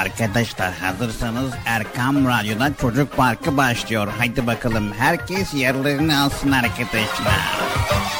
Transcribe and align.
Arkadaşlar 0.00 0.72
hazırsanız 0.72 1.52
Erkam 1.66 2.26
Radyo'da 2.26 2.72
Çocuk 2.80 3.16
Parkı 3.16 3.56
başlıyor. 3.56 4.08
Haydi 4.18 4.46
bakalım 4.46 4.92
herkes 4.92 5.54
yerlerini 5.54 6.16
alsın 6.16 6.52
arkadaşlar. 6.52 8.19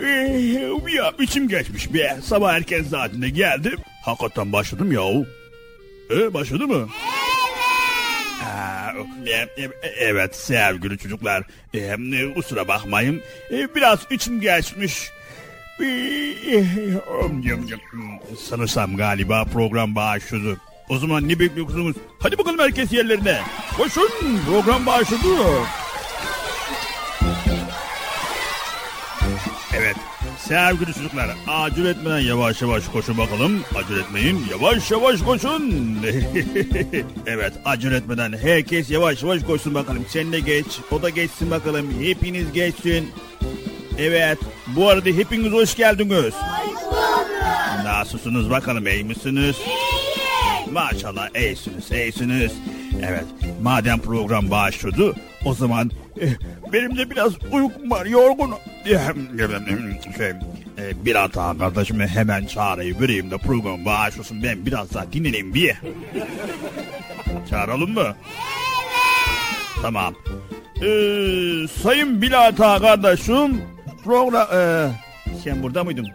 Ee, 0.00 0.70
ya 0.94 1.12
içim 1.18 1.48
geçmiş 1.48 1.94
be. 1.94 2.18
Sabah 2.24 2.54
erken 2.54 2.82
saatinde 2.82 3.28
geldim. 3.28 3.76
Hakikaten 4.04 4.52
başladım 4.52 4.92
ya. 4.92 5.02
Ee, 6.10 6.34
başladı 6.34 6.66
mı? 6.66 6.88
Evet. 9.26 9.48
Evet 9.98 10.36
sevgili 10.36 10.98
çocuklar. 10.98 11.42
Kusura 12.34 12.68
bakmayın. 12.68 13.22
Biraz 13.50 13.98
içim 14.10 14.40
geçmiş. 14.40 15.10
Sanırsam 18.48 18.96
galiba 18.96 19.44
program 19.44 19.94
başladı. 19.96 20.56
O 20.88 20.98
zaman 20.98 21.28
ne 21.28 21.38
bekliyorsunuz? 21.38 21.96
Hadi 22.18 22.38
bakalım 22.38 22.58
herkes 22.58 22.92
yerlerine. 22.92 23.38
Koşun 23.76 24.10
program 24.46 24.86
başladı. 24.86 25.28
Sevgili 30.38 30.94
çocuklar 30.94 31.28
acele 31.48 31.88
etmeden 31.88 32.18
yavaş 32.18 32.62
yavaş 32.62 32.88
koşun 32.88 33.18
bakalım. 33.18 33.64
Acele 33.74 34.00
etmeyin 34.00 34.44
yavaş 34.50 34.90
yavaş 34.90 35.22
koşun. 35.22 35.98
evet 37.26 37.52
acele 37.64 37.96
etmeden 37.96 38.32
herkes 38.42 38.90
yavaş 38.90 39.22
yavaş 39.22 39.42
koşsun 39.42 39.74
bakalım. 39.74 40.06
Sen 40.08 40.32
de 40.32 40.40
geç 40.40 40.66
o 40.90 41.02
da 41.02 41.08
geçsin 41.10 41.50
bakalım. 41.50 41.86
Hepiniz 42.00 42.52
geçsin. 42.52 43.10
Evet 43.98 44.38
bu 44.66 44.88
arada 44.88 45.08
hepiniz 45.08 45.52
hoş 45.52 45.74
geldiniz. 45.76 46.34
Nasılsınız 47.84 48.50
bakalım 48.50 48.86
iyi 48.86 49.04
misiniz? 49.04 49.56
Maşallah 50.72 51.28
iyisiniz 51.40 51.90
iyisiniz. 51.90 52.52
Evet 53.02 53.24
madem 53.62 53.98
program 54.00 54.50
başladı 54.50 55.14
o 55.44 55.54
zaman 55.54 55.90
eh, 56.20 56.30
benim 56.72 56.98
de 56.98 57.10
biraz 57.10 57.32
uykum 57.52 57.90
var 57.90 58.06
yorgunum. 58.06 58.58
Şey, 60.16 60.28
eh, 60.30 60.34
bir 61.04 61.14
hata 61.14 61.58
kardeşime 61.58 62.06
hemen 62.06 62.46
çağırayım 62.46 63.00
vereyim 63.00 63.30
de 63.30 63.38
program 63.38 63.84
başlasın 63.84 64.42
ben 64.42 64.66
biraz 64.66 64.94
daha 64.94 65.12
dinleneyim 65.12 65.54
bir. 65.54 65.74
Çağıralım 67.50 67.90
mı? 67.94 68.16
Tamam. 69.82 70.14
Ee, 70.76 71.68
sayın 71.82 72.22
Bilata 72.22 72.78
kardeşim 72.78 73.62
program... 74.04 74.46
E, 74.54 74.88
Sen 75.44 75.62
burada 75.62 75.84
mıydın? 75.84 76.08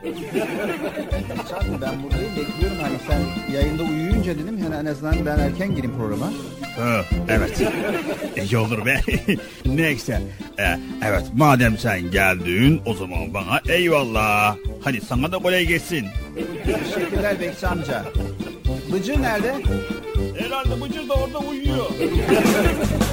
Ben 1.81 2.03
buradayım 2.03 2.31
bekliyorum 2.37 2.62
hani 2.83 2.97
sen 3.07 3.53
yayında 3.53 3.83
uyuyunca 3.83 4.35
dedim 4.37 4.57
yani 4.63 4.75
en 4.75 4.85
azından 4.85 5.25
ben 5.25 5.39
erken 5.39 5.75
gireyim 5.75 5.97
programa. 5.97 6.25
Ha, 6.77 7.01
evet. 7.29 7.61
İyi 8.37 8.57
olur 8.57 8.85
be. 8.85 9.01
Neyse. 9.65 10.21
Ee, 10.59 10.79
evet 11.05 11.23
madem 11.35 11.77
sen 11.77 12.11
geldin 12.11 12.81
o 12.85 12.93
zaman 12.93 13.33
bana 13.33 13.61
eyvallah. 13.69 14.55
Hadi 14.83 15.01
sana 15.01 15.31
da 15.31 15.37
kolay 15.39 15.65
gelsin. 15.65 16.05
Teşekkürler 16.65 17.39
Bekçi 17.39 17.67
amca. 17.67 18.03
Bıcır 18.93 19.21
nerede? 19.21 19.53
Herhalde 20.37 20.81
Bıcır 20.81 21.09
da 21.09 21.13
orada 21.13 21.39
uyuyor. 21.39 21.85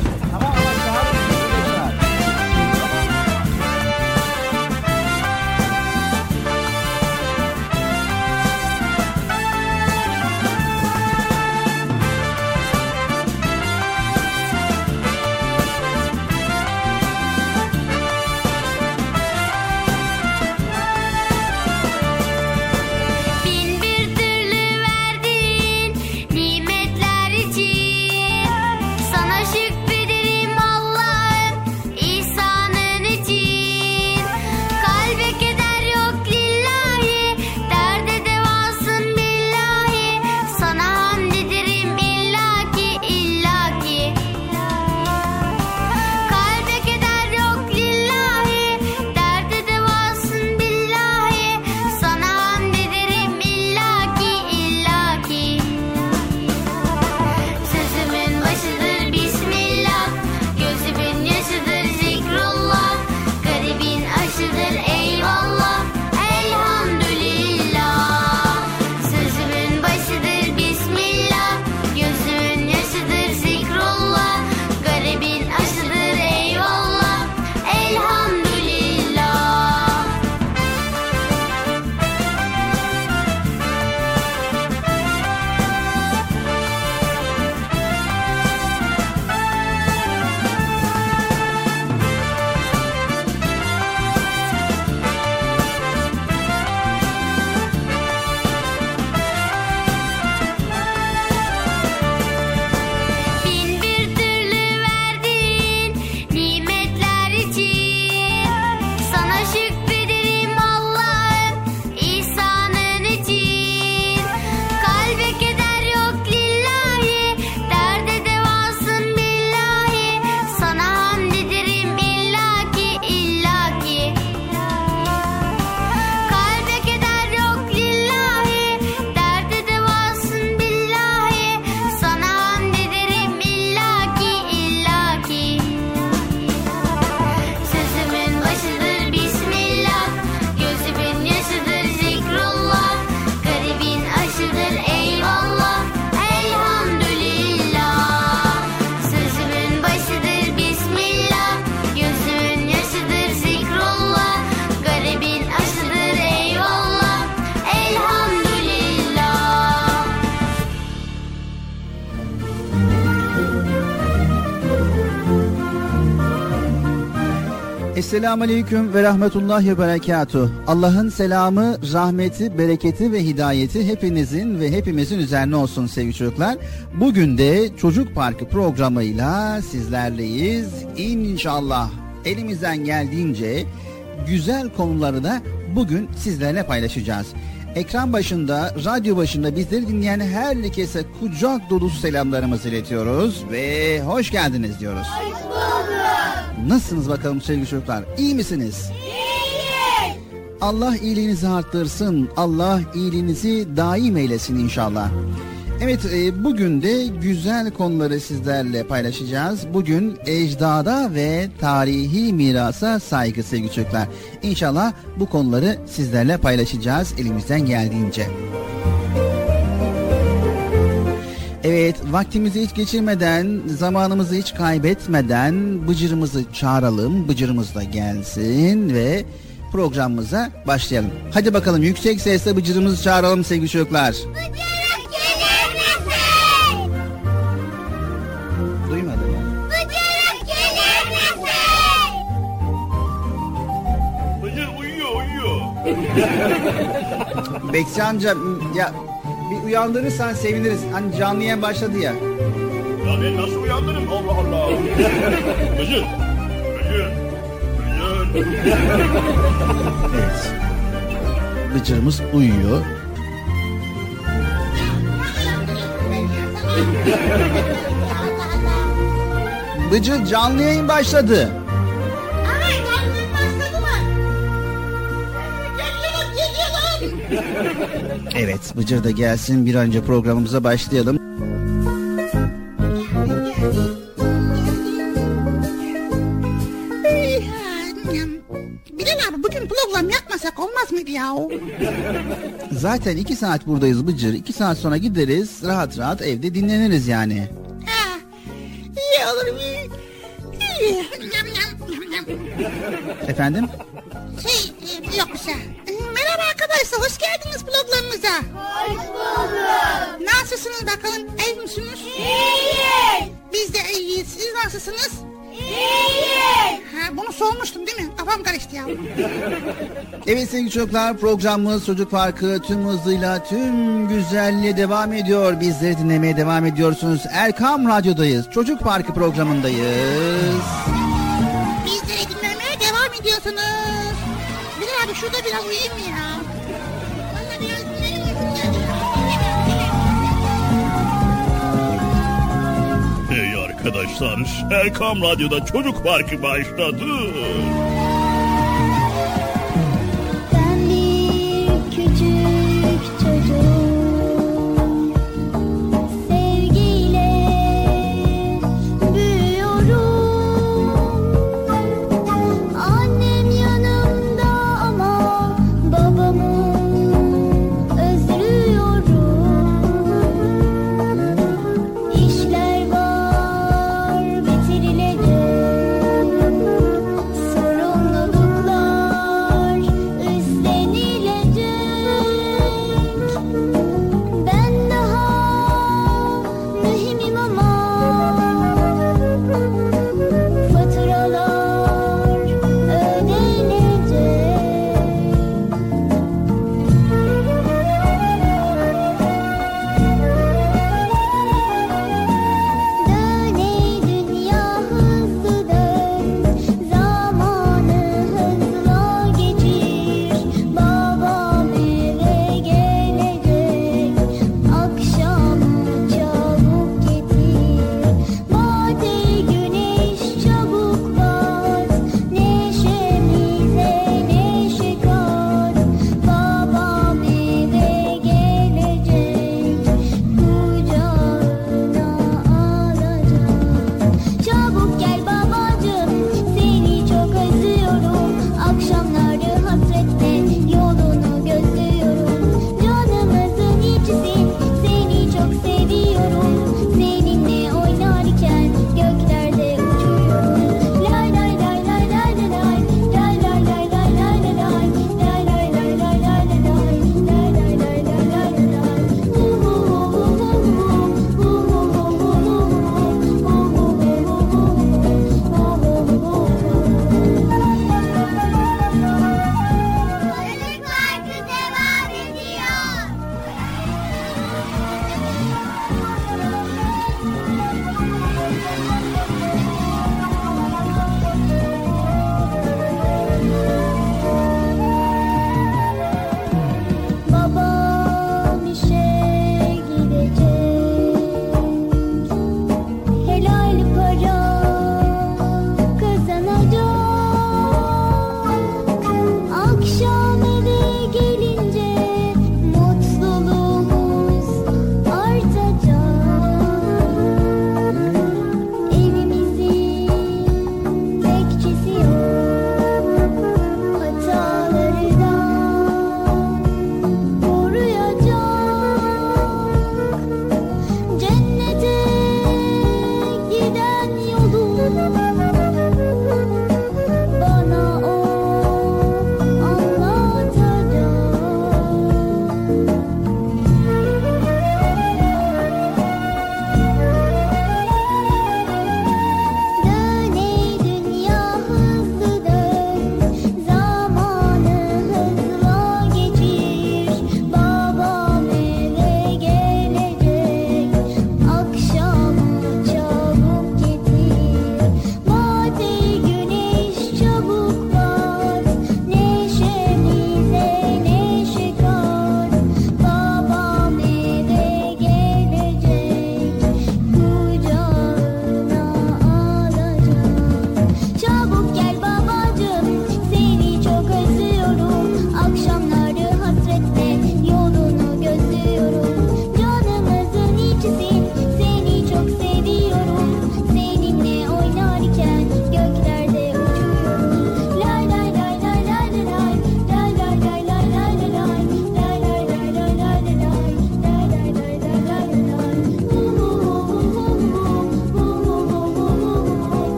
Esselamu 168.21 168.45
Aleyküm 168.45 168.95
ve 168.95 169.03
Rahmetullahi 169.03 169.69
ve 169.69 169.79
Berekatuh. 169.79 170.51
Allah'ın 170.67 171.09
selamı, 171.09 171.77
rahmeti, 171.93 172.59
bereketi 172.59 173.13
ve 173.13 173.25
hidayeti 173.25 173.87
hepinizin 173.87 174.61
ve 174.61 174.73
hepimizin 174.73 175.19
üzerine 175.19 175.57
olsun 175.57 175.87
sevgili 175.87 176.15
çocuklar. 176.15 176.57
Bugün 176.95 177.39
de 177.39 177.77
Çocuk 177.77 178.15
Parkı 178.15 178.49
programıyla 178.49 179.63
sizlerleyiz. 179.63 180.69
İnşallah 180.97 181.91
elimizden 182.25 182.85
geldiğince 182.85 183.65
güzel 184.27 184.69
konuları 184.69 185.25
da 185.25 185.43
bugün 185.77 186.09
sizlerle 186.17 186.67
paylaşacağız. 186.67 187.27
Ekran 187.75 188.13
başında, 188.13 188.75
radyo 188.85 189.17
başında 189.17 189.57
bizleri 189.57 189.89
dinleyen 189.89 190.21
herkese 190.21 191.05
kucak 191.21 191.71
dolusu 191.71 192.01
selamlarımızı 192.01 192.69
iletiyoruz 192.69 193.45
ve 193.51 194.01
hoş 194.03 194.31
geldiniz 194.31 194.81
diyoruz. 194.81 195.07
Nasılsınız 196.67 197.09
bakalım 197.09 197.41
sevgili 197.41 197.67
çocuklar? 197.67 198.05
İyi 198.19 198.35
misiniz? 198.35 198.91
Allah 200.61 200.97
iyiliğinizi 200.97 201.49
arttırsın. 201.49 202.29
Allah 202.37 202.81
iyiliğinizi 202.95 203.69
daim 203.77 204.17
eylesin 204.17 204.59
inşallah. 204.59 205.11
Evet 205.83 206.01
e, 206.15 206.45
bugün 206.45 206.83
de 206.83 207.07
güzel 207.07 207.71
konuları 207.71 208.21
sizlerle 208.21 208.83
paylaşacağız. 208.87 209.67
Bugün 209.75 210.17
ecdada 210.27 211.15
ve 211.15 211.49
tarihi 211.61 212.33
mirasa 212.33 213.01
saygı 213.01 213.43
sevgili 213.43 213.73
çocuklar. 213.73 214.09
İnşallah 214.43 214.93
bu 215.17 215.27
konuları 215.27 215.79
sizlerle 215.87 216.37
paylaşacağız 216.37 217.15
elimizden 217.19 217.67
geldiğince. 217.67 218.27
Evet 221.71 221.97
vaktimizi 222.11 222.61
hiç 222.61 222.75
geçirmeden, 222.75 223.61
zamanımızı 223.67 224.35
hiç 224.35 224.55
kaybetmeden 224.55 225.89
Bıcır'ımızı 225.89 226.53
çağıralım. 226.53 227.29
Bıcır'ımız 227.29 227.75
da 227.75 227.83
gelsin 227.83 228.95
ve 228.95 229.25
programımıza 229.73 230.51
başlayalım. 230.67 231.11
Hadi 231.35 231.55
bakalım 231.55 231.83
yüksek 231.83 232.21
sesle 232.21 232.57
Bıcır'ımızı 232.57 233.03
çağıralım 233.03 233.45
sevgili 233.45 233.69
çocuklar. 233.69 234.17
Bıcır 244.43 244.69
uyuyor 244.79 245.11
uyuyor. 245.17 245.61
Bekçi 247.73 248.03
amca 248.03 248.35
ya 248.77 248.93
uyandırırsan 249.71 250.33
seviniriz. 250.33 250.81
Hani 250.93 251.17
canlı 251.19 251.43
yayın 251.43 251.63
başladı 251.63 251.99
ya. 251.99 252.13
Ya 253.07 253.23
ben 253.23 253.37
nasıl 253.37 253.63
uyandırırım 253.63 254.09
Allah 254.13 254.33
Allah. 254.33 254.71
Bıcır. 255.79 256.05
Bıcır. 256.79 257.07
Bıcır. 258.35 258.67
Evet. 260.15 260.53
Bıcır'ımız 261.75 262.21
uyuyor. 262.33 262.83
Bıcır 269.93 270.27
canlı 270.27 270.63
yayın 270.63 270.89
başladı. 270.89 271.49
Evet 278.35 278.77
Bıcır 278.77 279.05
da 279.05 279.11
gelsin 279.11 279.67
bir 279.67 279.75
önce 279.75 280.05
programımıza 280.05 280.65
başlayalım. 280.65 281.19
Bilal 288.99 289.19
abi 289.29 289.43
bugün 289.43 289.69
program 289.69 290.11
yapmasak 290.11 290.59
olmaz 290.61 290.93
mıydı 290.93 291.11
ya? 291.11 291.37
Zaten 292.73 293.17
iki 293.17 293.37
saat 293.37 293.67
buradayız 293.67 294.07
Bıcır. 294.07 294.35
İki 294.35 294.53
saat 294.53 294.79
sonra 294.79 294.97
gideriz 294.97 295.63
rahat 295.65 295.99
rahat 295.99 296.23
evde 296.23 296.55
dinleniriz 296.55 297.09
yani. 297.09 297.49
Ha, 297.87 298.19
iyi 298.97 299.27
olur 299.27 299.59
iyi. 299.61 299.91
İyi. 300.81 301.07
Efendim? 303.29 303.67
Şey 304.43 304.73
e, 305.13 305.19
yok 305.19 305.29
bir 305.35 305.39
şey. 305.39 305.55
Arkadaşlar 306.81 307.07
hoş 307.11 307.19
geldiniz 307.19 307.65
programımıza. 307.65 308.29
Hoş 308.55 308.99
bulduk. 309.09 310.29
Nasılsınız 310.35 310.83
bakalım 310.87 311.27
iyi 311.47 311.61
misiniz? 311.61 311.99
İyiyiz. 312.19 313.35
Biz 313.53 313.75
de 313.75 313.79
iyiyiz. 314.01 314.29
Siz 314.29 314.55
nasılsınız? 314.65 315.11
İyiyiz. 315.53 316.81
Ha, 316.95 317.17
bunu 317.17 317.33
sormuştum 317.33 317.87
değil 317.87 318.01
mi? 318.01 318.09
Kafam 318.17 318.43
karıştı 318.43 318.77
ya. 318.77 318.85
Evet 320.27 320.51
sevgili 320.51 320.71
çocuklar 320.71 321.17
programımız 321.17 321.87
Çocuk 321.87 322.11
Parkı 322.11 322.63
tüm 322.67 322.89
hızıyla 322.89 323.45
tüm 323.45 324.09
güzelliğe 324.09 324.77
devam 324.77 325.13
ediyor. 325.13 325.61
Bizleri 325.61 325.99
dinlemeye 325.99 326.37
devam 326.37 326.67
ediyorsunuz. 326.67 327.23
Erkam 327.31 327.89
Radyo'dayız. 327.89 328.51
Çocuk 328.51 328.81
Parkı 328.81 329.15
programındayız. 329.15 330.65
Bizleri 331.87 332.29
dinlemeye 332.29 332.81
devam 332.81 333.15
ediyorsunuz. 333.21 334.15
Bilal 334.81 335.09
abi 335.09 335.15
şurada 335.15 335.39
biraz 335.47 335.65
uyuyayım 335.67 335.93
mı 335.95 336.01
ya? 336.11 336.50
Arkadaşlar, 343.81 344.39
Erkam 344.71 345.23
Radyo'da 345.23 345.65
Çocuk 345.65 346.05
Parkı 346.05 346.43
başladı. 346.43 347.05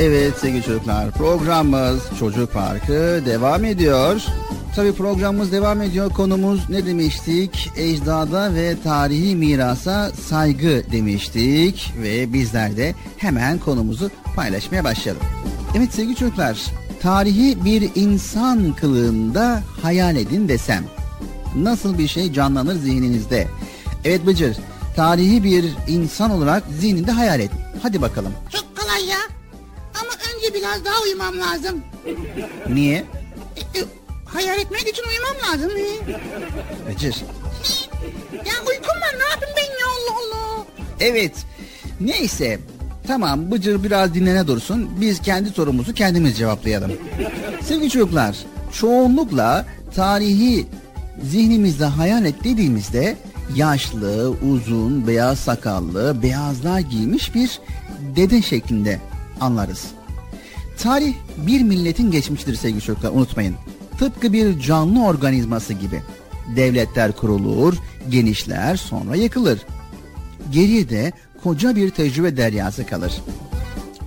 Evet 0.00 0.38
sevgili 0.38 0.62
çocuklar 0.62 1.10
programımız 1.10 2.02
Çocuk 2.18 2.52
Parkı 2.52 3.22
devam 3.26 3.64
ediyor. 3.64 4.22
Tabi 4.76 4.92
programımız 4.92 5.52
devam 5.52 5.82
ediyor. 5.82 6.10
Konumuz 6.10 6.70
ne 6.70 6.86
demiştik? 6.86 7.70
Ecdada 7.76 8.54
ve 8.54 8.76
tarihi 8.84 9.36
mirasa 9.36 10.10
saygı 10.10 10.82
demiştik. 10.92 11.94
Ve 12.02 12.32
bizler 12.32 12.76
de 12.76 12.94
hemen 13.16 13.58
konumuzu 13.58 14.10
paylaşmaya 14.36 14.84
başlayalım. 14.84 15.22
Evet 15.76 15.94
sevgili 15.94 16.16
çocuklar 16.16 16.58
tarihi 17.02 17.64
bir 17.64 17.90
insan 17.94 18.72
kılığında 18.72 19.62
hayal 19.82 20.16
edin 20.16 20.48
desem. 20.48 20.84
Nasıl 21.56 21.98
bir 21.98 22.08
şey 22.08 22.32
canlanır 22.32 22.74
zihninizde? 22.74 23.48
Evet 24.04 24.26
Bıcır 24.26 24.56
tarihi 24.96 25.44
bir 25.44 25.64
insan 25.88 26.30
olarak 26.30 26.62
zihninde 26.80 27.10
hayal 27.12 27.40
et. 27.40 27.50
Hadi 27.82 28.02
bakalım. 28.02 28.32
Çok 28.50 28.76
kolay 28.76 29.04
ya. 29.04 29.39
Önce 30.40 30.54
biraz 30.54 30.84
daha 30.84 31.02
uyumam 31.02 31.38
lazım. 31.40 31.82
Niye? 32.68 33.04
E, 33.56 33.78
e, 33.78 33.84
hayal 34.24 34.58
etmek 34.58 34.88
için 34.88 35.02
uyumam 35.02 35.36
lazım. 35.48 35.70
Bıcır. 36.88 37.14
Ya 38.32 38.52
uykum 38.68 38.96
var 39.00 39.14
ne 39.18 39.30
yapayım 39.30 39.54
ben 39.56 39.62
ya 39.62 39.86
Allah 39.86 40.18
Allah. 40.18 40.64
Evet. 41.00 41.32
Neyse. 42.00 42.58
Tamam 43.06 43.50
Bıcır 43.50 43.84
biraz 43.84 44.14
dinlene 44.14 44.46
dursun. 44.46 44.90
Biz 45.00 45.20
kendi 45.20 45.50
sorumuzu 45.50 45.94
kendimiz 45.94 46.38
cevaplayalım. 46.38 46.92
Sevgili 47.62 47.90
çocuklar, 47.90 48.36
çoğunlukla 48.72 49.66
tarihi 49.94 50.66
zihnimizde 51.22 51.84
hayal 51.84 52.24
et 52.24 52.44
dediğimizde 52.44 53.16
yaşlı, 53.54 54.30
uzun, 54.30 55.06
beyaz 55.06 55.38
sakallı, 55.38 56.22
beyazlar 56.22 56.80
giymiş 56.80 57.34
bir 57.34 57.60
dede 58.16 58.42
şeklinde 58.42 59.00
anlarız. 59.40 59.99
Tarih 60.82 61.14
bir 61.36 61.62
milletin 61.62 62.10
geçmiştir 62.10 62.54
sevgili 62.54 62.80
çocuklar 62.80 63.10
unutmayın. 63.10 63.54
Tıpkı 63.98 64.32
bir 64.32 64.60
canlı 64.60 65.04
organizması 65.04 65.72
gibi. 65.72 66.02
Devletler 66.56 67.12
kurulur, 67.12 67.74
genişler, 68.08 68.76
sonra 68.76 69.16
yıkılır. 69.16 69.58
Geriye 70.52 70.88
de 70.88 71.12
koca 71.42 71.76
bir 71.76 71.90
tecrübe 71.90 72.36
deryası 72.36 72.86
kalır. 72.86 73.12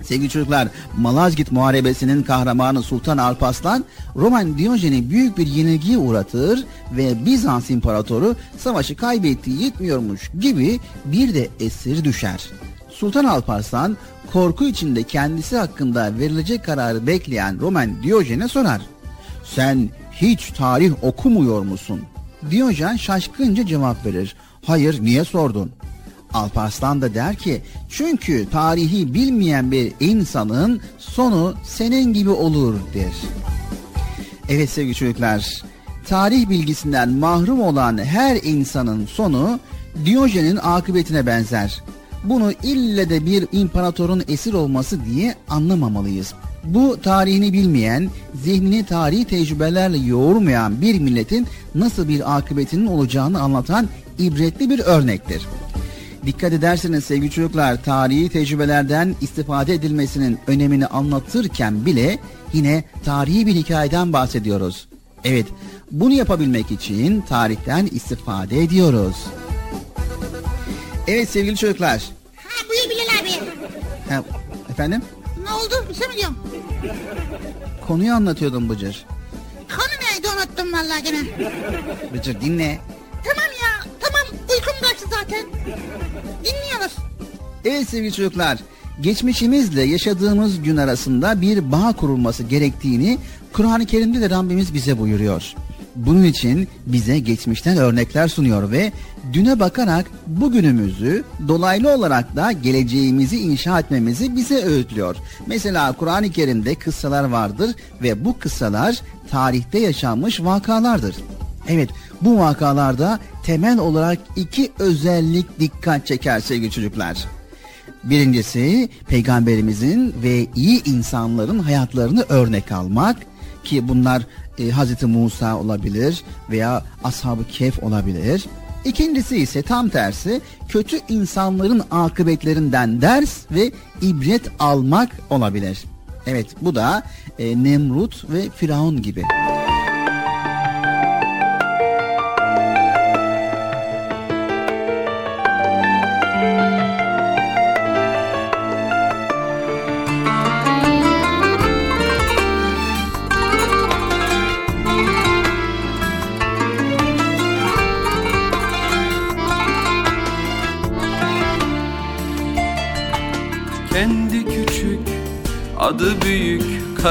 Sevgili 0.02 0.30
çocuklar, 0.30 0.68
Malazgirt 0.96 1.52
Muharebesi'nin 1.52 2.22
kahramanı 2.22 2.82
Sultan 2.82 3.18
Alparslan, 3.18 3.84
Roman 4.16 4.58
Diyojen'i 4.58 5.10
büyük 5.10 5.38
bir 5.38 5.46
yenilgiye 5.46 5.98
uğratır 5.98 6.64
ve 6.96 7.26
Bizans 7.26 7.70
İmparatoru 7.70 8.36
savaşı 8.58 8.96
kaybettiği 8.96 9.62
yetmiyormuş 9.62 10.30
gibi 10.40 10.80
bir 11.04 11.34
de 11.34 11.48
esir 11.60 12.04
düşer. 12.04 12.50
Sultan 12.90 13.24
Alparslan 13.24 13.96
korku 14.32 14.64
içinde 14.64 15.02
kendisi 15.02 15.56
hakkında 15.56 16.18
verilecek 16.18 16.64
kararı 16.64 17.06
bekleyen 17.06 17.60
Roman 17.60 18.02
Diyojen'e 18.02 18.48
sorar. 18.48 18.82
Sen 19.44 19.90
hiç 20.12 20.50
tarih 20.50 21.04
okumuyor 21.04 21.62
musun? 21.62 22.00
Diyojen 22.50 22.96
şaşkınca 22.96 23.66
cevap 23.66 24.06
verir. 24.06 24.36
Hayır 24.66 25.02
niye 25.02 25.24
sordun? 25.24 25.70
Alparslan 26.32 27.02
da 27.02 27.14
der 27.14 27.36
ki 27.36 27.62
çünkü 27.88 28.50
tarihi 28.50 29.14
bilmeyen 29.14 29.70
bir 29.70 29.92
insanın 30.00 30.80
sonu 30.98 31.54
senin 31.64 32.12
gibi 32.12 32.30
olur 32.30 32.74
der. 32.94 33.12
Evet 34.48 34.70
sevgili 34.70 34.94
çocuklar 34.94 35.62
tarih 36.08 36.48
bilgisinden 36.48 37.08
mahrum 37.08 37.60
olan 37.60 37.98
her 37.98 38.36
insanın 38.42 39.06
sonu 39.06 39.60
Diyojen'in 40.04 40.56
akıbetine 40.56 41.26
benzer. 41.26 41.82
Bunu 42.24 42.52
ille 42.62 43.10
de 43.10 43.26
bir 43.26 43.46
imparatorun 43.52 44.22
esir 44.28 44.52
olması 44.52 45.04
diye 45.04 45.34
anlamamalıyız. 45.48 46.34
Bu 46.64 47.00
tarihini 47.02 47.52
bilmeyen, 47.52 48.10
zihnini 48.42 48.86
tarihi 48.86 49.24
tecrübelerle 49.24 49.98
yoğurmayan 49.98 50.80
bir 50.80 51.00
milletin 51.00 51.46
nasıl 51.74 52.08
bir 52.08 52.36
akıbetinin 52.36 52.86
olacağını 52.86 53.40
anlatan 53.40 53.88
ibretli 54.18 54.70
bir 54.70 54.78
örnektir. 54.78 55.42
Dikkat 56.26 56.52
ederseniz 56.52 57.04
sevgili 57.04 57.30
çocuklar 57.30 57.82
tarihi 57.82 58.28
tecrübelerden 58.28 59.14
istifade 59.20 59.74
edilmesinin 59.74 60.38
önemini 60.46 60.86
anlatırken 60.86 61.86
bile 61.86 62.18
yine 62.52 62.84
tarihi 63.04 63.46
bir 63.46 63.54
hikayeden 63.54 64.12
bahsediyoruz. 64.12 64.88
Evet 65.24 65.46
bunu 65.90 66.12
yapabilmek 66.12 66.70
için 66.70 67.20
tarihten 67.20 67.86
istifade 67.86 68.62
ediyoruz. 68.62 69.16
Evet 71.08 71.28
sevgili 71.28 71.56
çocuklar. 71.56 72.13
Ha 72.54 72.68
buyur 72.68 72.90
Bilal 72.90 73.20
abi. 73.20 73.30
Ha, 74.08 74.22
efendim 74.70 75.02
Ne 75.44 75.52
oldu 75.52 75.74
bir 75.90 75.94
şey 75.94 76.08
mi 76.08 76.14
diyorum? 76.16 76.36
konuyu 77.86 78.12
anlatıyordum 78.14 78.68
Bıcır. 78.68 79.06
Konu 79.76 80.12
neydi 80.12 80.26
unuttum 80.36 80.72
vallahi 80.72 81.02
gene. 81.02 81.18
Bıcır 82.14 82.40
dinle. 82.40 82.78
Tamam 83.24 83.50
ya 83.62 83.92
tamam 84.00 84.38
uykum 84.50 84.88
kaçtı 84.88 85.06
zaten. 85.10 85.46
Dinliyoruz. 86.44 86.92
Evet 87.64 87.88
sevgili 87.88 88.12
çocuklar, 88.12 88.58
geçmişimizle 89.00 89.82
yaşadığımız 89.82 90.62
gün 90.62 90.76
arasında 90.76 91.40
bir 91.40 91.72
bağ 91.72 91.92
kurulması 91.92 92.42
gerektiğini 92.42 93.18
Kur'an-ı 93.52 93.86
Kerim'de 93.86 94.20
de 94.20 94.30
Rabbimiz 94.30 94.74
bize 94.74 94.98
buyuruyor. 94.98 95.54
Bunun 95.96 96.24
için 96.24 96.68
bize 96.86 97.18
geçmişten 97.18 97.76
örnekler 97.76 98.28
sunuyor 98.28 98.70
ve 98.70 98.92
düne 99.32 99.60
bakarak 99.60 100.06
bugünümüzü 100.26 101.24
dolaylı 101.48 101.94
olarak 101.94 102.36
da 102.36 102.52
geleceğimizi 102.52 103.40
inşa 103.40 103.80
etmemizi 103.80 104.36
bize 104.36 104.64
öğütlüyor. 104.64 105.16
Mesela 105.46 105.92
Kur'an-ı 105.92 106.30
Kerim'de 106.30 106.74
kıssalar 106.74 107.24
vardır 107.24 107.74
ve 108.02 108.24
bu 108.24 108.38
kıssalar 108.38 109.00
tarihte 109.30 109.78
yaşanmış 109.78 110.40
vakalardır. 110.40 111.16
Evet 111.68 111.90
bu 112.20 112.38
vakalarda 112.38 113.18
temel 113.42 113.78
olarak 113.78 114.18
iki 114.36 114.72
özellik 114.78 115.60
dikkat 115.60 116.06
çeker 116.06 116.40
sevgili 116.40 116.70
çocuklar. 116.70 117.24
Birincisi 118.04 118.88
peygamberimizin 119.08 120.14
ve 120.22 120.46
iyi 120.56 120.84
insanların 120.84 121.58
hayatlarını 121.58 122.24
örnek 122.28 122.72
almak 122.72 123.16
ki 123.64 123.88
bunlar 123.88 124.22
e, 124.58 124.70
Hazreti 124.70 125.06
Musa 125.06 125.56
olabilir 125.58 126.22
veya 126.50 126.82
Ashab-ı 127.04 127.44
Kehf 127.44 127.82
olabilir. 127.82 128.44
İkincisi 128.84 129.36
ise 129.36 129.62
tam 129.62 129.88
tersi 129.88 130.40
kötü 130.68 130.98
insanların 131.08 131.82
akıbetlerinden 131.90 133.00
ders 133.00 133.50
ve 133.50 133.72
ibret 134.02 134.42
almak 134.58 135.10
olabilir. 135.30 135.84
Evet 136.26 136.46
bu 136.60 136.74
da 136.74 137.02
e, 137.38 137.64
Nemrut 137.64 138.30
ve 138.30 138.50
Firavun 138.56 139.02
gibi. 139.02 139.22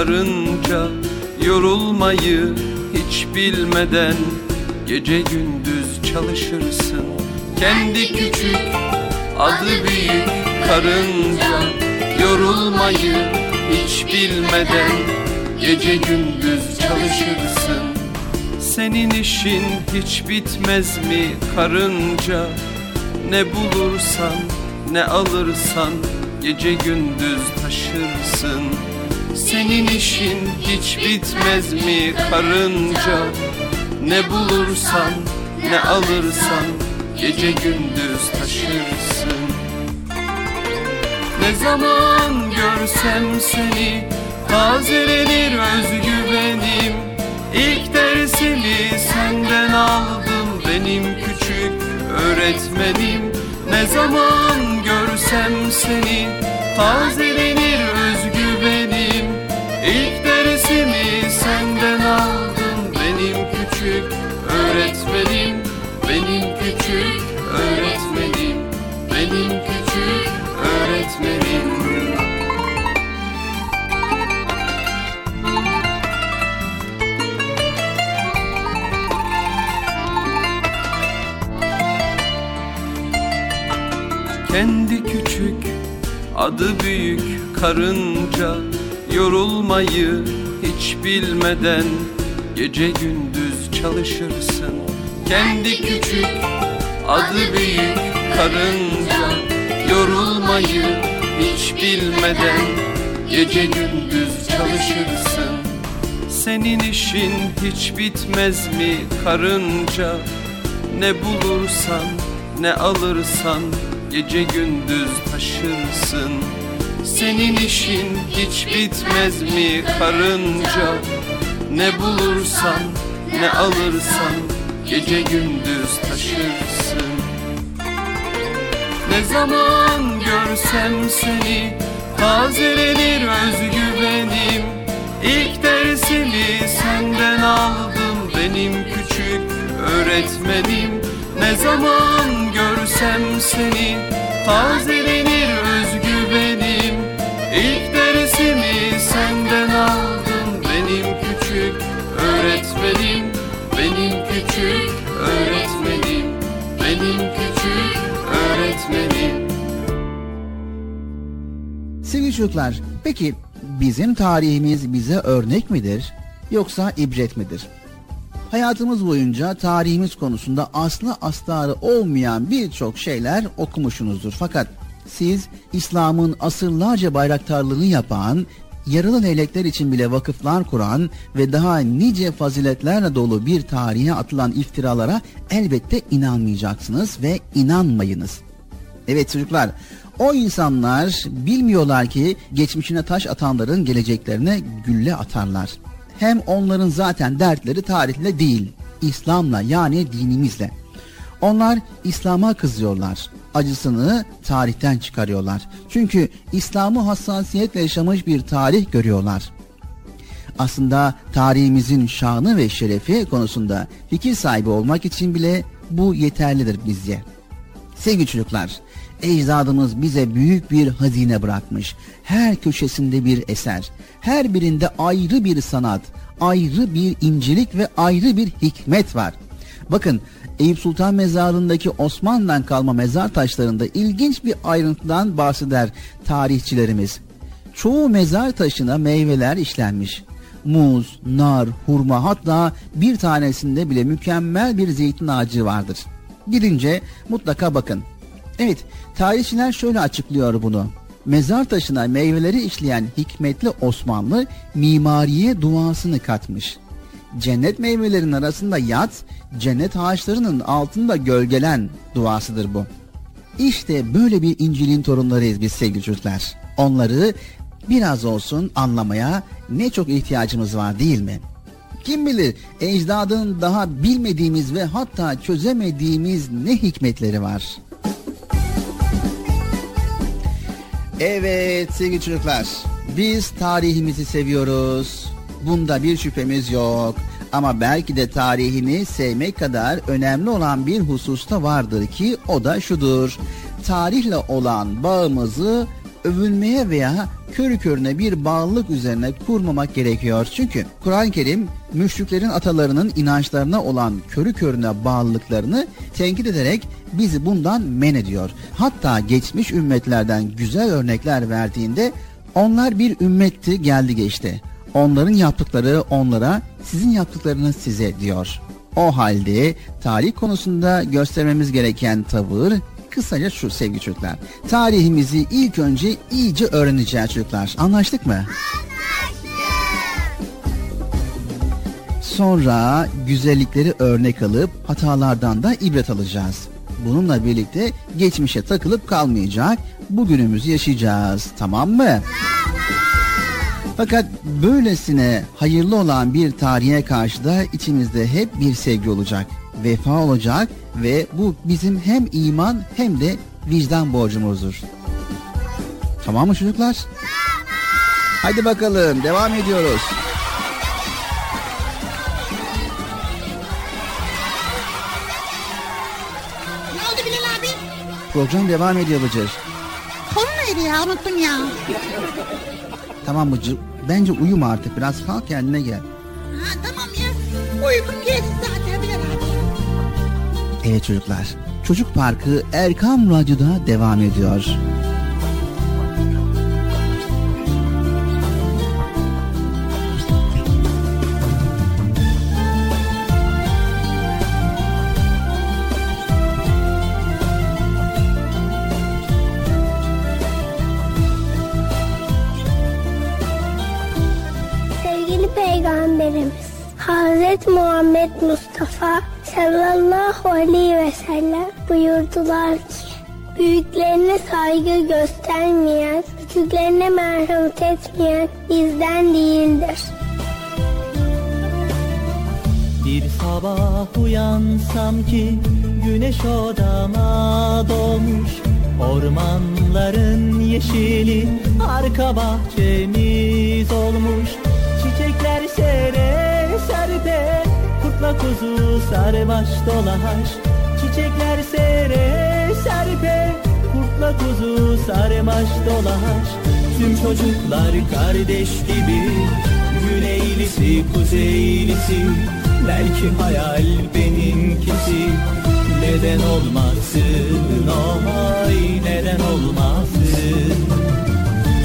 Karınca 0.03 0.87
Yorulmayı 1.45 2.55
hiç 2.93 3.27
bilmeden 3.35 4.15
Gece 4.87 5.21
gündüz 5.21 6.13
çalışırsın. 6.13 7.05
Kendi 7.59 8.07
küçük 8.07 8.57
adı 9.39 9.69
büyük 9.87 10.27
karınca. 10.67 11.61
Yorulmayı 12.23 13.15
hiç 13.71 14.05
bilmeden 14.13 14.91
Gece 15.61 15.95
gündüz 15.95 16.79
çalışırsın. 16.79 17.83
Senin 18.59 19.09
işin 19.09 19.63
hiç 19.93 20.23
bitmez 20.29 20.97
mi 20.97 21.27
karınca? 21.55 22.45
Ne 23.29 23.43
bulursan 23.45 24.35
ne 24.91 25.03
alırsan 25.03 25.91
Gece 26.41 26.73
gündüz 26.73 27.41
taşırsın 27.61 28.63
Senin 29.53 29.87
işin 29.87 30.49
hiç 30.61 30.97
bitmez 30.97 31.73
mi 31.73 32.13
karınca? 32.29 33.17
Ne 34.03 34.29
bulursan 34.29 35.13
ne 35.69 35.79
alırsan 35.79 36.65
Gece 37.21 37.51
gündüz 37.51 38.31
taşırsın. 38.39 39.39
Ne 41.41 41.55
zaman 41.63 42.51
görsem 42.51 43.41
seni 43.41 44.07
Tazelenir 44.47 45.51
özgüvenim. 45.51 46.93
İlk 47.53 47.93
dersimi 47.93 48.99
senden 49.13 49.73
aldım 49.73 50.61
Benim 50.67 51.03
küçük 51.03 51.71
öğretmenim. 52.11 53.21
Ne 53.69 53.85
zaman 53.85 54.83
görsem 54.83 55.71
seni 55.71 56.27
Tazelenir 56.77 57.92
Dersimi 60.63 61.31
senden 61.31 61.99
aldım. 61.99 62.93
Benim 62.95 63.37
küçük 63.51 64.03
öğretmenim 64.49 65.55
Benim 66.09 66.57
küçük 66.59 67.21
öğretmenim 67.53 68.57
Benim 69.11 69.49
küçük 69.49 70.29
öğretmenim. 70.63 71.73
Kendi 84.51 85.03
küçük 85.03 85.67
adı 86.35 86.79
büyük 86.79 87.21
karınca 87.61 88.55
Yorulmayı 89.15 90.42
hiç 90.77 90.97
bilmeden 91.03 91.83
Gece 92.55 92.87
gündüz 92.89 93.81
çalışırsın. 93.81 94.73
Kendi 95.27 95.81
küçük 95.81 96.27
adı 97.07 97.57
büyük 97.57 97.97
karınca. 98.37 99.53
Yorulmayı 99.89 100.83
hiç 101.39 101.75
bilmeden 101.75 102.61
Gece 103.29 103.65
gündüz 103.65 104.47
çalışırsın. 104.47 105.57
Senin 106.29 106.79
işin 106.79 107.33
hiç 107.63 107.97
bitmez 107.97 108.67
mi 108.67 108.97
karınca? 109.23 110.15
Ne 110.99 111.13
bulursan 111.13 112.05
ne 112.59 112.73
alırsan 112.73 113.61
Gece 114.11 114.43
gündüz 114.43 115.09
taşırsın 115.31 116.31
Senin 117.19 117.55
işin 117.55 118.19
hiç 118.29 118.67
bitmez 118.67 119.41
mi 119.41 119.83
karınca? 119.99 120.93
Ne 121.71 121.99
bulursan 121.99 122.81
ne 123.39 123.49
alırsan 123.49 124.33
Gece 124.89 125.21
gündüz 125.21 125.97
taşırsın. 126.01 127.13
Ne 129.09 129.23
zaman 129.33 130.19
görsem 130.19 131.09
seni 131.09 131.77
Tazelenir 132.17 133.21
özgüvenim. 133.21 134.63
İlk 135.23 135.63
dersimi 135.63 136.69
senden 136.81 137.41
aldım 137.41 138.31
Benim 138.37 138.73
küçük 138.73 139.41
öğretmenim. 139.79 141.01
Ne 141.39 141.55
zaman 141.55 142.53
görsem 142.53 143.21
seni 143.41 143.97
Tazelenir 144.45 145.49
özgüvenim 145.57 146.62
senden 149.53 149.75
aldım 149.75 150.61
Benim 150.63 151.05
küçük 151.21 151.75
öğretmenim 152.17 153.25
Benim 153.77 154.25
küçük 154.27 154.91
öğretmenim 155.19 156.25
Benim 156.79 157.17
küçük 157.17 157.97
öğretmenim 158.33 159.47
Sevgili 162.03 162.33
çocuklar, 162.33 162.81
peki 163.03 163.35
bizim 163.79 164.15
tarihimiz 164.15 164.93
bize 164.93 165.15
örnek 165.15 165.69
midir 165.69 166.13
yoksa 166.51 166.91
ibret 166.97 167.37
midir? 167.37 167.67
Hayatımız 168.51 169.07
boyunca 169.07 169.53
tarihimiz 169.53 170.15
konusunda 170.15 170.69
aslı 170.73 171.17
astarı 171.21 171.73
olmayan 171.81 172.49
birçok 172.49 172.97
şeyler 172.97 173.45
okumuşsunuzdur. 173.57 174.31
Fakat 174.31 174.67
siz 175.07 175.47
İslam'ın 175.73 176.35
asırlarca 176.39 177.13
bayraktarlığını 177.13 177.85
yapan, 177.85 178.45
yaralı 178.87 179.23
leylekler 179.23 179.65
için 179.65 179.91
bile 179.91 180.11
vakıflar 180.11 180.63
kuran 180.63 181.09
ve 181.35 181.53
daha 181.53 181.77
nice 181.79 182.31
faziletlerle 182.31 183.15
dolu 183.15 183.45
bir 183.45 183.61
tarihe 183.61 184.13
atılan 184.13 184.51
iftiralara 184.51 185.21
elbette 185.49 186.01
inanmayacaksınız 186.11 187.17
ve 187.21 187.39
inanmayınız. 187.55 188.39
Evet 189.07 189.29
çocuklar, 189.29 189.69
o 190.19 190.33
insanlar 190.33 191.23
bilmiyorlar 191.27 192.07
ki 192.07 192.35
geçmişine 192.53 193.03
taş 193.03 193.27
atanların 193.27 193.85
geleceklerine 193.85 194.61
gülle 194.85 195.15
atarlar. 195.15 195.69
Hem 196.19 196.39
onların 196.39 196.89
zaten 196.89 197.39
dertleri 197.39 197.81
tarihle 197.81 198.39
değil, 198.39 198.71
İslam'la 199.01 199.61
yani 199.61 200.11
dinimizle. 200.11 200.82
Onlar 201.43 201.79
İslam'a 202.03 202.53
kızıyorlar. 202.53 203.29
Acısını 203.53 204.25
tarihten 204.43 204.97
çıkarıyorlar. 204.97 205.61
Çünkü 205.89 206.29
İslam'ı 206.53 206.99
hassasiyetle 206.99 207.81
yaşamış 207.81 208.27
bir 208.27 208.41
tarih 208.41 208.91
görüyorlar. 208.91 209.49
Aslında 210.59 211.15
tarihimizin 211.33 212.07
şanı 212.07 212.57
ve 212.57 212.69
şerefi 212.69 213.25
konusunda 213.25 213.87
fikir 214.09 214.35
sahibi 214.35 214.69
olmak 214.69 215.05
için 215.05 215.35
bile 215.35 215.63
bu 215.91 216.15
yeterlidir 216.15 216.79
bizce. 216.87 217.23
Sevgili 217.95 218.27
çocuklar, 218.27 218.71
Ecdadımız 219.21 220.01
bize 220.01 220.35
büyük 220.35 220.71
bir 220.71 220.87
hazine 220.87 221.41
bırakmış. 221.41 221.95
Her 222.23 222.55
köşesinde 222.55 223.25
bir 223.25 223.43
eser. 223.47 223.89
Her 224.21 224.53
birinde 224.53 224.89
ayrı 224.97 225.43
bir 225.43 225.61
sanat, 225.61 226.01
ayrı 226.41 226.93
bir 226.93 227.15
incelik 227.21 227.75
ve 227.75 227.87
ayrı 227.97 228.37
bir 228.37 228.47
hikmet 228.47 229.15
var. 229.15 229.33
Bakın 229.89 230.21
Eyüp 230.59 230.79
Sultan 230.79 231.15
Mezarı'ndaki 231.15 231.89
Osmanlı'dan 231.89 232.63
kalma 232.63 232.93
mezar 232.93 233.33
taşlarında 233.33 233.85
ilginç 233.85 234.43
bir 234.43 234.55
ayrıntıdan 234.63 235.37
bahseder 235.37 235.89
tarihçilerimiz. 236.25 237.19
Çoğu 237.73 238.09
mezar 238.09 238.51
taşına 238.51 238.97
meyveler 238.97 239.57
işlenmiş. 239.57 240.23
Muz, 240.65 241.19
nar, 241.25 241.69
hurma 241.85 242.23
hatta 242.23 242.71
bir 242.95 243.17
tanesinde 243.17 243.89
bile 243.89 244.03
mükemmel 244.03 244.77
bir 244.77 244.89
zeytin 244.89 245.27
ağacı 245.27 245.65
vardır. 245.65 245.97
Gidince 246.51 247.01
mutlaka 247.29 247.73
bakın. 247.73 248.03
Evet, 248.59 248.77
tarihçiler 249.15 249.71
şöyle 249.71 249.99
açıklıyor 249.99 250.61
bunu. 250.61 250.85
Mezar 251.25 251.65
taşına 251.65 252.07
meyveleri 252.07 252.61
işleyen 252.61 253.05
hikmetli 253.17 253.69
Osmanlı 253.69 254.45
mimariye 254.75 255.61
duasını 255.61 256.19
katmış. 256.19 256.77
Cennet 257.37 257.79
meyvelerinin 257.79 258.31
arasında 258.31 258.77
yat, 258.77 259.11
cennet 259.59 259.95
ağaçlarının 259.95 260.59
altında 260.59 261.15
gölgelen 261.15 261.89
duasıdır 262.15 262.73
bu. 262.73 262.85
İşte 263.59 264.13
böyle 264.13 264.41
bir 264.41 264.55
İncil'in 264.59 265.01
torunlarıyız 265.01 265.61
biz 265.61 265.71
sevgili 265.71 266.03
çocuklar. 266.03 266.55
Onları 266.77 267.33
biraz 267.89 268.25
olsun 268.25 268.71
anlamaya 268.75 269.43
ne 269.69 269.89
çok 269.89 270.09
ihtiyacımız 270.09 270.77
var 270.77 270.99
değil 270.99 271.21
mi? 271.21 271.39
Kim 272.03 272.25
bilir 272.25 272.55
ecdadın 272.81 273.61
daha 273.61 274.03
bilmediğimiz 274.03 274.73
ve 274.73 274.83
hatta 274.83 275.41
çözemediğimiz 275.41 276.51
ne 276.51 276.71
hikmetleri 276.71 277.41
var. 277.41 277.77
Evet 281.19 281.93
sevgili 281.93 282.21
çocuklar 282.21 282.67
biz 283.17 283.49
tarihimizi 283.49 284.25
seviyoruz. 284.25 285.33
Bunda 285.65 286.03
bir 286.03 286.17
şüphemiz 286.17 286.71
yok. 286.71 287.15
Ama 287.53 287.79
belki 287.81 288.15
de 288.15 288.29
tarihini 288.29 289.05
sevmek 289.05 289.57
kadar 289.57 289.99
önemli 290.07 290.49
olan 290.49 290.87
bir 290.87 290.99
hususta 290.99 291.63
vardır 291.63 292.07
ki 292.07 292.37
o 292.47 292.63
da 292.63 292.79
şudur. 292.79 293.37
Tarihle 293.85 294.37
olan 294.37 295.03
bağımızı 295.03 295.87
övülmeye 296.23 296.89
veya 296.89 297.27
körü 297.51 297.77
körüne 297.77 298.17
bir 298.17 298.45
bağlılık 298.45 298.89
üzerine 298.89 299.31
kurmamak 299.47 299.95
gerekiyor. 299.95 300.47
Çünkü 300.55 300.85
Kur'an-ı 301.03 301.31
Kerim 301.31 301.67
müşriklerin 301.93 302.49
atalarının 302.49 303.11
inançlarına 303.15 303.83
olan 303.83 304.13
körü 304.29 304.53
körüne 304.53 305.05
bağlılıklarını 305.05 305.87
tenkit 306.13 306.47
ederek 306.47 306.87
bizi 307.13 307.45
bundan 307.45 307.81
men 307.81 308.15
ediyor. 308.15 308.49
Hatta 308.73 309.19
geçmiş 309.19 309.71
ümmetlerden 309.71 310.43
güzel 310.43 310.91
örnekler 310.91 311.49
verdiğinde 311.49 312.11
onlar 312.55 312.99
bir 312.99 313.15
ümmetti 313.21 313.81
geldi 313.81 314.15
geçti. 314.15 314.61
Onların 314.93 315.33
yaptıkları 315.33 316.01
onlara, 316.01 316.61
sizin 316.83 317.09
yaptıklarınız 317.09 317.75
size 317.75 318.19
diyor. 318.19 318.59
O 318.95 319.17
halde 319.17 319.75
tarih 320.03 320.31
konusunda 320.35 321.03
göstermemiz 321.03 321.71
gereken 321.71 322.23
tavır 322.23 322.73
kısaca 323.09 323.49
şu 323.49 323.69
sevgili 323.69 323.99
çocuklar. 323.99 324.35
Tarihimizi 324.69 325.45
ilk 325.51 325.79
önce 325.79 326.15
iyice 326.31 326.65
öğreneceğiz 326.65 327.27
çocuklar. 327.29 327.75
Anlaştık 327.77 328.25
mı? 328.25 328.45
Sonra 332.21 333.07
güzellikleri 333.27 333.93
örnek 333.99 334.41
alıp 334.41 334.69
hatalardan 334.89 335.63
da 335.63 335.73
ibret 335.73 336.09
alacağız. 336.09 336.67
Bununla 337.07 337.45
birlikte 337.45 337.91
geçmişe 338.17 338.61
takılıp 338.61 339.07
kalmayacak, 339.07 339.79
bugünümüzü 340.09 340.71
yaşayacağız. 340.71 341.51
Tamam 341.57 341.89
mı? 341.89 342.21
Fakat 343.97 344.25
böylesine 344.43 345.43
hayırlı 345.55 345.95
olan 345.95 346.33
bir 346.33 346.51
tarihe 346.51 347.05
karşı 347.05 347.43
da 347.43 347.63
içimizde 347.73 348.27
hep 348.27 348.59
bir 348.59 348.75
sevgi 348.75 349.09
olacak, 349.09 349.47
vefa 349.83 350.11
olacak 350.11 350.69
ve 350.95 351.27
bu 351.33 351.55
bizim 351.63 351.99
hem 351.99 352.25
iman 352.31 352.83
hem 352.97 353.21
de 353.21 353.35
vicdan 353.69 354.13
borcumuzdur. 354.13 354.81
Tamam 356.25 356.47
mı 356.47 356.55
çocuklar? 356.55 356.97
Hadi 358.41 358.65
bakalım 358.65 359.23
devam 359.23 359.53
ediyoruz. 359.53 360.01
Ne 366.95 367.01
oldu 367.01 367.21
Bilal 367.25 367.59
abi? 367.59 367.67
Program 368.33 368.69
devam 368.69 368.97
ediyor 368.97 369.21
Bıcır. 369.21 369.51
Konu 370.35 370.45
neydi 370.67 370.87
ya 370.87 371.03
unuttum 371.03 371.37
ya. 371.37 371.59
Tamam 373.25 373.51
Bıcır 373.51 373.77
bence 374.09 374.31
uyuma 374.31 374.67
artık 374.67 374.97
biraz 374.97 375.25
kalk 375.25 375.47
kendine 375.47 375.81
gel. 375.81 375.99
Ha 376.63 376.73
tamam 376.83 377.09
ya. 377.19 377.29
Uykum 377.87 378.15
geçti 378.25 378.43
zaten 378.61 378.99
abi. 378.99 379.07
Evet 380.85 381.03
çocuklar 381.03 381.47
Çocuk 381.83 382.13
Parkı 382.13 382.63
Erkam 382.73 383.29
Radyo'da 383.29 383.87
devam 383.87 384.21
ediyor. 384.21 384.65
Hazreti 407.53 407.69
Muhammed 407.69 408.41
Mustafa 408.41 409.21
sallallahu 409.43 410.49
aleyhi 410.49 410.95
ve 410.95 411.11
sellem 411.11 411.69
buyurdular 411.89 412.75
ki 412.75 413.13
Büyüklerine 413.59 414.39
saygı 414.51 415.07
göstermeyen, 415.07 416.23
küçüklerine 416.39 417.09
merhamet 417.09 417.81
etmeyen 417.81 418.49
bizden 418.69 419.33
değildir. 419.33 419.99
Bir 423.05 423.23
sabah 423.29 424.17
uyansam 424.23 425.23
ki 425.29 425.59
güneş 426.05 426.45
odama 426.45 427.85
doğmuş 427.89 428.51
Ormanların 429.01 430.59
yeşili 430.59 431.47
arka 431.89 432.35
bahçemiz 432.35 433.91
olmuş 433.91 434.49
Çiçekler 435.03 435.67
sere 435.67 436.52
serpe 436.87 437.63
kurtla 438.01 438.37
kuzu 438.37 438.99
sarmaş 439.09 439.69
dolaş. 439.87 440.49
Çiçekler 441.01 441.63
sere 441.71 442.69
serpe 442.83 443.51
kurtla 443.93 444.33
kuzu 444.37 444.97
sarmaş 444.97 445.69
dolaş. 445.85 446.47
Tüm 446.97 447.15
çocuklar 447.15 447.91
kardeş 448.13 448.69
gibi 448.69 449.23
Güneylisi 450.09 451.03
kuzeylisi. 451.13 452.25
Belki 452.87 453.41
hayal 453.41 453.85
benimkisi. 454.15 455.29
Neden 456.01 456.39
olmasın? 456.39 457.87
Oy 457.87 459.01
neden 459.03 459.39
olmasın? 459.39 460.73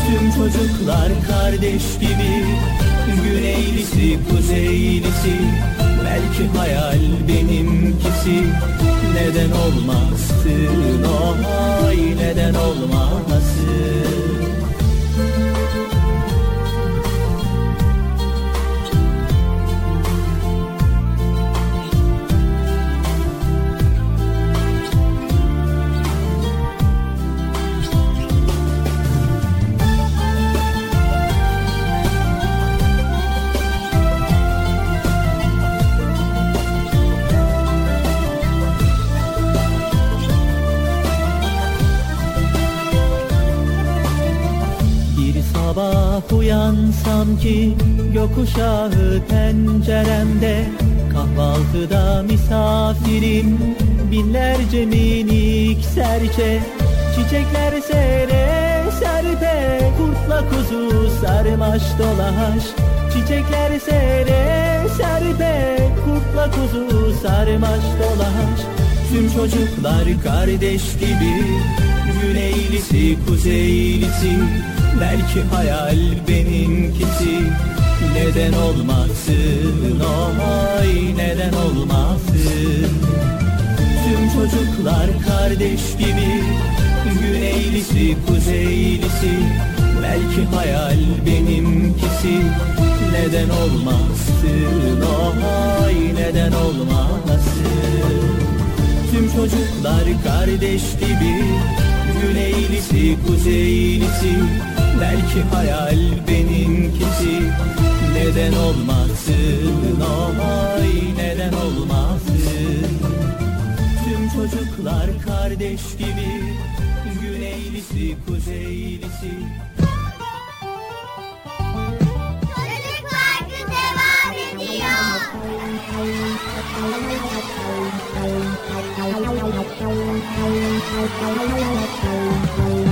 Tüm 0.07 0.31
çocuklar 0.31 1.09
kardeş 1.29 1.83
gibi 2.01 2.45
Güneylisi 3.59 4.19
kuzeylisi 4.31 5.35
Belki 6.05 6.59
hayal 6.59 7.01
benimkisi. 7.29 8.45
Neden 9.15 9.51
olmasın 9.51 11.05
oy 11.85 12.17
neden 12.17 12.55
olmasın 12.55 14.48
uyansam 47.39 47.43
ki 47.43 47.75
gökkuşağı 48.15 48.91
penceremde 49.29 50.65
Kahvaltıda 51.13 52.23
misafirim 52.23 53.59
binlerce 54.11 54.87
minik 54.87 55.85
serçe. 55.85 56.61
Çiçekler 57.15 57.81
sere 57.81 58.85
serpe 59.01 59.81
Kurtla 59.99 60.45
kuzu 60.51 61.11
sarmaş 61.21 61.83
dolaş. 61.99 62.65
Çiçekler 63.13 63.79
sere 63.79 64.87
serpe 64.97 65.79
Kurtla 66.05 66.51
kuzu 66.51 67.13
sarmaş 67.23 67.85
dolaş. 68.01 68.61
Tüm 69.13 69.33
çocuklar 69.33 70.05
kardeş 70.25 70.83
gibi 71.01 71.45
Güneylisi 72.23 73.19
kuzeylisi 73.27 74.39
Belki 75.01 75.43
hayal 75.55 75.99
benimkisi. 76.29 77.41
Neden 78.15 78.53
olmasın? 78.53 80.01
Oy 80.81 81.17
neden 81.17 81.53
olmasın? 81.53 82.91
Tüm 84.05 84.29
çocuklar 84.29 85.07
kardeş 85.29 85.81
gibi. 85.99 86.43
Güneylisi 87.21 88.17
kuzeylisi. 88.27 89.33
Belki 90.03 90.57
hayal 90.57 90.99
benimkisi. 91.27 92.35
Neden 93.13 93.49
olmasın? 93.49 95.03
Oy 95.85 95.95
neden 96.15 96.53
olmasın? 96.53 97.29
Tüm 99.11 99.27
çocuklar 99.27 100.05
kardeş 100.25 100.83
gibi. 101.01 101.45
Güneylisi 102.23 103.17
kuzeylisi 103.27 104.39
Belki 105.01 105.43
hayal 105.43 105.99
benimkisi. 106.29 107.53
Neden 108.15 108.53
olmasın? 108.53 110.03
Oy 110.81 111.17
neden 111.17 111.53
olmasın? 111.53 112.87
Tüm 114.05 114.29
çocuklar 114.29 115.07
kardeş 115.27 115.83
gibi. 115.99 116.55
Güneylisi 117.23 118.17
kuzeylisi. 118.27 119.33
Çocuk 122.41 123.11
Parkı 123.11 123.61
devam 123.71 124.35
ediyor. 124.55 125.19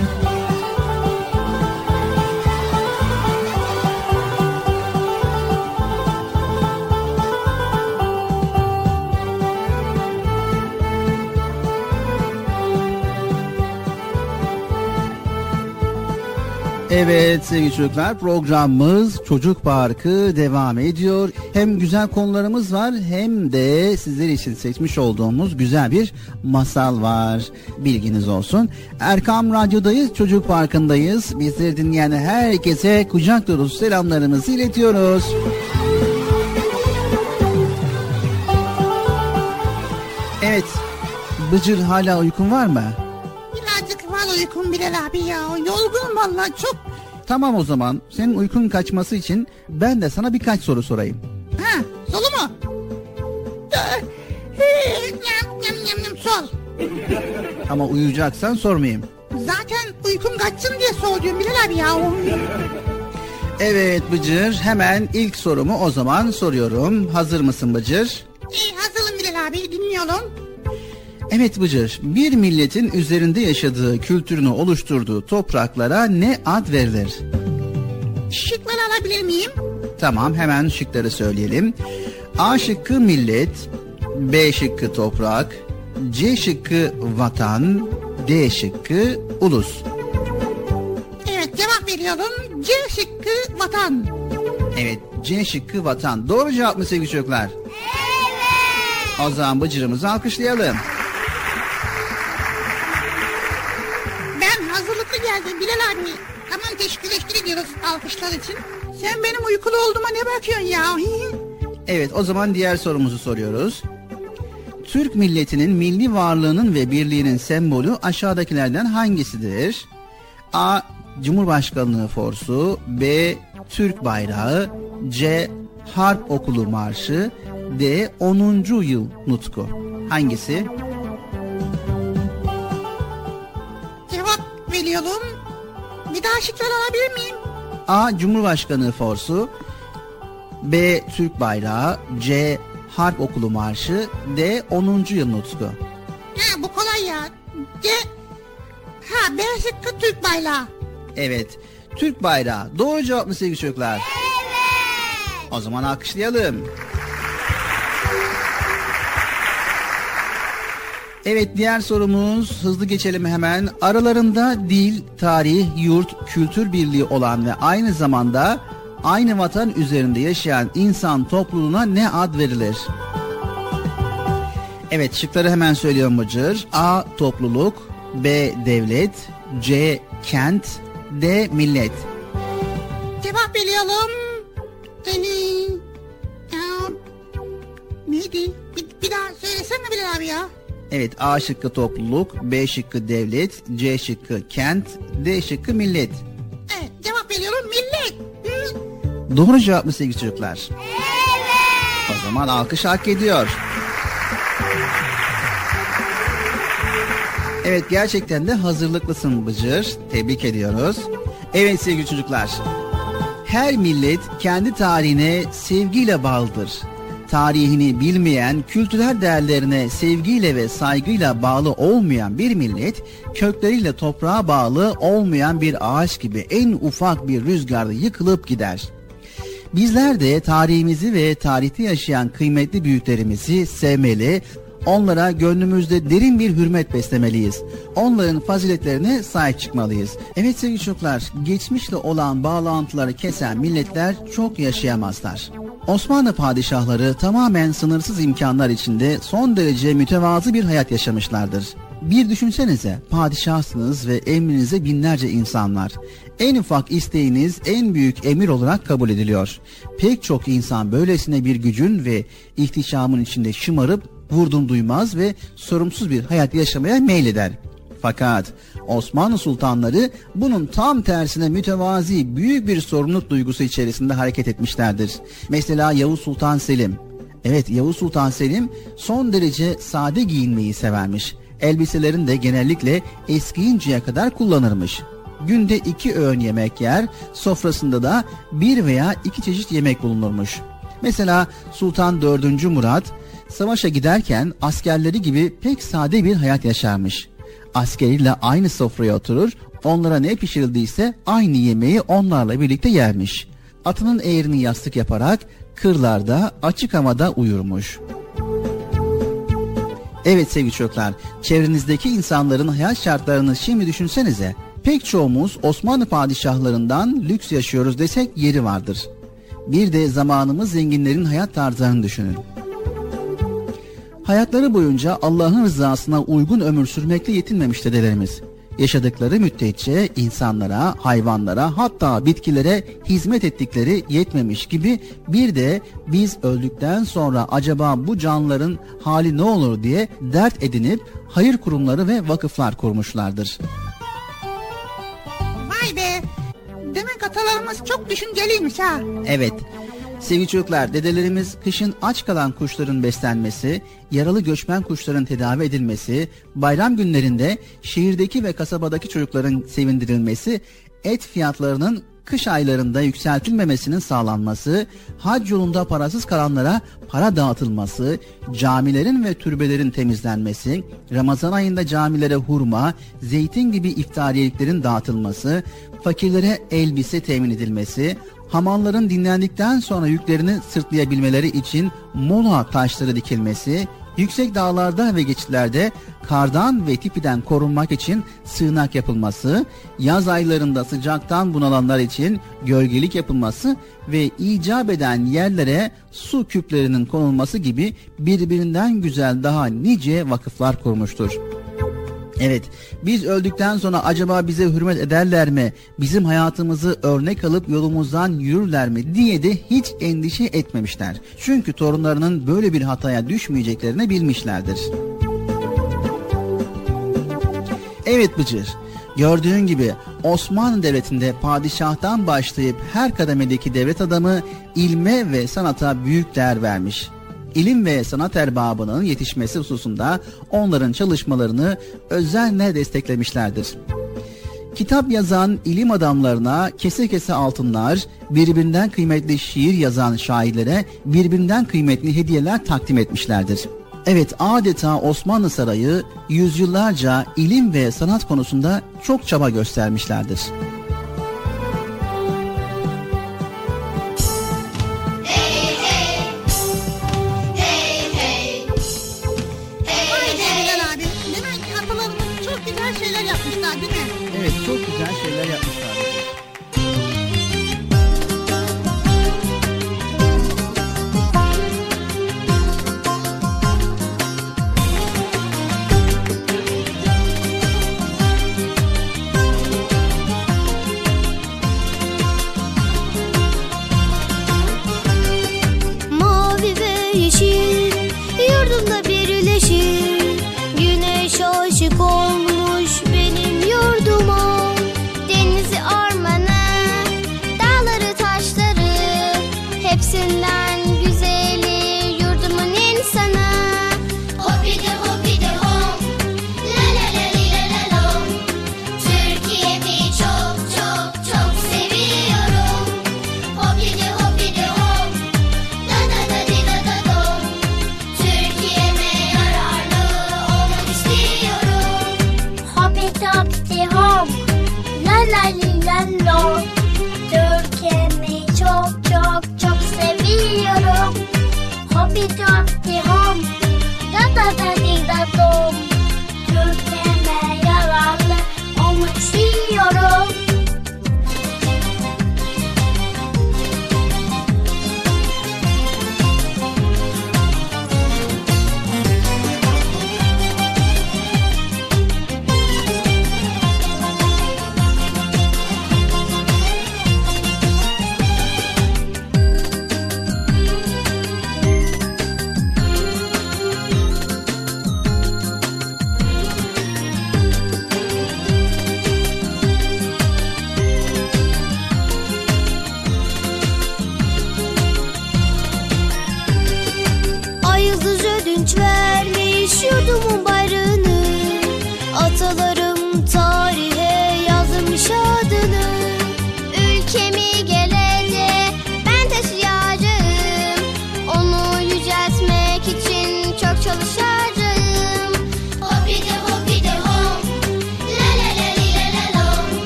Evet 16.99 17.45
sevgili 17.45 17.73
çocuklar 17.73 18.19
programımız 18.19 19.21
Çocuk 19.29 19.63
Parkı 19.63 20.37
devam 20.37 20.79
ediyor. 20.79 21.31
Hem 21.53 21.79
güzel 21.79 22.09
konularımız 22.09 22.75
var 22.75 22.95
hem 22.95 23.53
de 23.53 23.97
sizler 23.97 24.29
için 24.29 24.55
seçmiş 24.55 24.99
olduğumuz 24.99 25.57
güzel 25.57 25.91
bir 25.91 26.13
masal 26.43 27.03
var. 27.03 27.43
Bilginiz 27.79 28.29
olsun. 28.29 28.69
Erkam 29.01 29.53
Radyo'dayız, 29.53 30.15
Çocuk 30.15 30.49
Parkı'ndayız. 30.49 31.39
Bizleri 31.39 31.77
dinleyen 31.77 32.13
herkese 32.13 33.09
kucak 33.09 33.49
dolusu 33.49 33.79
selamlarımızı 33.79 34.53
iletiyoruz. 34.53 35.25
Evet, 40.43 40.65
Bıcır 41.53 41.79
hala 41.79 42.19
uykun 42.19 42.51
var 42.51 42.67
mı? 42.67 43.06
Uykum 44.37 44.73
Bilal 44.73 45.07
abi 45.07 45.19
ya. 45.19 45.39
Yorgunum 45.59 46.17
valla 46.17 46.49
çok. 46.63 46.77
Tamam 47.27 47.55
o 47.55 47.65
zaman 47.65 48.03
senin 48.11 48.35
uykun 48.39 48.69
kaçması 48.69 49.17
için 49.17 49.47
ben 49.69 50.03
de 50.03 50.11
sana 50.11 50.33
birkaç 50.33 50.61
soru 50.61 50.83
sorayım. 50.83 51.17
Ha 51.63 51.83
solu 52.13 52.23
mu? 52.23 52.53
Ee, 53.73 54.67
Yam 55.07 55.61
yam 55.63 55.77
yam 55.89 55.99
yam 56.05 56.17
sol. 56.17 56.47
Ama 57.71 57.85
uyuyacaksan 57.87 58.55
sormayayım. 58.55 59.03
Zaten 59.39 59.95
uykum 60.11 60.37
kaçsın 60.39 60.75
diye 60.79 60.93
soruyorum 60.93 61.41
Bilal 61.41 61.65
abi 61.67 61.77
ya. 61.77 61.97
Evet 63.61 64.03
Bıcır 64.13 64.53
hemen 64.55 65.09
ilk 65.15 65.37
sorumu 65.37 65.79
o 65.85 65.91
zaman 65.91 66.31
soruyorum. 66.31 67.09
Hazır 67.09 67.41
mısın 67.41 67.75
Bıcır? 67.75 68.25
İyi 68.53 68.75
hazırım 68.77 69.19
Bilal 69.19 69.47
abi 69.47 69.73
dinliyorum. 69.73 70.46
Evet 71.31 71.61
Bıcır 71.61 72.01
bir 72.03 72.33
milletin 72.33 72.91
üzerinde 72.93 73.41
yaşadığı 73.41 73.99
kültürünü 74.01 74.49
oluşturduğu 74.49 75.27
topraklara 75.27 76.05
ne 76.05 76.39
ad 76.47 76.73
verilir? 76.73 77.15
Şıkları 78.31 78.79
alabilir 78.91 79.23
miyim? 79.23 79.51
Tamam 80.01 80.35
hemen 80.35 80.69
şıkları 80.69 81.11
söyleyelim. 81.11 81.75
A 82.39 82.59
şıkkı 82.59 83.01
millet, 83.01 83.69
B 84.17 84.53
şıkkı 84.53 84.93
toprak, 84.93 85.57
C 86.11 86.37
şıkkı 86.37 86.95
vatan, 87.17 87.89
D 88.29 88.51
şıkkı 88.51 89.21
ulus. 89.41 89.83
Evet 91.33 91.57
cevap 91.57 91.89
veriyorum. 91.89 92.63
C 92.63 92.73
şıkkı 92.89 93.59
vatan. 93.59 94.07
Evet 94.79 94.99
C 95.25 95.45
şıkkı 95.45 95.85
vatan. 95.85 96.29
Doğru 96.29 96.53
cevap 96.53 96.79
mı 96.79 96.85
sevgili 96.85 97.09
çocuklar? 97.09 97.49
Evet. 97.51 99.27
O 99.27 99.31
zaman 99.31 99.61
Bıcır'ımızı 99.61 100.11
alkışlayalım. 100.11 100.77
Ediyoruz 107.57 107.75
alkışlar 107.95 108.29
için. 108.29 108.57
Sen 109.01 109.23
benim 109.23 109.45
uykulu 109.47 109.75
olduğuma 109.89 110.09
ne 110.09 110.37
bakıyorsun 110.37 110.67
ya? 110.67 110.97
Evet 111.87 112.11
o 112.15 112.23
zaman 112.23 112.55
diğer 112.55 112.77
sorumuzu 112.77 113.19
soruyoruz. 113.19 113.83
Türk 114.85 115.15
milletinin 115.15 115.71
milli 115.71 116.15
varlığının 116.15 116.75
ve 116.75 116.91
birliğinin 116.91 117.37
sembolü 117.37 117.97
aşağıdakilerden 118.03 118.85
hangisidir? 118.85 119.89
A. 120.53 120.81
Cumhurbaşkanlığı 121.23 122.09
forsu 122.09 122.79
B. 122.87 123.35
Türk 123.69 124.05
bayrağı 124.05 124.71
C. 125.09 125.51
Harp 125.95 126.31
okulu 126.31 126.69
marşı 126.69 127.31
D. 127.79 128.13
10. 128.21 128.83
yıl 128.83 129.07
nutku. 129.27 129.69
Hangisi? 130.09 130.67
Cevap 134.11 134.41
veriyorum. 134.73 135.23
Bir 136.15 136.23
daha 136.23 136.41
şıkları 136.41 136.71
alabilir 136.71 137.15
miyim? 137.15 137.36
A. 137.89 138.19
Cumhurbaşkanlığı 138.19 138.93
forsu 138.93 139.49
B. 140.63 141.01
Türk 141.17 141.41
bayrağı 141.41 141.99
C. 142.21 142.59
Harp 142.97 143.21
okulu 143.21 143.51
marşı 143.51 144.07
D. 144.37 144.63
10. 144.71 145.07
yıl 145.09 145.29
nutku. 145.29 145.65
Ha 146.39 146.63
bu 146.63 146.69
kolay 146.73 147.05
ya. 147.05 147.29
C. 147.83 147.89
Ha 149.15 149.39
B 149.39 149.43
şıkkı 149.63 149.99
Türk 149.99 150.23
bayrağı. 150.25 150.69
Evet. 151.17 151.59
Türk 151.97 152.23
bayrağı. 152.23 152.79
Doğru 152.79 153.03
cevap 153.03 153.27
mı 153.27 153.35
sevgili 153.35 153.57
çocuklar? 153.57 153.95
Evet. 153.95 154.03
O 155.51 155.61
zaman 155.61 155.83
alkışlayalım. 155.85 156.69
Evet 161.27 161.49
diğer 161.57 161.81
sorumuz 161.81 162.63
hızlı 162.63 162.85
geçelim 162.85 163.27
hemen. 163.27 163.69
Aralarında 163.81 164.57
dil, 164.69 165.03
tarih, 165.19 165.67
yurt, 165.77 166.27
kültür 166.27 166.73
birliği 166.73 167.05
olan 167.05 167.47
ve 167.47 167.55
aynı 167.55 167.93
zamanda 167.93 168.61
aynı 169.05 169.39
vatan 169.39 169.73
üzerinde 169.77 170.21
yaşayan 170.21 170.71
insan 170.75 171.29
topluluğuna 171.29 171.83
ne 171.83 172.11
ad 172.11 172.39
verilir? 172.39 172.77
Evet 174.91 175.15
şıkları 175.15 175.51
hemen 175.51 175.75
söylüyorum 175.75 176.19
Bıcır. 176.19 176.67
A. 176.73 177.05
Topluluk 177.17 177.89
B. 178.15 178.55
Devlet 178.67 179.29
C. 179.61 180.01
Kent 180.23 180.81
D. 181.11 181.49
Millet 181.53 181.93
Cevap 183.23 183.57
veriyorum. 183.57 184.11
Ee, 185.07 185.21
ya, 186.57 186.91
neydi? 188.09 188.53
Bir, 188.77 188.87
bir 189.03 189.11
daha 189.11 189.35
söylesene 189.41 189.91
Bilal 189.93 190.17
abi 190.17 190.27
ya. 190.27 190.49
Evet 190.93 191.13
A 191.19 191.41
şıkkı 191.41 191.69
topluluk, 191.71 192.43
B 192.43 192.67
şıkkı 192.67 193.09
devlet, 193.09 193.63
C 193.77 193.99
şıkkı 193.99 194.49
kent, 194.49 194.87
D 195.25 195.43
şıkkı 195.43 195.75
millet. 195.75 196.11
Evet 196.79 196.91
cevap 197.03 197.31
veriyorum 197.31 197.71
millet. 197.71 198.15
Hı. 198.45 199.37
Doğru 199.37 199.61
cevap 199.61 199.85
mı 199.85 199.93
sevgili 199.93 200.19
çocuklar? 200.19 200.69
Evet. 200.71 202.11
O 202.11 202.25
zaman 202.25 202.49
alkış 202.49 202.85
hak 202.85 203.09
ediyor. 203.09 203.49
Evet 207.65 207.85
gerçekten 207.91 208.47
de 208.47 208.53
hazırlıklısın 208.53 209.47
Bıcır. 209.47 209.87
Tebrik 210.13 210.45
ediyoruz. 210.45 210.97
Evet 211.55 211.83
sevgili 211.83 212.07
çocuklar. 212.07 212.51
Her 213.47 213.77
millet 213.77 214.21
kendi 214.41 214.75
tarihine 214.75 215.45
sevgiyle 215.53 216.23
bağlıdır. 216.23 216.71
Tarihini 217.27 218.01
bilmeyen, 218.01 218.65
kültürel 218.69 219.21
değerlerine 219.21 219.89
sevgiyle 219.89 220.55
ve 220.55 220.69
saygıyla 220.69 221.43
bağlı 221.43 221.73
olmayan 221.73 222.39
bir 222.39 222.55
millet, 222.55 223.03
kökleriyle 223.35 223.93
toprağa 223.93 224.49
bağlı 224.49 224.95
olmayan 225.01 225.61
bir 225.61 225.77
ağaç 225.81 226.21
gibi 226.21 226.47
en 226.51 226.73
ufak 226.73 227.29
bir 227.29 227.45
rüzgarda 227.45 227.93
yıkılıp 227.93 228.47
gider. 228.47 228.89
Bizler 229.75 230.21
de 230.21 230.41
tarihimizi 230.41 231.15
ve 231.15 231.35
tarihte 231.35 231.83
yaşayan 231.83 232.29
kıymetli 232.29 232.85
büyüklerimizi 232.85 233.67
sevmeli, 233.67 234.43
Onlara 234.87 235.31
gönlümüzde 235.31 236.11
derin 236.11 236.39
bir 236.39 236.57
hürmet 236.57 236.95
beslemeliyiz. 236.95 237.63
Onların 237.97 238.41
faziletlerine 238.41 239.23
sahip 239.23 239.61
çıkmalıyız. 239.61 240.17
Evet 240.37 240.59
sevgili 240.59 240.79
çocuklar, 240.79 241.33
geçmişle 241.43 241.97
olan 241.97 242.45
bağlantıları 242.45 243.13
kesen 243.13 243.59
milletler 243.59 244.15
çok 244.37 244.59
yaşayamazlar. 244.59 245.51
Osmanlı 245.87 246.33
padişahları 246.33 247.15
tamamen 247.15 247.73
sınırsız 247.73 248.25
imkanlar 248.25 248.71
içinde 248.71 249.19
son 249.23 249.57
derece 249.57 249.95
mütevazı 249.95 250.55
bir 250.55 250.65
hayat 250.65 250.91
yaşamışlardır. 250.91 251.67
Bir 252.03 252.31
düşünsenize 252.31 252.99
padişahsınız 253.11 254.09
ve 254.09 254.17
emrinize 254.17 254.85
binlerce 254.85 255.31
insanlar. 255.31 255.93
En 256.39 256.57
ufak 256.57 256.93
isteğiniz 256.93 257.59
en 257.67 257.95
büyük 257.95 258.27
emir 258.27 258.49
olarak 258.49 258.87
kabul 258.87 259.11
ediliyor. 259.11 259.59
Pek 259.99 260.23
çok 260.23 260.49
insan 260.49 260.93
böylesine 260.93 261.45
bir 261.45 261.57
gücün 261.57 262.05
ve 262.05 262.25
ihtişamın 262.57 263.21
içinde 263.21 263.53
şımarıp 263.53 264.03
vurdum 264.31 264.69
duymaz 264.69 265.17
ve 265.17 265.35
sorumsuz 265.57 266.11
bir 266.11 266.25
hayat 266.25 266.55
yaşamaya 266.55 267.01
meyleder. 267.01 267.53
Fakat 268.03 268.53
Osmanlı 268.87 269.39
sultanları 269.39 270.11
bunun 270.35 270.67
tam 270.67 271.03
tersine 271.03 271.49
mütevazi 271.49 272.37
büyük 272.37 272.69
bir 272.69 272.81
sorumluluk 272.81 273.31
duygusu 273.31 273.63
içerisinde 273.63 274.13
hareket 274.15 274.49
etmişlerdir. 274.49 275.13
Mesela 275.49 275.93
Yavuz 275.93 276.21
Sultan 276.21 276.59
Selim. 276.59 276.97
Evet 277.45 277.71
Yavuz 277.71 277.97
Sultan 277.97 278.31
Selim 278.31 278.69
son 278.97 279.33
derece 279.33 279.75
sade 279.81 280.23
giyinmeyi 280.23 280.75
severmiş. 280.75 281.35
Elbiselerini 281.61 282.27
de 282.27 282.37
genellikle 282.37 283.03
eskiyinceye 283.29 284.01
kadar 284.01 284.31
kullanırmış. 284.31 285.03
Günde 285.47 285.79
iki 285.79 286.19
öğün 286.19 286.41
yemek 286.41 286.81
yer, 286.81 287.07
sofrasında 287.33 288.03
da 288.03 288.25
bir 288.53 288.85
veya 288.85 289.15
iki 289.25 289.43
çeşit 289.43 289.73
yemek 289.73 290.03
bulunurmuş. 290.03 290.61
Mesela 291.03 291.47
Sultan 291.73 292.23
4. 292.23 292.65
Murat 292.65 293.05
savaşa 293.49 293.89
giderken 293.89 294.53
askerleri 294.63 295.23
gibi 295.23 295.55
pek 295.61 295.83
sade 295.83 296.25
bir 296.25 296.35
hayat 296.35 296.65
yaşarmış. 296.65 297.29
Askeriyle 297.77 298.33
aynı 298.33 298.69
sofraya 298.69 299.17
oturur, 299.17 299.53
onlara 299.85 300.19
ne 300.19 300.35
pişirildiyse 300.35 301.15
aynı 301.27 301.57
yemeği 301.57 302.01
onlarla 302.01 302.61
birlikte 302.61 302.89
yermiş. 302.89 303.49
Atının 303.85 304.21
eğrini 304.25 304.61
yastık 304.61 304.97
yaparak 304.97 305.41
kırlarda 305.75 306.53
açık 306.63 306.95
havada 306.95 307.31
uyurmuş. 307.31 308.01
Evet 310.25 310.53
sevgili 310.53 310.73
çocuklar, 310.73 311.15
çevrenizdeki 311.43 312.09
insanların 312.09 312.69
hayat 312.69 312.99
şartlarını 312.99 313.57
şimdi 313.57 313.87
düşünsenize. 313.87 314.55
Pek 314.83 315.05
çoğumuz 315.05 315.59
Osmanlı 315.63 316.07
padişahlarından 316.07 317.25
lüks 317.29 317.53
yaşıyoruz 317.53 317.99
desek 317.99 318.31
yeri 318.37 318.65
vardır. 318.65 319.07
Bir 319.67 319.93
de 319.93 320.09
zamanımız 320.09 320.71
zenginlerin 320.71 321.25
hayat 321.25 321.55
tarzlarını 321.55 322.03
düşünün. 322.03 322.37
Hayatları 324.27 324.75
boyunca 324.75 325.19
Allah'ın 325.23 325.65
rızasına 325.65 326.23
uygun 326.23 326.61
ömür 326.61 326.87
sürmekle 326.87 327.33
yetinmemiş 327.33 327.85
dedelerimiz. 327.85 328.41
Yaşadıkları 328.79 329.41
müddetçe 329.41 330.09
insanlara, 330.17 330.95
hayvanlara 330.99 331.79
hatta 331.79 332.27
bitkilere 332.27 332.85
hizmet 333.05 333.45
ettikleri 333.45 334.05
yetmemiş 334.09 334.67
gibi 334.67 335.01
bir 335.29 335.55
de 335.55 335.81
biz 336.07 336.37
öldükten 336.43 337.05
sonra 337.05 337.47
acaba 337.51 337.95
bu 338.07 338.19
canlıların 338.19 338.79
hali 339.03 339.37
ne 339.37 339.43
olur 339.43 339.83
diye 339.83 340.09
dert 340.21 340.63
edinip 340.63 341.01
hayır 341.29 341.59
kurumları 341.59 342.09
ve 342.09 342.29
vakıflar 342.29 342.77
kurmuşlardır. 342.77 343.59
Vay 345.69 345.97
be. 345.97 346.23
Demek 346.95 347.23
atalarımız 347.23 347.85
çok 347.85 348.11
düşünceliymiş 348.11 348.79
ha. 348.79 349.01
Evet, 349.27 349.53
Sevgili 350.27 350.47
çocuklar, 350.47 350.93
dedelerimiz 350.93 351.57
kışın 351.65 351.95
aç 352.03 352.25
kalan 352.27 352.53
kuşların 352.53 353.03
beslenmesi, 353.03 353.83
yaralı 354.11 354.41
göçmen 354.41 354.83
kuşların 354.83 355.25
tedavi 355.25 355.65
edilmesi, 355.65 356.29
bayram 356.55 356.97
günlerinde 356.97 357.59
şehirdeki 357.83 358.45
ve 358.45 358.53
kasabadaki 358.53 359.09
çocukların 359.09 359.65
sevindirilmesi, 359.69 360.61
et 361.05 361.23
fiyatlarının 361.23 362.03
kış 362.25 362.49
aylarında 362.49 363.01
yükseltilmemesinin 363.01 363.99
sağlanması, 363.99 364.87
hac 365.19 365.51
yolunda 365.51 365.85
parasız 365.85 366.25
kalanlara 366.25 366.81
para 367.09 367.37
dağıtılması, 367.37 368.19
camilerin 368.53 369.25
ve 369.25 369.35
türbelerin 369.35 369.91
temizlenmesi, 369.91 370.85
Ramazan 371.13 371.53
ayında 371.53 371.87
camilere 371.87 372.35
hurma, 372.35 372.95
zeytin 373.23 373.73
gibi 373.73 373.89
iftariyeliklerin 373.89 374.83
dağıtılması, 374.83 375.63
fakirlere 376.05 376.59
elbise 376.71 377.21
temin 377.21 377.51
edilmesi, 377.51 378.17
hamalların 378.49 379.11
dinlendikten 379.11 379.81
sonra 379.81 380.07
yüklerini 380.07 380.59
sırtlayabilmeleri 380.69 381.49
için 381.49 381.93
mola 382.15 382.67
taşları 382.71 383.17
dikilmesi, 383.17 383.89
yüksek 384.17 384.55
dağlarda 384.55 385.15
ve 385.15 385.23
geçitlerde 385.23 385.91
kardan 386.23 386.87
ve 386.87 386.97
tipiden 386.97 387.41
korunmak 387.41 387.93
için 387.93 388.25
sığınak 388.45 388.95
yapılması, 388.95 389.67
yaz 389.99 390.29
aylarında 390.29 390.85
sıcaktan 390.85 391.55
bunalanlar 391.55 391.99
için 391.99 392.41
gölgelik 392.65 393.15
yapılması 393.15 393.77
ve 394.09 394.31
icap 394.39 394.91
eden 394.91 395.25
yerlere 395.25 395.91
su 396.13 396.47
küplerinin 396.47 397.07
konulması 397.07 397.59
gibi 397.59 397.97
birbirinden 398.19 399.01
güzel 399.01 399.43
daha 399.43 399.67
nice 399.67 400.31
vakıflar 400.31 400.83
kurmuştur. 400.83 401.56
Evet, 402.41 402.63
biz 403.03 403.25
öldükten 403.25 403.79
sonra 403.79 404.05
acaba 404.05 404.47
bize 404.47 404.65
hürmet 404.65 404.99
ederler 404.99 405.51
mi, 405.51 405.73
bizim 406.01 406.25
hayatımızı 406.25 406.97
örnek 407.03 407.45
alıp 407.45 407.69
yolumuzdan 407.69 408.33
yürürler 408.33 408.89
mi 408.89 409.15
diye 409.15 409.43
de 409.43 409.59
hiç 409.71 409.87
endişe 410.01 410.45
etmemişler. 410.45 411.17
Çünkü 411.39 411.73
torunlarının 411.73 412.47
böyle 412.47 412.73
bir 412.73 412.83
hataya 412.83 413.29
düşmeyeceklerini 413.29 414.11
bilmişlerdir. 414.11 414.79
Evet 418.07 418.39
Bıcır, 418.39 418.69
gördüğün 419.17 419.67
gibi 419.67 419.95
Osmanlı 420.23 420.83
Devleti'nde 420.83 421.35
padişahtan 421.43 422.27
başlayıp 422.27 422.77
her 422.93 423.15
kademedeki 423.15 423.75
devlet 423.75 424.01
adamı 424.01 424.43
ilme 424.75 425.33
ve 425.33 425.47
sanata 425.47 426.05
büyük 426.05 426.35
değer 426.35 426.63
vermiş 426.63 427.11
ilim 427.57 427.87
ve 427.87 428.05
sanat 428.05 428.37
erbabının 428.37 429.03
yetişmesi 429.03 429.59
hususunda 429.59 430.21
onların 430.51 430.93
çalışmalarını 430.93 431.77
özenle 432.11 432.75
desteklemişlerdir. 432.75 433.75
Kitap 434.75 435.11
yazan 435.11 435.59
ilim 435.65 435.91
adamlarına 435.91 436.71
kese 436.79 437.09
kese 437.09 437.35
altınlar, 437.35 437.99
birbirinden 438.31 438.91
kıymetli 438.91 439.39
şiir 439.39 439.75
yazan 439.75 440.17
şairlere 440.17 440.85
birbirinden 441.05 441.65
kıymetli 441.65 442.17
hediyeler 442.17 442.65
takdim 442.65 442.99
etmişlerdir. 442.99 443.61
Evet 444.07 444.35
adeta 444.39 445.01
Osmanlı 445.01 445.51
Sarayı 445.51 446.03
yüzyıllarca 446.29 447.27
ilim 447.37 447.73
ve 447.73 447.91
sanat 447.91 448.29
konusunda 448.29 448.83
çok 449.03 449.27
çaba 449.27 449.51
göstermişlerdir. 449.51 450.41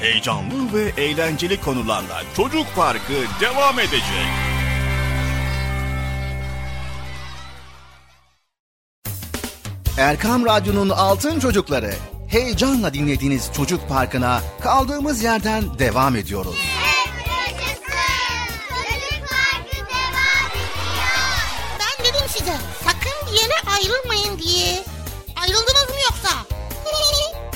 Heyecanlı 0.00 0.74
ve 0.74 1.02
eğlenceli 1.02 1.60
konularla 1.60 2.22
Çocuk 2.36 2.66
Parkı 2.76 3.12
devam 3.40 3.78
edecek. 3.78 4.28
Erkam 9.98 10.46
Radyo'nun 10.46 10.88
Altın 10.88 11.40
Çocukları 11.40 11.94
heyecanla 12.28 12.94
dinlediğiniz 12.94 13.50
Çocuk 13.56 13.88
Parkı'na 13.88 14.40
kaldığımız 14.60 15.22
yerden 15.22 15.78
devam 15.78 16.16
ediyoruz. 16.16 16.77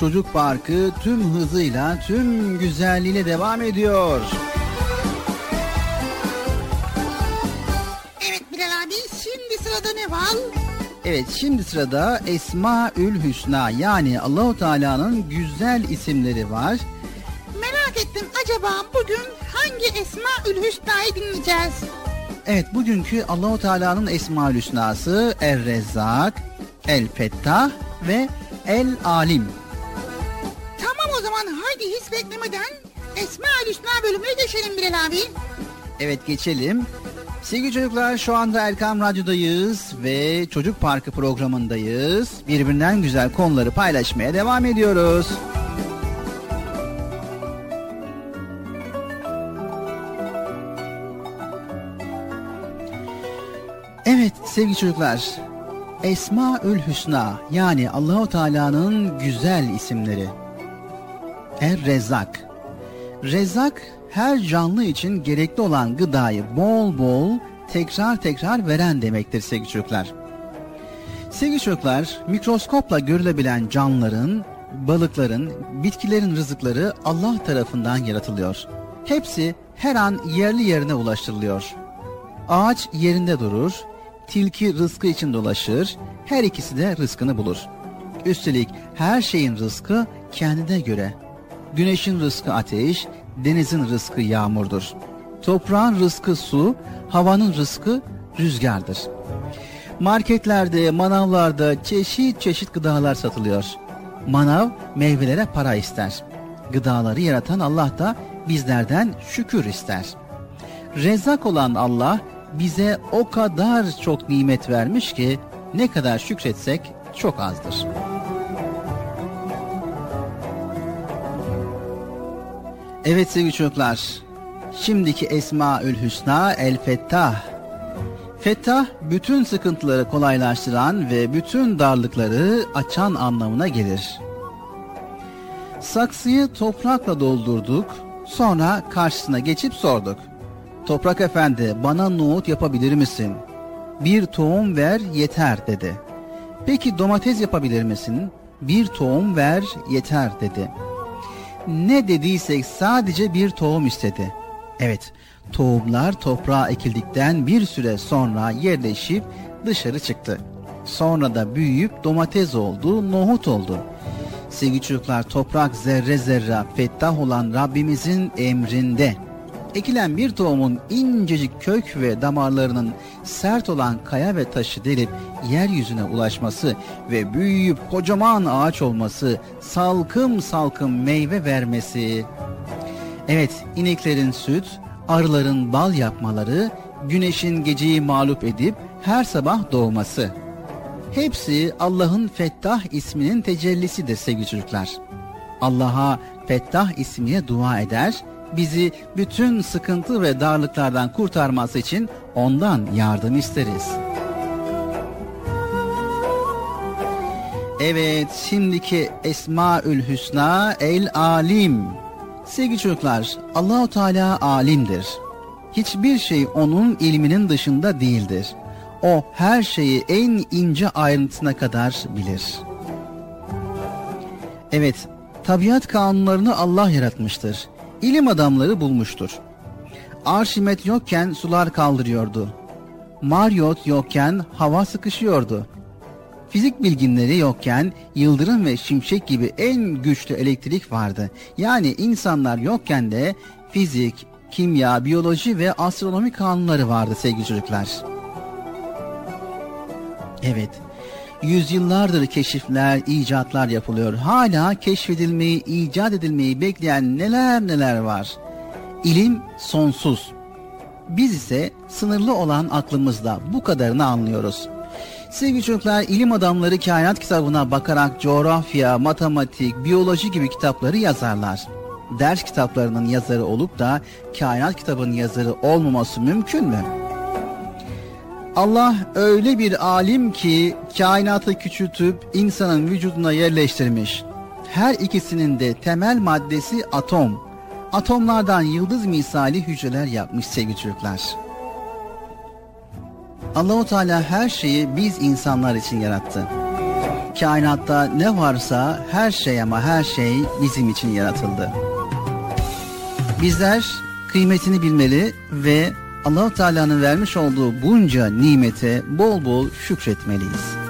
Çocuk 0.00 0.32
Parkı 0.32 0.90
tüm 1.02 1.34
hızıyla 1.34 2.00
tüm 2.06 2.58
güzelliğiyle 2.58 3.26
devam 3.26 3.62
ediyor. 3.62 4.20
Evet 8.28 8.42
Bilal 8.52 8.82
abi 8.84 8.94
şimdi 9.22 9.62
sırada 9.62 9.92
ne 9.92 10.10
var? 10.10 10.36
Evet 11.04 11.26
şimdi 11.40 11.64
sırada 11.64 12.20
Esmaül 12.26 13.22
Hüsna 13.24 13.70
yani 13.70 14.20
Allahu 14.20 14.58
Teala'nın 14.58 15.28
güzel 15.28 15.84
isimleri 15.88 16.50
var. 16.50 16.76
Merak 17.60 17.96
ettim 17.96 18.26
acaba 18.44 18.70
bugün 18.94 19.22
hangi 19.54 19.86
Esmaül 20.00 20.62
Hüsna'yı 20.66 21.14
dinleyeceğiz? 21.14 21.74
Evet 22.46 22.66
bugünkü 22.74 23.24
Allahu 23.28 23.58
Teala'nın 23.60 24.06
Esmaül 24.06 24.56
Hüsna'sı 24.56 25.34
Er 25.40 25.64
Rezzak, 25.64 26.34
El 26.88 27.08
Fettah 27.08 27.70
ve 28.08 28.28
El 28.66 28.96
Evet 36.06 36.26
geçelim. 36.26 36.86
Sevgili 37.42 37.72
çocuklar 37.72 38.16
şu 38.16 38.34
anda 38.36 38.68
Erkam 38.68 39.00
Radyo'dayız 39.00 39.92
ve 40.02 40.46
Çocuk 40.46 40.80
Parkı 40.80 41.10
programındayız. 41.10 42.30
Birbirinden 42.48 43.02
güzel 43.02 43.32
konuları 43.32 43.70
paylaşmaya 43.70 44.34
devam 44.34 44.64
ediyoruz. 44.64 45.28
Evet 54.04 54.32
sevgili 54.44 54.76
çocuklar. 54.76 55.30
Esmaül 56.02 56.78
Hüsna 56.86 57.40
yani 57.50 57.90
Allahu 57.90 58.26
Teala'nın 58.26 59.18
güzel 59.18 59.74
isimleri. 59.74 60.28
Er 61.60 61.84
Rezzak. 61.84 62.40
Rezzak 63.22 63.82
her 64.16 64.38
canlı 64.38 64.84
için 64.84 65.22
gerekli 65.22 65.60
olan 65.60 65.96
gıdayı 65.96 66.44
bol 66.56 66.98
bol 66.98 67.30
tekrar 67.72 68.16
tekrar 68.16 68.68
veren 68.68 69.02
demektir 69.02 69.40
sevgili 69.40 69.68
çocuklar. 69.68 70.12
Sevgili 71.30 71.60
çocuklar, 71.60 72.20
mikroskopla 72.28 72.98
görülebilen 72.98 73.68
canlıların, 73.68 74.44
balıkların, 74.72 75.52
bitkilerin 75.82 76.36
rızıkları 76.36 76.92
Allah 77.04 77.44
tarafından 77.44 77.96
yaratılıyor. 77.96 78.64
Hepsi 79.04 79.54
her 79.74 79.96
an 79.96 80.20
yerli 80.36 80.62
yerine 80.62 80.94
ulaştırılıyor. 80.94 81.74
Ağaç 82.48 82.88
yerinde 82.92 83.38
durur, 83.38 83.72
tilki 84.26 84.74
rızkı 84.74 85.06
için 85.06 85.32
dolaşır, 85.32 85.96
her 86.26 86.44
ikisi 86.44 86.76
de 86.76 86.96
rızkını 86.96 87.38
bulur. 87.38 87.58
Üstelik 88.26 88.68
her 88.94 89.22
şeyin 89.22 89.56
rızkı 89.56 90.06
kendine 90.32 90.80
göre. 90.80 91.14
Güneşin 91.74 92.20
rızkı 92.20 92.52
ateş, 92.52 93.06
denizin 93.36 93.88
rızkı 93.88 94.20
yağmurdur. 94.20 94.92
Toprağın 95.42 96.00
rızkı 96.00 96.36
su, 96.36 96.74
havanın 97.08 97.54
rızkı 97.54 98.02
rüzgardır. 98.38 98.98
Marketlerde, 100.00 100.90
manavlarda 100.90 101.82
çeşit 101.82 102.40
çeşit 102.40 102.74
gıdalar 102.74 103.14
satılıyor. 103.14 103.64
Manav 104.28 104.68
meyvelere 104.96 105.46
para 105.54 105.74
ister. 105.74 106.24
Gıdaları 106.72 107.20
yaratan 107.20 107.60
Allah 107.60 107.90
da 107.98 108.16
bizlerden 108.48 109.14
şükür 109.28 109.64
ister. 109.64 110.06
Rezzak 110.96 111.46
olan 111.46 111.74
Allah 111.74 112.20
bize 112.52 112.98
o 113.12 113.30
kadar 113.30 113.86
çok 114.00 114.28
nimet 114.28 114.70
vermiş 114.70 115.12
ki 115.12 115.38
ne 115.74 115.88
kadar 115.88 116.18
şükretsek 116.18 116.80
çok 117.16 117.40
azdır. 117.40 117.86
Evet 123.08 123.30
sevgili 123.30 123.52
çocuklar, 123.52 124.00
şimdiki 124.80 125.26
Esmaül 125.26 126.02
Hüsna 126.02 126.52
El 126.52 126.78
Fettah. 126.78 127.42
Fettah 128.40 128.86
bütün 129.10 129.44
sıkıntıları 129.44 130.08
kolaylaştıran 130.10 131.10
ve 131.10 131.32
bütün 131.32 131.78
darlıkları 131.78 132.64
açan 132.74 133.14
anlamına 133.14 133.68
gelir. 133.68 134.20
Saksıyı 135.80 136.48
toprakla 136.48 137.20
doldurduk, 137.20 137.96
sonra 138.26 138.82
karşısına 138.90 139.38
geçip 139.38 139.74
sorduk. 139.74 140.18
Toprak 140.86 141.20
efendi 141.20 141.76
bana 141.82 142.08
nohut 142.08 142.48
yapabilir 142.48 142.94
misin? 142.94 143.34
Bir 144.00 144.26
tohum 144.26 144.76
ver 144.76 145.00
yeter 145.14 145.66
dedi. 145.66 145.96
Peki 146.66 146.98
domates 146.98 147.40
yapabilir 147.40 147.82
misin? 147.82 148.30
Bir 148.60 148.86
tohum 148.86 149.36
ver 149.36 149.64
yeter 149.90 150.30
dedi. 150.40 150.70
Ne 151.68 152.08
dediysek 152.08 152.66
sadece 152.66 153.34
bir 153.34 153.50
tohum 153.50 153.86
istedi. 153.86 154.32
Evet, 154.80 155.12
tohumlar 155.52 156.12
toprağa 156.12 156.68
ekildikten 156.68 157.46
bir 157.46 157.66
süre 157.66 157.98
sonra 157.98 158.50
yerleşip 158.50 159.24
dışarı 159.66 160.00
çıktı. 160.00 160.38
Sonra 160.84 161.34
da 161.34 161.54
büyüyüp 161.54 162.04
domates 162.04 162.54
oldu, 162.54 163.12
nohut 163.12 163.48
oldu. 163.48 163.78
Sevgili 164.50 164.80
çocuklar 164.80 165.22
toprak 165.22 165.76
zerre 165.76 166.18
zerre 166.18 166.58
fettah 166.76 167.20
olan 167.20 167.54
Rabbimizin 167.54 168.32
emrinde. 168.36 169.25
Ekilen 169.76 170.16
bir 170.16 170.30
tohumun 170.30 170.78
incecik 170.90 171.62
kök 171.62 171.96
ve 171.96 172.22
damarlarının 172.22 172.92
sert 173.24 173.68
olan 173.68 173.96
kaya 174.04 174.36
ve 174.36 174.50
taşı 174.50 174.84
delip 174.84 175.08
yeryüzüne 175.50 176.04
ulaşması 176.04 176.76
ve 177.10 177.34
büyüyüp 177.34 177.78
kocaman 177.90 178.44
ağaç 178.44 178.82
olması, 178.82 179.40
salkım 179.60 180.40
salkım 180.40 181.02
meyve 181.02 181.44
vermesi. 181.44 182.24
Evet, 183.28 183.64
ineklerin 183.76 184.30
süt, 184.30 184.64
arıların 185.08 185.72
bal 185.72 185.94
yapmaları, 185.94 186.70
güneşin 187.08 187.64
geceyi 187.64 188.00
mağlup 188.00 188.44
edip 188.44 188.74
her 189.02 189.24
sabah 189.24 189.72
doğması. 189.72 190.30
Hepsi 191.12 191.72
Allah'ın 191.80 192.28
Fettah 192.28 192.92
isminin 192.92 193.42
tecellisidir 193.42 194.16
sevgili 194.16 194.46
çocuklar. 194.46 194.88
Allah'a 195.60 196.18
Fettah 196.46 196.98
ismiyle 196.98 197.48
dua 197.48 197.80
eder, 197.80 198.14
bizi 198.56 198.92
bütün 199.16 199.60
sıkıntı 199.60 200.22
ve 200.22 200.40
darlıklardan 200.40 201.12
kurtarması 201.12 201.78
için 201.78 202.08
ondan 202.34 202.86
yardım 202.94 203.38
isteriz. 203.38 203.88
Evet, 207.80 208.28
şimdiki 208.50 209.10
Esmaül 209.24 210.08
Hüsna 210.08 210.76
El 210.80 211.08
Alim. 211.14 211.84
Sevgili 212.44 212.78
çocuklar, 212.78 213.36
Allahu 213.54 213.88
Teala 213.88 214.40
alimdir. 214.40 215.06
Hiçbir 215.72 216.18
şey 216.18 216.46
onun 216.54 216.96
ilminin 217.00 217.48
dışında 217.48 218.00
değildir. 218.00 218.54
O 219.02 219.24
her 219.32 219.62
şeyi 219.62 220.04
en 220.08 220.44
ince 220.50 220.88
ayrıntısına 220.88 221.56
kadar 221.56 222.04
bilir. 222.16 222.54
Evet, 224.72 224.96
tabiat 225.44 225.86
kanunlarını 225.86 226.56
Allah 226.56 226.90
yaratmıştır. 226.90 227.68
İlim 228.02 228.28
adamları 228.28 228.80
bulmuştur. 228.80 229.38
Arşimet 230.24 230.86
yokken 230.86 231.32
sular 231.32 231.72
kaldırıyordu. 231.72 232.48
Mariot 233.22 233.86
yokken 233.86 234.44
hava 234.52 234.84
sıkışıyordu. 234.84 235.66
Fizik 236.50 236.82
bilginleri 236.82 237.38
yokken 237.38 237.92
yıldırım 238.14 238.64
ve 238.64 238.76
şimşek 238.76 239.26
gibi 239.26 239.52
en 239.58 239.80
güçlü 240.02 240.34
elektrik 240.34 240.92
vardı. 240.92 241.30
Yani 241.58 241.94
insanlar 241.98 242.58
yokken 242.58 243.10
de 243.12 243.34
fizik, 243.70 244.26
kimya, 244.50 245.04
biyoloji 245.04 245.58
ve 245.58 245.72
astronomi 245.72 246.32
kanunları 246.32 246.88
vardı 246.88 247.14
sevgili 247.18 247.44
çocuklar. 247.44 247.88
Evet, 250.42 250.70
yüzyıllardır 251.46 252.26
keşifler, 252.26 253.00
icatlar 253.06 253.68
yapılıyor. 253.68 254.14
Hala 254.14 254.74
keşfedilmeyi, 254.74 255.64
icat 255.64 256.12
edilmeyi 256.12 256.60
bekleyen 256.60 257.18
neler 257.18 257.60
neler 257.60 257.98
var. 257.98 258.36
İlim 259.04 259.38
sonsuz. 259.58 260.32
Biz 261.08 261.34
ise 261.34 261.70
sınırlı 261.88 262.34
olan 262.34 262.68
aklımızla 262.72 263.40
bu 263.52 263.64
kadarını 263.64 264.06
anlıyoruz. 264.06 264.68
Sevgili 265.30 265.62
çocuklar, 265.62 266.02
ilim 266.02 266.32
adamları 266.32 266.78
kainat 266.80 267.18
kitabına 267.18 267.70
bakarak 267.70 268.20
coğrafya, 268.20 268.98
matematik, 268.98 269.84
biyoloji 269.84 270.30
gibi 270.30 270.48
kitapları 270.48 270.96
yazarlar. 270.96 271.68
Ders 272.18 272.42
kitaplarının 272.42 273.06
yazarı 273.06 273.44
olup 273.44 273.78
da 273.78 274.00
kainat 274.38 274.76
kitabının 274.76 275.12
yazarı 275.12 275.52
olmaması 275.52 276.20
mümkün 276.20 276.64
mü? 276.64 277.05
Allah 278.56 278.94
öyle 279.14 279.58
bir 279.58 279.86
alim 279.86 280.32
ki 280.32 280.76
kainatı 280.98 281.54
küçültüp 281.54 282.26
insanın 282.34 282.86
vücuduna 282.86 283.32
yerleştirmiş. 283.32 284.24
Her 284.72 284.94
ikisinin 284.94 285.60
de 285.60 285.74
temel 285.74 286.18
maddesi 286.18 286.84
atom. 286.92 287.40
Atomlardan 287.92 288.60
yıldız 288.60 289.06
misali 289.06 289.66
hücreler 289.66 290.06
yapmış 290.06 290.46
sevgili 290.46 290.76
çocuklar. 290.76 291.20
Allahu 293.54 293.86
Teala 293.86 294.22
her 294.22 294.48
şeyi 294.48 294.96
biz 294.96 295.18
insanlar 295.22 295.74
için 295.74 296.00
yarattı. 296.00 296.46
Kainatta 297.40 298.04
ne 298.04 298.36
varsa 298.36 299.06
her 299.10 299.30
şey 299.30 299.62
ama 299.62 299.82
her 299.82 300.04
şey 300.04 300.36
bizim 300.62 300.88
için 300.88 301.08
yaratıldı. 301.08 301.72
Bizler 303.42 303.84
kıymetini 304.32 304.82
bilmeli 304.82 305.34
ve 305.52 305.92
Allahu 306.26 306.54
Teala'nın 306.54 307.02
vermiş 307.02 307.36
olduğu 307.36 307.82
bunca 307.82 308.26
nimete 308.26 309.02
bol 309.08 309.44
bol 309.44 309.70
şükretmeliyiz. 309.70 310.85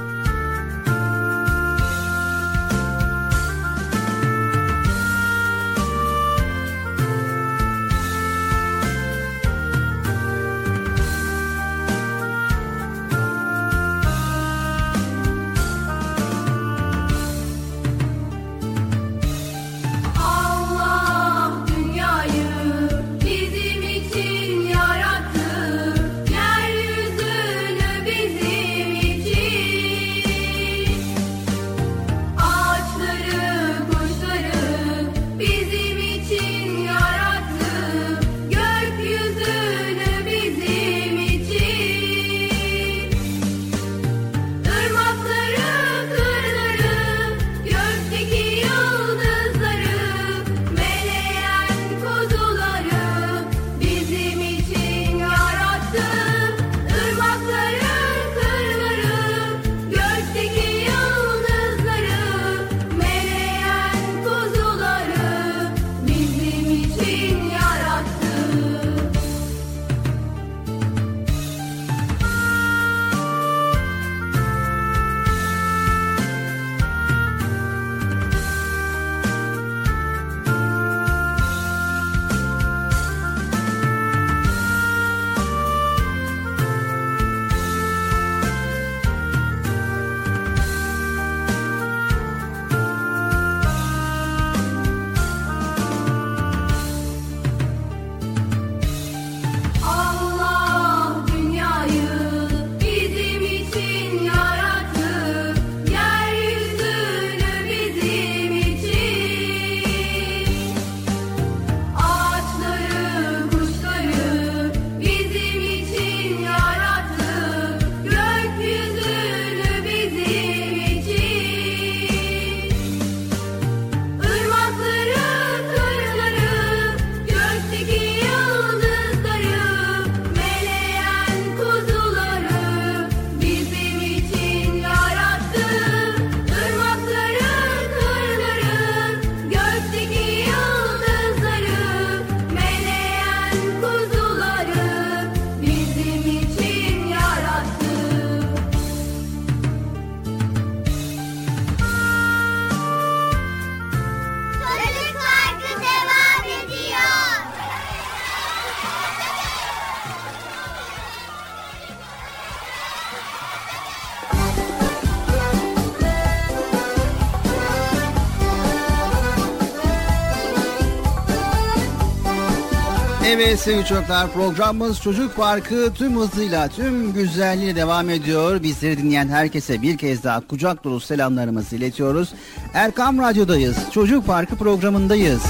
Evet 173.56 173.64
sevgili 173.64 173.86
çocuklar 173.86 174.32
programımız 174.32 175.00
Çocuk 175.00 175.36
Parkı 175.36 175.92
tüm 175.94 176.16
hızıyla 176.16 176.68
tüm 176.68 177.12
güzelliğiyle 177.12 177.76
devam 177.76 178.10
ediyor. 178.10 178.62
Bizleri 178.62 178.98
dinleyen 178.98 179.28
herkese 179.28 179.82
bir 179.82 179.98
kez 179.98 180.24
daha 180.24 180.46
kucak 180.46 180.84
dolu 180.84 181.00
selamlarımızı 181.00 181.76
iletiyoruz. 181.76 182.34
Erkam 182.74 183.18
Radyo'dayız. 183.18 183.76
Çocuk 183.90 184.26
Parkı 184.26 184.56
programındayız. 184.56 185.42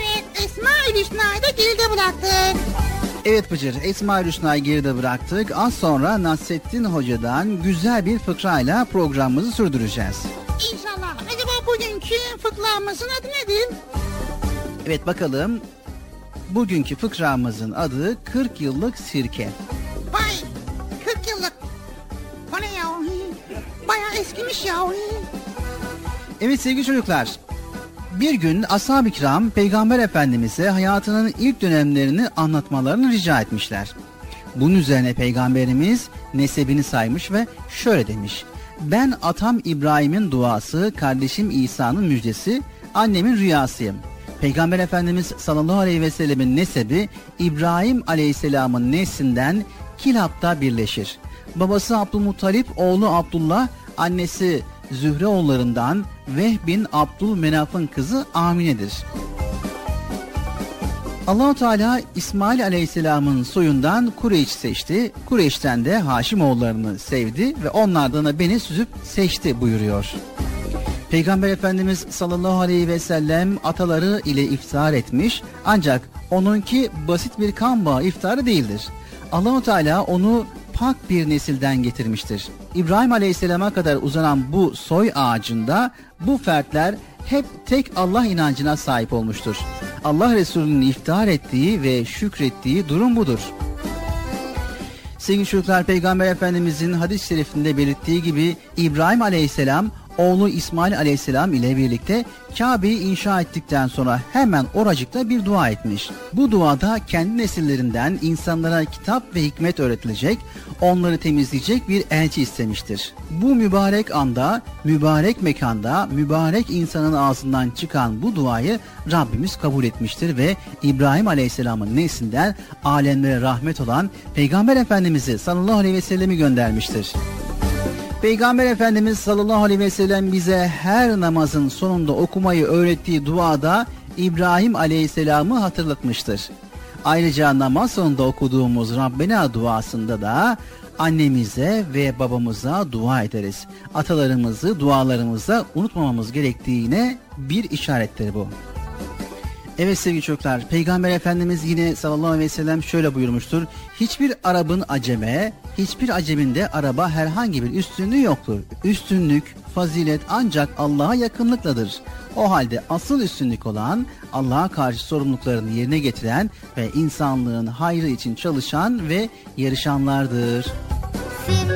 Evet 0.00 0.24
Esma 0.34 0.68
Hüsna'yı 0.88 1.42
da 1.42 1.50
geride 1.56 1.92
bıraktık. 1.92 2.60
Evet 3.24 3.50
Bıcır, 3.50 3.74
Esma 3.82 4.24
Hüsna'yı 4.24 4.62
geride 4.62 4.98
bıraktık. 4.98 5.52
Az 5.54 5.74
sonra 5.74 6.22
Nasrettin 6.22 6.84
Hoca'dan 6.84 7.62
güzel 7.62 8.06
bir 8.06 8.18
fıkrayla 8.18 8.84
programımızı 8.84 9.52
sürdüreceğiz. 9.52 10.22
İnşallah. 10.72 11.16
Acaba 11.26 11.66
bugünkü 11.66 12.14
fıkramızın 12.42 13.08
adı 13.20 13.28
nedir? 13.28 13.76
Evet 14.86 15.06
bakalım 15.06 15.60
Bugünkü 16.50 16.96
fıkramızın 16.96 17.72
adı 17.72 18.24
40 18.24 18.60
yıllık 18.60 18.98
sirke. 18.98 19.48
Vay 20.12 20.30
40 21.04 21.28
yıllık. 21.28 21.52
O 22.52 22.60
ne 22.60 22.72
ya? 22.72 22.84
Baya 23.88 24.20
eskimiş 24.20 24.64
ya. 24.64 24.74
Evet 26.40 26.60
sevgili 26.60 26.84
çocuklar. 26.84 27.28
Bir 28.20 28.34
gün 28.34 28.62
ashab-ı 28.62 29.10
kiram 29.10 29.50
peygamber 29.50 29.98
efendimize 29.98 30.68
hayatının 30.68 31.34
ilk 31.38 31.60
dönemlerini 31.60 32.28
anlatmalarını 32.36 33.12
rica 33.12 33.40
etmişler. 33.40 33.94
Bunun 34.54 34.74
üzerine 34.74 35.14
peygamberimiz 35.14 36.08
nesebini 36.34 36.82
saymış 36.82 37.32
ve 37.32 37.46
şöyle 37.70 38.06
demiş. 38.06 38.44
Ben 38.80 39.14
atam 39.22 39.60
İbrahim'in 39.64 40.30
duası, 40.30 40.92
kardeşim 40.96 41.50
İsa'nın 41.64 42.04
müjdesi, 42.04 42.62
annemin 42.94 43.36
rüyasıyım.'' 43.36 44.15
Peygamber 44.40 44.78
Efendimiz 44.78 45.26
sallallahu 45.26 45.78
aleyhi 45.78 46.00
ve 46.00 46.10
sellemin 46.10 46.56
nesebi 46.56 47.08
İbrahim 47.38 48.02
aleyhisselamın 48.06 48.92
neslinden 48.92 49.64
Kilap'ta 49.98 50.60
birleşir. 50.60 51.18
Babası 51.56 51.98
Abdülmuttalip, 51.98 52.66
oğlu 52.76 53.08
Abdullah, 53.08 53.68
annesi 53.96 54.62
Zühre 54.92 55.26
oğullarından 55.26 56.04
Vehb 56.28 56.66
bin 56.66 56.86
Abdülmenaf'ın 56.92 57.86
kızı 57.86 58.26
Amine'dir. 58.34 58.92
Allahu 61.26 61.54
Teala 61.54 62.00
İsmail 62.16 62.64
Aleyhisselam'ın 62.64 63.42
soyundan 63.42 64.12
Kureyş 64.16 64.48
seçti. 64.48 65.12
Kureyş'ten 65.26 65.84
de 65.84 65.98
Haşimoğullarını 65.98 66.98
sevdi 66.98 67.54
ve 67.64 67.70
onlardan 67.70 68.24
da 68.24 68.38
beni 68.38 68.60
süzüp 68.60 68.88
seçti 69.04 69.60
buyuruyor. 69.60 70.14
Peygamber 71.10 71.48
Efendimiz 71.48 72.06
sallallahu 72.10 72.60
aleyhi 72.60 72.88
ve 72.88 72.98
sellem 72.98 73.58
ataları 73.64 74.20
ile 74.24 74.44
iftihar 74.44 74.92
etmiş 74.92 75.42
ancak 75.64 76.02
onunki 76.30 76.90
basit 77.08 77.38
bir 77.38 77.52
kan 77.52 77.86
bağı 77.86 78.04
iftarı 78.04 78.46
değildir. 78.46 78.88
Allahu 79.32 79.62
Teala 79.62 80.02
onu 80.02 80.46
pak 80.72 81.10
bir 81.10 81.28
nesilden 81.28 81.82
getirmiştir. 81.82 82.48
İbrahim 82.74 83.12
Aleyhisselam'a 83.12 83.70
kadar 83.70 83.96
uzanan 83.96 84.52
bu 84.52 84.76
soy 84.76 85.12
ağacında 85.14 85.90
bu 86.20 86.38
fertler 86.38 86.94
hep 87.26 87.44
tek 87.66 87.90
Allah 87.96 88.26
inancına 88.26 88.76
sahip 88.76 89.12
olmuştur. 89.12 89.56
Allah 90.04 90.34
Resulü'nün 90.34 90.82
iftihar 90.82 91.28
ettiği 91.28 91.82
ve 91.82 92.04
şükrettiği 92.04 92.88
durum 92.88 93.16
budur. 93.16 93.40
Sevgili 95.18 95.46
çocuklar 95.46 95.84
Peygamber 95.84 96.26
Efendimizin 96.26 96.92
hadis-i 96.92 97.26
şerifinde 97.26 97.76
belirttiği 97.76 98.22
gibi 98.22 98.56
İbrahim 98.76 99.22
Aleyhisselam 99.22 99.90
oğlu 100.18 100.48
İsmail 100.48 100.98
Aleyhisselam 100.98 101.54
ile 101.54 101.76
birlikte 101.76 102.24
Kabe'yi 102.58 103.00
inşa 103.00 103.40
ettikten 103.40 103.86
sonra 103.86 104.20
hemen 104.32 104.66
oracıkta 104.74 105.28
bir 105.28 105.44
dua 105.44 105.68
etmiş. 105.68 106.10
Bu 106.32 106.50
duada 106.50 106.98
kendi 107.06 107.38
nesillerinden 107.38 108.18
insanlara 108.22 108.84
kitap 108.84 109.34
ve 109.34 109.42
hikmet 109.42 109.80
öğretilecek, 109.80 110.38
onları 110.80 111.18
temizleyecek 111.18 111.88
bir 111.88 112.04
elçi 112.10 112.42
istemiştir. 112.42 113.14
Bu 113.30 113.54
mübarek 113.54 114.14
anda, 114.14 114.62
mübarek 114.84 115.42
mekanda, 115.42 116.06
mübarek 116.06 116.70
insanın 116.70 117.12
ağzından 117.12 117.70
çıkan 117.70 118.22
bu 118.22 118.36
duayı 118.36 118.80
Rabbimiz 119.12 119.56
kabul 119.56 119.84
etmiştir 119.84 120.36
ve 120.36 120.56
İbrahim 120.82 121.28
Aleyhisselam'ın 121.28 121.96
neslinden 121.96 122.56
alemlere 122.84 123.40
rahmet 123.40 123.80
olan 123.80 124.10
Peygamber 124.34 124.76
Efendimiz'i 124.76 125.38
sallallahu 125.38 125.78
aleyhi 125.78 125.94
ve 125.94 126.00
sellemi 126.00 126.36
göndermiştir. 126.36 127.12
Peygamber 128.26 128.66
Efendimiz 128.66 129.18
sallallahu 129.18 129.64
aleyhi 129.64 129.80
ve 129.80 129.90
sellem 129.90 130.32
bize 130.32 130.58
her 130.82 131.20
namazın 131.20 131.68
sonunda 131.68 132.12
okumayı 132.12 132.64
öğrettiği 132.64 133.26
duada 133.26 133.86
İbrahim 134.16 134.76
aleyhisselamı 134.76 135.58
hatırlatmıştır. 135.58 136.40
Ayrıca 137.04 137.58
namaz 137.58 137.90
sonunda 137.90 138.22
okuduğumuz 138.22 138.96
Rabbena 138.96 139.54
duasında 139.54 140.20
da 140.20 140.56
annemize 140.98 141.84
ve 141.94 142.18
babamıza 142.18 142.92
dua 142.92 143.22
ederiz. 143.22 143.66
Atalarımızı 143.94 144.80
dualarımızda 144.80 145.64
unutmamamız 145.74 146.32
gerektiğine 146.32 147.18
bir 147.38 147.70
işarettir 147.70 148.34
bu. 148.34 148.48
Evet 149.78 149.98
sevgili 149.98 150.22
çocuklar, 150.22 150.68
Peygamber 150.68 151.10
Efendimiz 151.10 151.64
yine 151.64 151.96
sallallahu 151.96 152.30
aleyhi 152.30 152.44
ve 152.44 152.48
sellem 152.48 152.82
şöyle 152.82 153.14
buyurmuştur. 153.14 153.62
Hiçbir 154.00 154.34
Arap'ın 154.44 154.84
aceme, 154.88 155.52
hiçbir 155.78 156.08
acemin 156.08 156.54
de 156.54 156.68
araba 156.68 157.10
herhangi 157.10 157.62
bir 157.62 157.74
üstünlüğü 157.74 158.22
yoktur. 158.22 158.60
Üstünlük, 158.84 159.56
fazilet 159.74 160.20
ancak 160.28 160.68
Allah'a 160.78 161.14
yakınlıkladır. 161.14 162.00
O 162.36 162.50
halde 162.50 162.82
asıl 162.90 163.20
üstünlük 163.20 163.66
olan 163.66 164.06
Allah'a 164.32 164.68
karşı 164.68 165.04
sorumluluklarını 165.04 165.70
yerine 165.70 165.98
getiren 165.98 166.50
ve 166.76 166.90
insanlığın 166.94 167.66
hayrı 167.66 168.06
için 168.06 168.34
çalışan 168.34 169.08
ve 169.08 169.28
yarışanlardır. 169.56 170.66
Simsiyahtır 171.46 171.75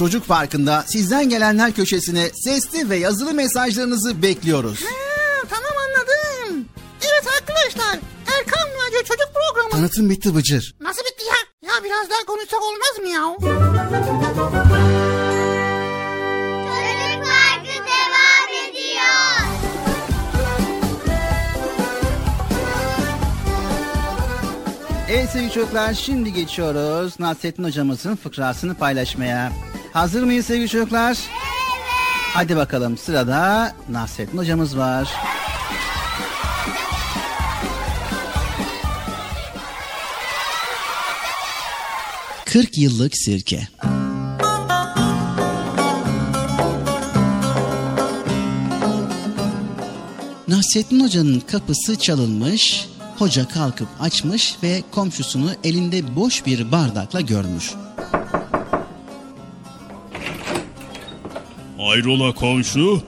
Çocuk 0.00 0.28
Parkı'nda 0.28 0.84
sizden 0.86 1.28
gelenler 1.28 1.72
köşesine 1.72 2.30
sesli 2.44 2.90
ve 2.90 2.96
yazılı 2.96 3.34
mesajlarınızı 3.34 4.22
bekliyoruz. 4.22 4.82
Ha, 4.82 4.88
tamam 5.50 5.72
anladım. 5.88 6.64
Evet 7.00 7.24
arkadaşlar 7.40 7.98
Erkan 8.38 8.68
Radyo 8.68 8.98
Çocuk 8.98 9.28
Programı. 9.34 9.70
Tanıtım 9.70 10.10
bitti 10.10 10.34
Bıcır. 10.34 10.74
Nasıl 10.80 11.02
bitti 11.02 11.24
ya? 11.24 11.68
Ya 11.68 11.84
biraz 11.84 12.10
daha 12.10 12.24
konuşsak 12.26 12.60
olmaz 12.62 12.98
mı 13.00 13.08
ya? 13.08 13.22
Çocuk 13.40 13.50
Parkı 17.26 17.74
devam 17.86 18.50
ediyor. 18.68 19.40
Evet 25.10 25.30
sevgili 25.30 25.52
çocuklar 25.52 25.94
şimdi 25.94 26.32
geçiyoruz 26.32 27.20
Nasrettin 27.20 27.64
hocamızın 27.64 28.16
fıkrasını 28.16 28.74
paylaşmaya. 28.74 29.52
Hazır 29.92 30.22
mıyız 30.22 30.46
sevgili 30.46 30.68
çocuklar? 30.68 31.10
Evet. 31.10 31.40
Hadi 32.34 32.56
bakalım 32.56 32.98
sırada 32.98 33.72
Nasrettin 33.88 34.38
hocamız 34.38 34.78
var. 34.78 35.08
Kırk 42.46 42.78
yıllık 42.78 43.16
sirke. 43.16 43.68
Nasrettin 50.48 51.00
Hoca'nın 51.00 51.40
kapısı 51.40 51.96
çalınmış, 51.96 52.88
hoca 53.18 53.48
kalkıp 53.48 53.88
açmış 54.00 54.56
ve 54.62 54.82
komşusunu 54.90 55.50
elinde 55.64 56.16
boş 56.16 56.46
bir 56.46 56.72
bardakla 56.72 57.20
görmüş. 57.20 57.70
Hayrola 61.88 62.34
komşu? 62.34 63.02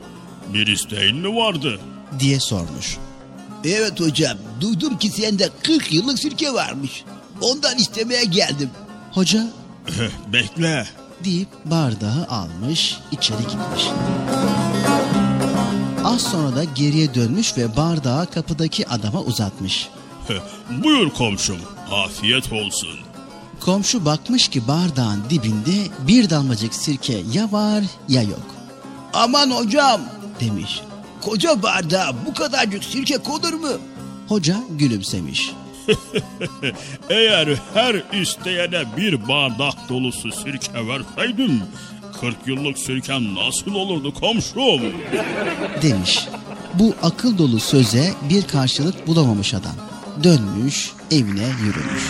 Bir 0.54 0.66
isteğin 0.66 1.16
mi 1.16 1.36
vardı? 1.36 1.80
diye 2.18 2.40
sormuş. 2.40 2.96
Evet 3.64 4.00
hocam 4.00 4.38
duydum 4.60 4.98
ki 4.98 5.08
sende 5.08 5.48
40 5.62 5.92
yıllık 5.92 6.18
sirke 6.18 6.52
varmış. 6.52 7.04
Ondan 7.40 7.78
istemeye 7.78 8.24
geldim. 8.24 8.70
Hoca 9.12 9.50
Eh, 9.88 10.32
Bekle. 10.32 10.86
deyip 11.24 11.48
bardağı 11.64 12.26
almış, 12.30 12.96
içeri 13.12 13.38
gitmiş. 13.42 13.82
Az 16.04 16.20
sonra 16.22 16.56
da 16.56 16.64
geriye 16.64 17.14
dönmüş 17.14 17.56
ve 17.56 17.76
bardağı 17.76 18.30
kapıdaki 18.30 18.88
adama 18.88 19.20
uzatmış. 19.20 19.88
Heh, 20.28 20.34
Buyur 20.84 21.10
komşum. 21.10 21.58
Afiyet 21.90 22.52
olsun. 22.52 22.98
Komşu 23.60 24.04
bakmış 24.04 24.48
ki 24.48 24.68
bardağın 24.68 25.22
dibinde 25.30 25.86
bir 26.06 26.30
damlacık 26.30 26.74
sirke 26.74 27.22
ya 27.32 27.52
var 27.52 27.84
ya 28.08 28.22
yok. 28.22 28.46
Aman 29.12 29.50
hocam 29.50 30.00
Demiş. 30.40 30.80
koca 31.20 31.62
bardağa 31.62 32.12
bu 32.26 32.34
kadarcık 32.34 32.84
sirke 32.84 33.18
konur 33.18 33.52
mu? 33.52 33.68
Hoca 34.28 34.56
gülümsemiş. 34.70 35.52
Eğer 37.10 37.48
her 37.74 38.20
isteyene 38.22 38.96
bir 38.96 39.28
bardak 39.28 39.88
dolusu 39.88 40.32
sirke 40.32 40.86
verseydim 40.88 41.62
40 42.20 42.36
yıllık 42.46 42.78
sirken 42.78 43.34
nasıl 43.34 43.74
olurdu 43.74 44.14
komşum? 44.14 44.80
Demiş. 45.82 46.26
Bu 46.74 46.94
akıl 47.02 47.38
dolu 47.38 47.60
söze 47.60 48.14
bir 48.30 48.42
karşılık 48.42 49.06
bulamamış 49.06 49.54
adam. 49.54 49.74
Dönmüş, 50.24 50.90
evine 51.10 51.46
yürümüş. 51.64 52.02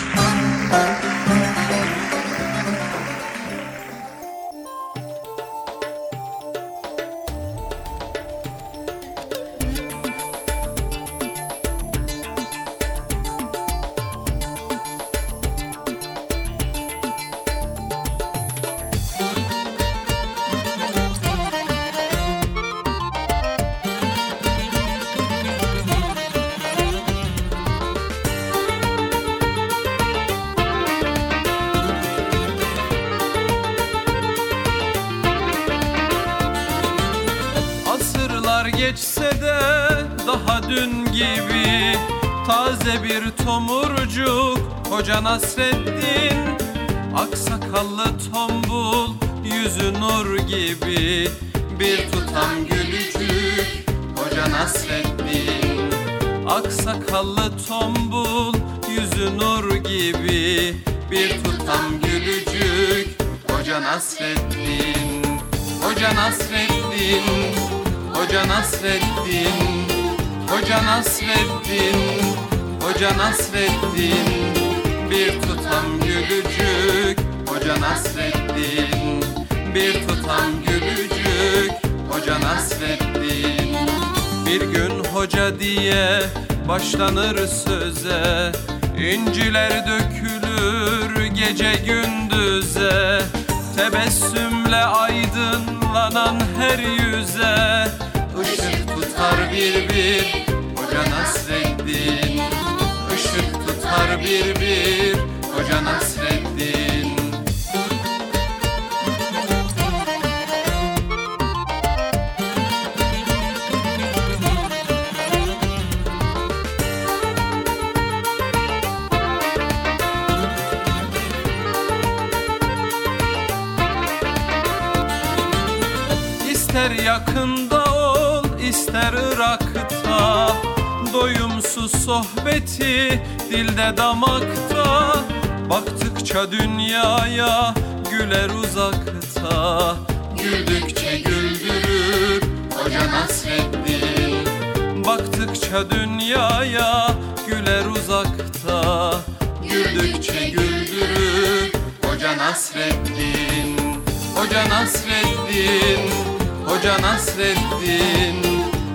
Geçse 38.87 39.41
de 39.41 39.59
daha 40.27 40.63
dün 40.69 41.05
gibi. 41.05 41.97
Taze 42.47 43.03
bir 43.03 43.45
tomurcuk 43.45 44.57
Hoca 44.89 45.23
Nasreddin. 45.23 46.57
Aksakallı 47.17 48.05
tombul 48.33 49.13
Yüzü 49.45 49.93
nur 49.93 50.37
gibi. 50.37 51.29
Bir 51.79 52.11
tutam 52.11 52.65
gülücük 52.69 53.85
Hoca 54.15 54.51
Nasreddin. 54.51 55.91
Aksakallı 56.47 57.51
tombul 57.67 58.53
Yüzü 58.89 59.37
nur 59.37 59.75
gibi. 59.75 60.75
Bir 61.11 61.29
tutam 61.43 61.99
gülücük 62.03 63.07
Hoca 63.49 63.81
Nasreddin. 63.81 65.23
Hoca 65.81 66.15
Nasreddin 66.15 67.82
Hoca 68.23 68.47
Nasreddin 68.47 69.87
Hoca 70.47 70.85
Nasreddin 70.85 71.97
Hoca 72.81 73.17
Nasreddin. 73.17 74.53
Bir 75.11 75.41
tutam 75.41 75.99
gülücük 75.99 77.19
Hoca 77.47 77.81
Nasreddin. 77.81 79.23
Bir 79.75 80.07
tutam 80.07 80.51
gülücük 80.67 81.71
Hoca 82.09 82.41
Nasreddin. 82.41 83.77
Bir 84.45 84.61
gün 84.61 85.03
hoca 85.03 85.59
diye 85.59 86.19
başlanır 86.67 87.47
söze 87.47 88.51
İnciler 88.97 89.71
dökülür 89.87 91.25
gece 91.25 91.73
gündüze. 91.85 93.21
Tebessümle 93.75 94.85
aydınlanan 94.85 96.39
her 96.59 96.79
yüze 96.79 97.87
Işık 98.43 98.87
tutar 98.87 99.51
bir 99.53 99.89
bir 99.89 100.45
Hoca 100.75 101.11
Nasreddin. 101.11 102.41
Işık 103.15 103.53
tutar 103.67 104.19
bir 104.19 104.61
bir 104.61 105.15
Hoca 105.53 105.83
Nasreddin. 105.83 107.13
Yakında 127.05 127.62
ol 128.93 128.99
ister 128.99 129.13
Irak'ta 129.13 130.55
Doyumsuz 131.13 131.91
sohbeti 132.05 133.21
dilde 133.49 133.97
damakta. 133.97 135.15
Baktıkça 135.69 136.51
dünyaya 136.51 137.73
güler 138.11 138.49
uzakta. 138.49 139.95
Güldükçe 140.43 141.17
güldürür 141.17 142.41
Hoca 142.75 143.11
Nasreddin. 143.11 144.45
Baktıkça 145.05 145.89
dünyaya 145.89 147.07
güler 147.47 147.85
uzakta. 147.85 149.13
Güldükçe 149.69 150.49
güldürür 150.49 151.71
Hoca 152.05 152.37
Nasreddin. 152.37 153.77
Hoca 154.35 154.69
Nasreddin 154.69 156.11
Hoca 156.65 157.01
Nasreddin 157.01 158.62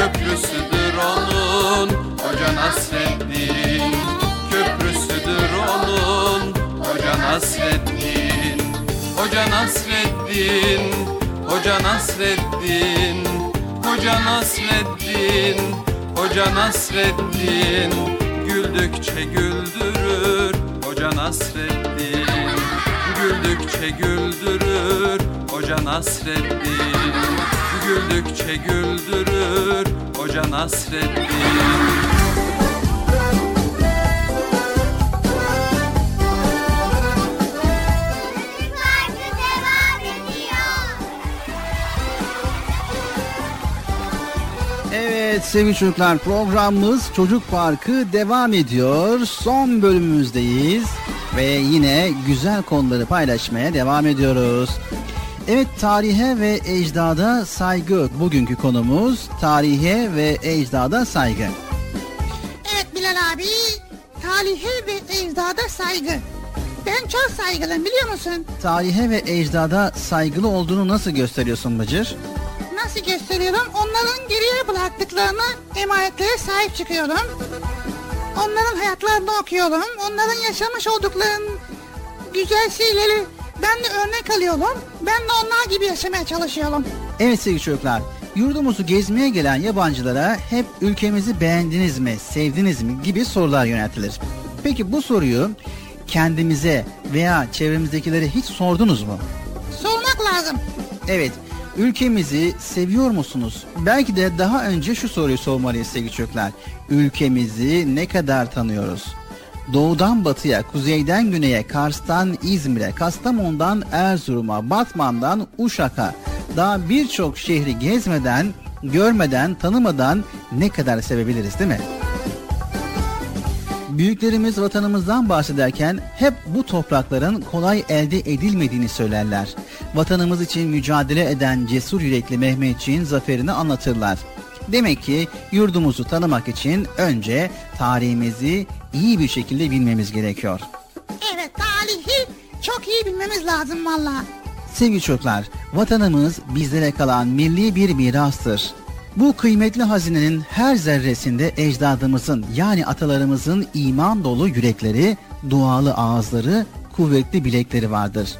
Köprüsüdür 0.00 0.94
onun 0.98 1.88
Hoca 2.18 2.54
Nasreddin. 2.54 3.94
Köprüsüdür 4.50 5.50
onun 5.68 6.54
Hoca 6.84 7.18
Nasreddin. 7.18 8.60
Hoca 9.16 9.50
Nasreddin 9.50 10.92
Hoca 11.48 11.82
Nasreddin. 11.82 13.26
Hoca 13.84 14.24
Nasreddin 14.24 15.74
Hoca 16.16 16.54
Nasreddin. 16.54 17.92
Güldükçe 18.46 19.24
güldürür 19.24 20.54
Hoca 20.84 21.10
Nasreddin. 21.16 22.26
Güldükçe 23.16 23.90
güldürür 23.90 25.20
Hoca 25.50 25.84
Nasreddin 25.84 27.39
Güldükçe 27.90 28.56
güldürür 28.56 29.86
Hoca 30.16 30.50
Nasreddin. 30.50 31.26
Evet 44.94 45.44
sevgili 45.44 45.74
çocuklar 45.74 46.18
programımız 46.18 47.10
Çocuk 47.16 47.50
Parkı 47.50 48.12
devam 48.12 48.52
ediyor. 48.52 49.20
Son 49.20 49.82
bölümümüzdeyiz 49.82 50.86
ve 51.36 51.44
yine 51.44 52.10
güzel 52.26 52.62
konuları 52.62 53.06
paylaşmaya 53.06 53.74
devam 53.74 54.06
ediyoruz. 54.06 54.70
Evet 55.52 55.66
tarihe 55.80 56.40
ve 56.40 56.60
ecdada 56.66 57.46
saygı 57.46 58.08
bugünkü 58.20 58.56
konumuz 58.56 59.28
tarihe 59.40 60.14
ve 60.14 60.38
ecdada 60.42 61.04
saygı. 61.04 61.48
Evet 62.74 62.86
Bilal 62.94 63.16
abi. 63.34 63.44
Tarihe 64.22 64.86
ve 64.86 65.16
ecdada 65.18 65.68
saygı. 65.68 66.12
Ben 66.86 67.08
çok 67.08 67.30
saygılıyım 67.36 67.84
biliyor 67.84 68.10
musun? 68.10 68.46
Tarihe 68.62 69.10
ve 69.10 69.22
ecdada 69.26 69.92
saygılı 69.96 70.48
olduğunu 70.48 70.88
nasıl 70.88 71.10
gösteriyorsun 71.10 71.78
Bıcır? 71.78 72.16
Nasıl 72.74 73.00
gösteriyorum? 73.00 73.68
Onların 73.74 74.28
geriye 74.28 74.68
bıraktıklarını 74.68 75.48
emanetlere 75.76 76.38
sahip 76.38 76.76
çıkıyorum. 76.76 77.40
Onların 78.36 78.76
hayatlarını 78.76 79.30
okuyorum. 79.40 79.88
Onların 80.10 80.42
yaşamış 80.48 80.86
olduklarının 80.86 81.58
güzel 82.34 82.70
şeyleri 82.70 83.24
ben 83.62 83.84
de 83.84 83.88
örnek 83.88 84.30
alıyorum. 84.36 84.78
Ben 85.00 85.20
de 85.20 85.32
onlar 85.44 85.70
gibi 85.74 85.84
yaşamaya 85.84 86.26
çalışıyorum. 86.26 86.84
Evet 87.20 87.40
sevgili 87.40 87.60
çocuklar, 87.60 88.02
yurdumuzu 88.36 88.86
gezmeye 88.86 89.28
gelen 89.28 89.56
yabancılara 89.56 90.36
hep 90.50 90.66
ülkemizi 90.80 91.40
beğendiniz 91.40 91.98
mi, 91.98 92.16
sevdiniz 92.30 92.82
mi 92.82 93.02
gibi 93.02 93.24
sorular 93.24 93.64
yöneltilir. 93.64 94.20
Peki 94.62 94.92
bu 94.92 95.02
soruyu 95.02 95.50
kendimize 96.06 96.86
veya 97.12 97.46
çevremizdekilere 97.52 98.28
hiç 98.28 98.44
sordunuz 98.44 99.02
mu? 99.02 99.18
Sormak 99.82 100.18
lazım. 100.34 100.56
Evet, 101.08 101.32
ülkemizi 101.76 102.54
seviyor 102.60 103.10
musunuz? 103.10 103.64
Belki 103.78 104.16
de 104.16 104.38
daha 104.38 104.64
önce 104.66 104.94
şu 104.94 105.08
soruyu 105.08 105.38
sormalıyız 105.38 105.86
sevgili 105.86 106.12
çocuklar. 106.12 106.52
Ülkemizi 106.88 107.96
ne 107.96 108.06
kadar 108.06 108.50
tanıyoruz? 108.52 109.04
Doğudan 109.72 110.24
batıya, 110.24 110.62
kuzeyden 110.62 111.30
güneye, 111.30 111.66
Kars'tan 111.66 112.38
İzmir'e, 112.42 112.92
Kastamonu'dan 112.92 113.82
Erzurum'a, 113.92 114.70
Batman'dan 114.70 115.46
Uşak'a 115.58 116.14
daha 116.56 116.88
birçok 116.88 117.38
şehri 117.38 117.78
gezmeden, 117.78 118.46
görmeden, 118.82 119.54
tanımadan 119.54 120.24
ne 120.52 120.68
kadar 120.68 121.00
sevebiliriz 121.00 121.58
değil 121.58 121.70
mi? 121.70 121.80
Büyüklerimiz 123.88 124.60
vatanımızdan 124.60 125.28
bahsederken 125.28 125.98
hep 126.16 126.34
bu 126.46 126.66
toprakların 126.66 127.40
kolay 127.50 127.84
elde 127.88 128.18
edilmediğini 128.18 128.88
söylerler. 128.88 129.48
Vatanımız 129.94 130.42
için 130.42 130.68
mücadele 130.68 131.30
eden 131.30 131.66
cesur 131.66 132.00
yürekli 132.00 132.38
Mehmetçiğin 132.38 133.04
zaferini 133.04 133.52
anlatırlar. 133.52 134.18
Demek 134.72 135.02
ki 135.02 135.28
yurdumuzu 135.52 136.04
tanımak 136.04 136.48
için 136.48 136.86
önce 136.98 137.50
tarihimizi 137.78 138.66
iyi 138.92 139.18
bir 139.18 139.28
şekilde 139.28 139.70
bilmemiz 139.70 140.12
gerekiyor. 140.12 140.60
Evet 141.34 141.50
tarihi 141.54 142.26
çok 142.62 142.88
iyi 142.88 143.06
bilmemiz 143.06 143.46
lazım 143.46 143.86
valla. 143.86 144.24
Sevgili 144.74 145.00
çocuklar, 145.00 145.44
vatanımız 145.72 146.38
bizlere 146.54 146.90
kalan 146.90 147.28
milli 147.28 147.74
bir 147.74 147.90
mirastır. 147.94 148.70
Bu 149.16 149.36
kıymetli 149.36 149.82
hazinenin 149.82 150.40
her 150.40 150.76
zerresinde 150.76 151.52
ecdadımızın 151.56 152.46
yani 152.54 152.86
atalarımızın 152.86 153.66
iman 153.74 154.24
dolu 154.24 154.48
yürekleri, 154.48 155.16
dualı 155.50 155.94
ağızları, 155.94 156.66
kuvvetli 156.96 157.44
bilekleri 157.44 157.90
vardır. 157.90 158.30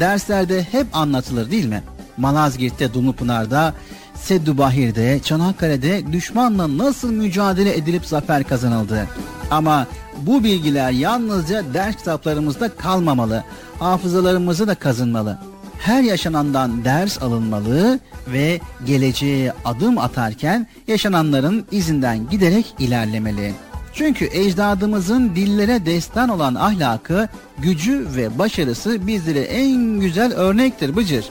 Derslerde 0.00 0.62
hep 0.62 0.86
anlatılır 0.92 1.50
değil 1.50 1.66
mi? 1.66 1.82
Malazgirt'te, 2.16 2.94
Dumlupınar'da, 2.94 3.74
Seddubahir'de, 4.16 5.20
Çanakkale'de 5.24 6.12
düşmanla 6.12 6.78
nasıl 6.78 7.12
mücadele 7.12 7.76
edilip 7.76 8.06
zafer 8.06 8.44
kazanıldı. 8.44 9.06
Ama 9.50 9.86
bu 10.16 10.44
bilgiler 10.44 10.90
yalnızca 10.90 11.74
ders 11.74 11.96
kitaplarımızda 11.96 12.68
kalmamalı, 12.68 13.44
hafızalarımızı 13.78 14.66
da 14.66 14.74
kazınmalı 14.74 15.38
her 15.78 16.02
yaşanandan 16.02 16.84
ders 16.84 17.22
alınmalı 17.22 18.00
ve 18.26 18.60
geleceğe 18.86 19.52
adım 19.64 19.98
atarken 19.98 20.66
yaşananların 20.88 21.66
izinden 21.70 22.30
giderek 22.30 22.74
ilerlemeli. 22.78 23.54
Çünkü 23.92 24.28
ecdadımızın 24.32 25.36
dillere 25.36 25.86
destan 25.86 26.28
olan 26.28 26.54
ahlakı, 26.54 27.28
gücü 27.58 28.06
ve 28.16 28.38
başarısı 28.38 29.06
bizlere 29.06 29.40
en 29.40 30.00
güzel 30.00 30.32
örnektir 30.32 30.96
Bıcır. 30.96 31.24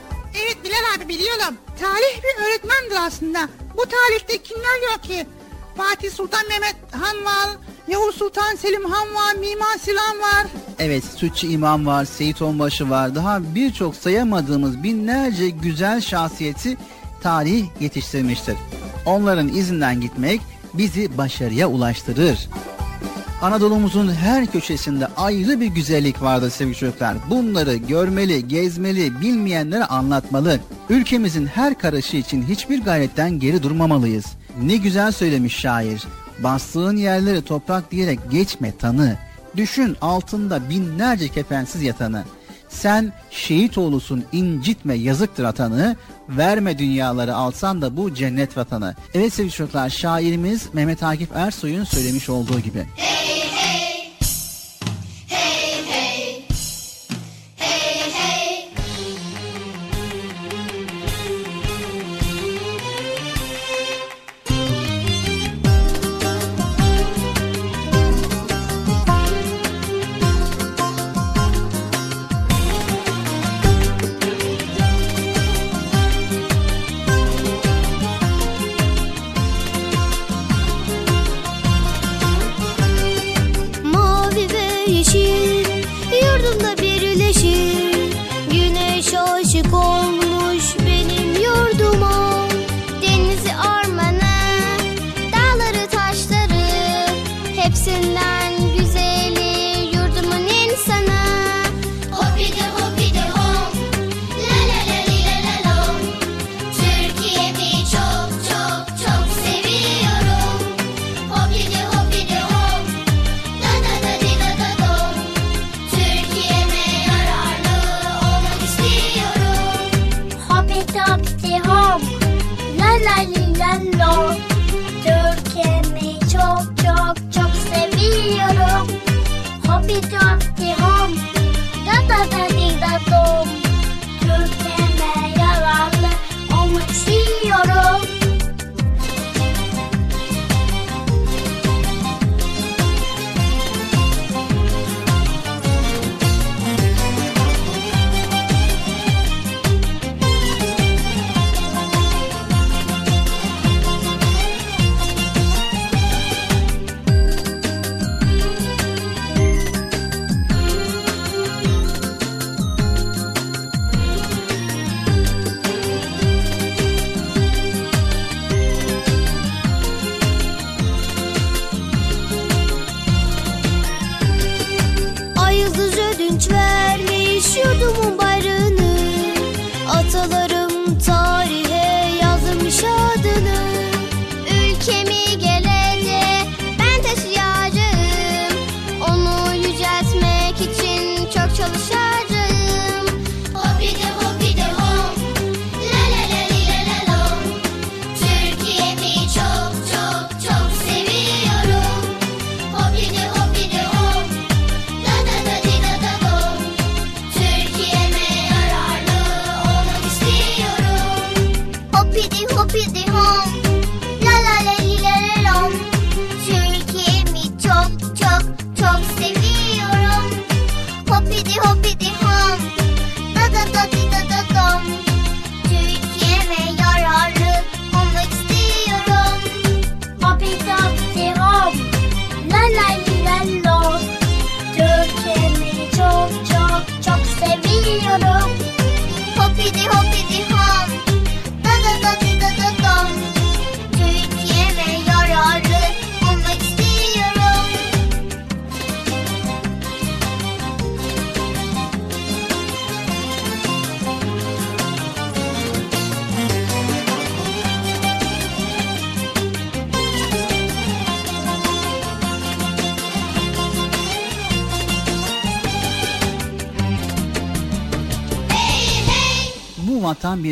Evet 0.43 0.57
Bilal 0.63 0.95
abi 0.97 1.09
biliyorum. 1.09 1.55
Tarih 1.79 2.23
bir 2.23 2.45
öğretmendir 2.45 3.07
aslında. 3.07 3.49
Bu 3.77 3.83
tarihte 3.85 4.37
kimler 4.43 4.91
yok 4.91 5.03
ki? 5.03 5.25
Fatih 5.77 6.11
Sultan 6.11 6.47
Mehmet 6.47 6.75
Han 6.91 7.25
var, 7.25 7.49
Yavuz 7.87 8.15
Sultan 8.15 8.55
Selim 8.55 8.85
Han 8.85 9.13
var, 9.15 9.33
Mimar 9.39 9.77
Sinan 9.79 10.19
var. 10.19 10.45
Evet 10.79 11.03
Sütçü 11.03 11.47
İmam 11.47 11.85
var, 11.85 12.05
Seyit 12.05 12.41
Onbaşı 12.41 12.89
var. 12.89 13.15
Daha 13.15 13.55
birçok 13.55 13.95
sayamadığımız 13.95 14.83
binlerce 14.83 15.49
güzel 15.49 16.01
şahsiyeti 16.01 16.77
tarih 17.23 17.65
yetiştirmiştir. 17.79 18.55
Onların 19.05 19.47
izinden 19.47 20.01
gitmek 20.01 20.41
bizi 20.73 21.17
başarıya 21.17 21.67
ulaştırır. 21.67 22.49
Anadolu'muzun 23.45 24.13
her 24.13 24.45
köşesinde 24.45 25.07
ayrı 25.17 25.59
bir 25.59 25.67
güzellik 25.67 26.21
vardır 26.21 26.49
sevgili 26.49 26.75
çocuklar. 26.75 27.17
Bunları 27.29 27.75
görmeli, 27.75 28.47
gezmeli, 28.47 29.21
bilmeyenlere 29.21 29.85
anlatmalı. 29.85 30.59
Ülkemizin 30.89 31.45
her 31.45 31.77
karışı 31.77 32.17
için 32.17 32.43
hiçbir 32.43 32.83
gayretten 32.83 33.39
geri 33.39 33.63
durmamalıyız. 33.63 34.25
Ne 34.61 34.75
güzel 34.75 35.11
söylemiş 35.11 35.55
şair. 35.55 36.03
Bastığın 36.39 36.97
yerleri 36.97 37.41
toprak 37.41 37.91
diyerek 37.91 38.19
geçme 38.31 38.77
tanı. 38.77 39.17
Düşün 39.55 39.97
altında 40.01 40.69
binlerce 40.69 41.29
kefensiz 41.29 41.81
yatanı. 41.81 42.23
Sen 42.69 43.13
şehit 43.31 43.77
oğlusun 43.77 44.23
incitme 44.31 44.93
yazıktır 44.93 45.43
atanı. 45.43 45.95
Verme 46.29 46.79
dünyaları 46.79 47.35
alsan 47.35 47.81
da 47.81 47.97
bu 47.97 48.13
cennet 48.13 48.57
vatanı. 48.57 48.95
Evet 49.13 49.33
sevgili 49.33 49.53
çocuklar 49.53 49.89
şairimiz 49.89 50.73
Mehmet 50.73 51.03
Akif 51.03 51.29
Ersoy'un 51.35 51.83
söylemiş 51.83 52.29
olduğu 52.29 52.59
gibi. 52.59 52.85
Hey 52.95 53.44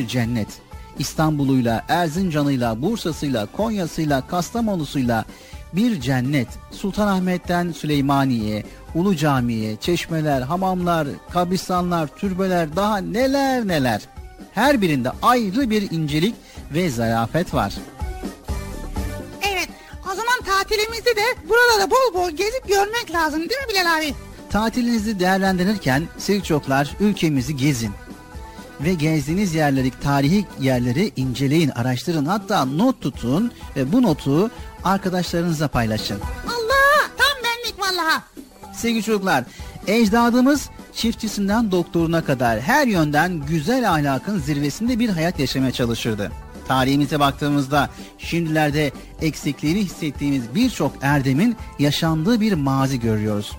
bir 0.04 0.08
cennet. 0.08 0.48
İstanbul'uyla, 1.00 1.86
Erzincan'ıyla, 1.88 2.82
Bursa'sıyla, 2.82 3.46
Konya'sıyla, 3.46 4.28
Kastamonu'suyla 4.28 5.26
bir 5.74 6.02
cennet. 6.02 6.48
Sultanahmet'ten 6.72 7.72
Süleymaniye, 7.72 8.64
Ulu 8.96 9.16
Cami'ye, 9.16 9.76
çeşmeler, 9.76 10.42
hamamlar, 10.42 11.08
kabristanlar, 11.32 12.08
türbeler 12.08 12.76
daha 12.76 12.98
neler 12.98 13.68
neler. 13.68 14.02
Her 14.54 14.82
birinde 14.82 15.12
ayrı 15.22 15.70
bir 15.70 15.92
incelik 15.92 16.36
ve 16.74 16.90
zarafet 16.90 17.54
var. 17.54 17.74
Evet 19.52 19.70
o 20.12 20.16
zaman 20.16 20.40
tatilimizde 20.46 21.16
de 21.16 21.50
buraları 21.50 21.92
bol 21.92 22.14
bol 22.14 22.30
gezip 22.32 22.68
görmek 22.68 23.12
lazım 23.14 23.40
değil 23.40 23.62
mi 23.62 23.68
Bilal 23.70 23.98
abi? 23.98 24.14
Tatilinizi 24.50 25.20
değerlendirirken 25.20 26.04
sevgili 26.18 26.44
çocuklar 26.44 26.92
ülkemizi 27.00 27.58
gezin. 27.58 27.92
Ve 28.84 28.94
gezdiğiniz 28.94 29.56
yerleri, 29.56 29.92
tarihi 30.04 30.46
yerleri 30.60 31.12
inceleyin, 31.16 31.70
araştırın. 31.70 32.26
Hatta 32.26 32.66
not 32.66 33.02
tutun 33.02 33.52
ve 33.76 33.92
bu 33.92 34.02
notu 34.02 34.52
arkadaşlarınızla 34.84 35.68
paylaşın. 35.68 36.20
Allah 36.48 36.84
daha. 38.04 38.24
Sevgili 38.74 39.04
çocuklar, 39.04 39.44
ecdadımız 39.88 40.70
çiftçisinden 40.94 41.72
doktoruna 41.72 42.24
kadar 42.24 42.60
her 42.60 42.88
yönden 42.88 43.46
güzel 43.46 43.92
ahlakın 43.92 44.40
zirvesinde 44.40 45.00
bir 45.00 45.10
hayat 45.10 45.40
yaşamaya 45.40 45.72
çalışırdı. 45.72 46.32
Tarihimize 46.68 47.20
baktığımızda 47.20 47.90
şimdilerde 48.18 48.92
eksikliğini 49.22 49.80
hissettiğimiz 49.80 50.56
birçok 50.56 50.94
erdemin 51.02 51.56
yaşandığı 51.80 52.42
bir 52.42 52.54
mazi 52.54 53.00
görüyoruz. 53.00 53.52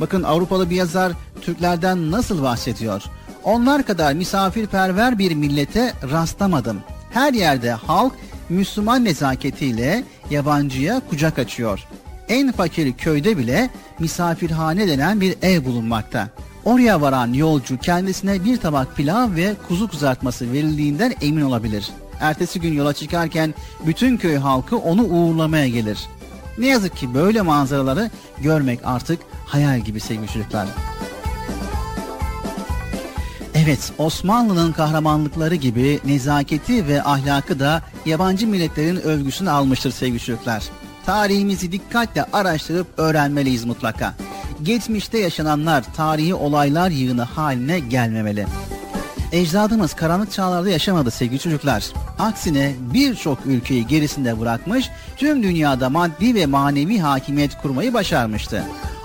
Bakın 0.00 0.22
Avrupalı 0.22 0.70
bir 0.70 0.76
yazar 0.76 1.12
Türklerden 1.40 2.10
nasıl 2.10 2.42
bahsediyor? 2.42 3.02
Onlar 3.44 3.82
kadar 3.82 4.12
misafirperver 4.12 5.18
bir 5.18 5.34
millete 5.34 5.92
rastlamadım. 6.12 6.80
Her 7.10 7.32
yerde 7.32 7.70
halk 7.72 8.12
Müslüman 8.48 9.04
nezaketiyle 9.04 10.04
yabancıya 10.30 11.00
kucak 11.10 11.38
açıyor. 11.38 11.80
En 12.28 12.52
fakir 12.52 12.92
köyde 12.92 13.38
bile 13.38 13.70
misafirhane 13.98 14.88
denen 14.88 15.20
bir 15.20 15.36
ev 15.42 15.64
bulunmakta. 15.64 16.28
Oraya 16.64 17.00
varan 17.00 17.32
yolcu 17.32 17.78
kendisine 17.78 18.44
bir 18.44 18.56
tabak 18.56 18.96
pilav 18.96 19.34
ve 19.34 19.54
kuzu 19.68 19.88
kızartması 19.88 20.52
verildiğinden 20.52 21.14
emin 21.22 21.42
olabilir. 21.42 21.90
Ertesi 22.20 22.60
gün 22.60 22.72
yola 22.72 22.92
çıkarken 22.92 23.54
bütün 23.86 24.16
köy 24.16 24.36
halkı 24.36 24.76
onu 24.76 25.02
uğurlamaya 25.02 25.68
gelir. 25.68 25.98
Ne 26.58 26.66
yazık 26.66 26.96
ki 26.96 27.14
böyle 27.14 27.42
manzaraları 27.42 28.10
görmek 28.38 28.80
artık 28.84 29.18
hayal 29.46 29.80
gibi 29.80 30.00
sevgili 30.00 30.26
çocuklar. 30.26 30.66
Evet, 33.64 33.92
Osmanlı'nın 33.98 34.72
kahramanlıkları 34.72 35.54
gibi 35.54 36.00
nezaketi 36.04 36.86
ve 36.86 37.02
ahlakı 37.02 37.60
da 37.60 37.82
yabancı 38.06 38.46
milletlerin 38.46 38.96
övgüsünü 38.96 39.50
almıştır 39.50 39.90
sevgili 39.90 40.20
çocuklar. 40.20 40.64
Tarihimizi 41.06 41.72
dikkatle 41.72 42.24
araştırıp 42.32 42.86
öğrenmeliyiz 42.96 43.64
mutlaka. 43.64 44.14
Geçmişte 44.62 45.18
yaşananlar 45.18 45.84
tarihi 45.96 46.34
olaylar 46.34 46.90
yığını 46.90 47.22
haline 47.22 47.78
gelmemeli. 47.78 48.46
Ecdadımız 49.32 49.94
karanlık 49.94 50.32
çağlarda 50.32 50.70
yaşamadı 50.70 51.10
sevgili 51.10 51.38
çocuklar. 51.38 51.84
Aksine 52.18 52.74
birçok 52.94 53.46
ülkeyi 53.46 53.86
gerisinde 53.86 54.40
bırakmış, 54.40 54.90
tüm 55.16 55.42
dünyada 55.42 55.90
maddi 55.90 56.34
ve 56.34 56.46
manevi 56.46 56.98
hakimiyet 56.98 57.62
kurmayı 57.62 57.94
başarmıştı. 57.94 58.64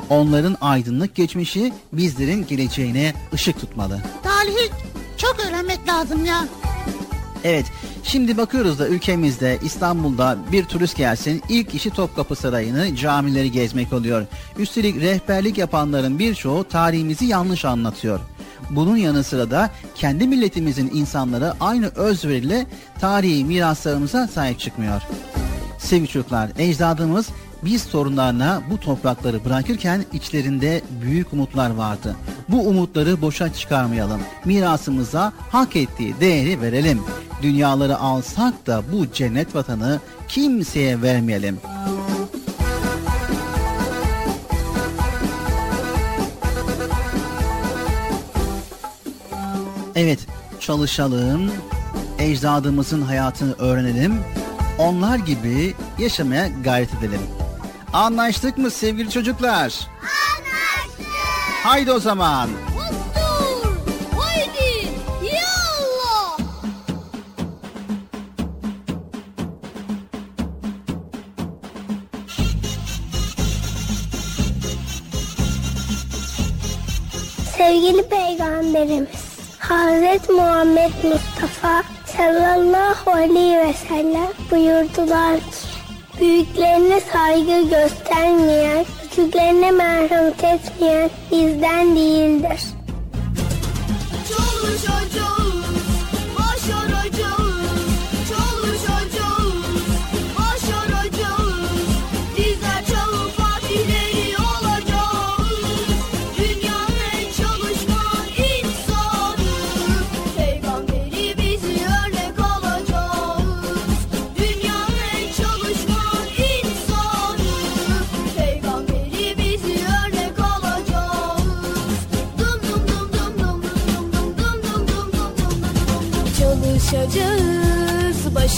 Onların 0.09 0.57
aydınlık 0.61 1.15
geçmişi 1.15 1.73
bizlerin 1.93 2.47
geleceğine 2.47 3.13
ışık 3.33 3.59
tutmalı. 3.59 4.01
Tarihi 4.47 4.71
çok 5.17 5.35
öğrenmek 5.47 5.87
lazım 5.87 6.25
ya. 6.25 6.47
Evet, 7.43 7.65
şimdi 8.03 8.37
bakıyoruz 8.37 8.79
da 8.79 8.87
ülkemizde 8.87 9.59
İstanbul'da 9.63 10.37
bir 10.51 10.65
turist 10.65 10.97
gelsin 10.97 11.43
ilk 11.49 11.75
işi 11.75 11.89
Topkapı 11.89 12.35
Sarayı'nı, 12.35 12.95
camileri 12.95 13.51
gezmek 13.51 13.93
oluyor. 13.93 14.25
Üstelik 14.57 15.01
rehberlik 15.01 15.57
yapanların 15.57 16.19
birçoğu 16.19 16.63
tarihimizi 16.63 17.25
yanlış 17.25 17.65
anlatıyor. 17.65 18.19
Bunun 18.69 18.97
yanı 18.97 19.23
sıra 19.23 19.51
da 19.51 19.69
kendi 19.95 20.27
milletimizin 20.27 20.91
insanları 20.93 21.53
aynı 21.59 21.87
özveriyle 21.87 22.65
tarihi 22.99 23.45
miraslarımıza 23.45 24.27
sahip 24.27 24.59
çıkmıyor. 24.59 25.01
Sevgili 25.77 26.07
çocuklar, 26.07 26.49
ecdadımız 26.57 27.27
biz 27.63 27.83
sorunlarına 27.83 28.61
bu 28.69 28.79
toprakları 28.79 29.45
bırakırken 29.45 30.05
içlerinde 30.13 30.81
büyük 31.01 31.33
umutlar 31.33 31.69
vardı. 31.69 32.15
Bu 32.49 32.67
umutları 32.67 33.21
boşa 33.21 33.53
çıkarmayalım. 33.53 34.21
Mirasımıza 34.45 35.33
hak 35.51 35.75
ettiği 35.75 36.19
değeri 36.19 36.61
verelim. 36.61 37.01
Dünyaları 37.41 37.97
alsak 37.97 38.67
da 38.67 38.83
bu 38.91 39.11
cennet 39.11 39.55
vatanı 39.55 39.99
kimseye 40.27 41.01
vermeyelim. 41.01 41.59
Evet, 49.95 50.19
çalışalım, 50.59 51.51
ecdadımızın 52.19 53.01
hayatını 53.01 53.53
öğrenelim, 53.53 54.19
onlar 54.79 55.17
gibi 55.17 55.73
yaşamaya 55.99 56.47
gayret 56.63 56.93
edelim. 56.93 57.36
Anlaştık 57.93 58.57
mı 58.57 58.71
sevgili 58.71 59.09
çocuklar? 59.09 59.61
Anlaştık. 59.61 61.07
Haydi 61.63 61.91
o 61.91 61.99
zaman. 61.99 62.49
Dur. 63.15 63.77
Haydi. 64.17 64.87
Yallah. 65.23 66.37
Sevgili 77.57 78.09
Peygamberimiz 78.09 79.09
Hazreti 79.59 80.31
Muhammed 80.31 80.91
Mustafa 81.03 81.83
sallallahu 82.17 83.11
aleyhi 83.11 83.57
ve 83.67 83.73
sellem 83.73 84.27
buyurdular 84.51 85.37
ki 85.37 85.66
Büyüklerine 86.21 87.01
saygı 87.01 87.69
göstermeyen, 87.69 88.85
küçüklerine 89.01 89.71
merhamet 89.71 90.43
etmeyen 90.43 91.09
bizden 91.31 91.95
değildir. 91.95 92.61
Çalışacağız, 94.27 94.87
başaracağız. 94.87 95.36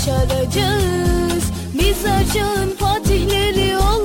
Başaracağız. 0.09 1.43
Bizler 1.73 2.23
çağın 2.33 2.69
fatihleri 2.69 3.77
olacağız. 3.77 3.98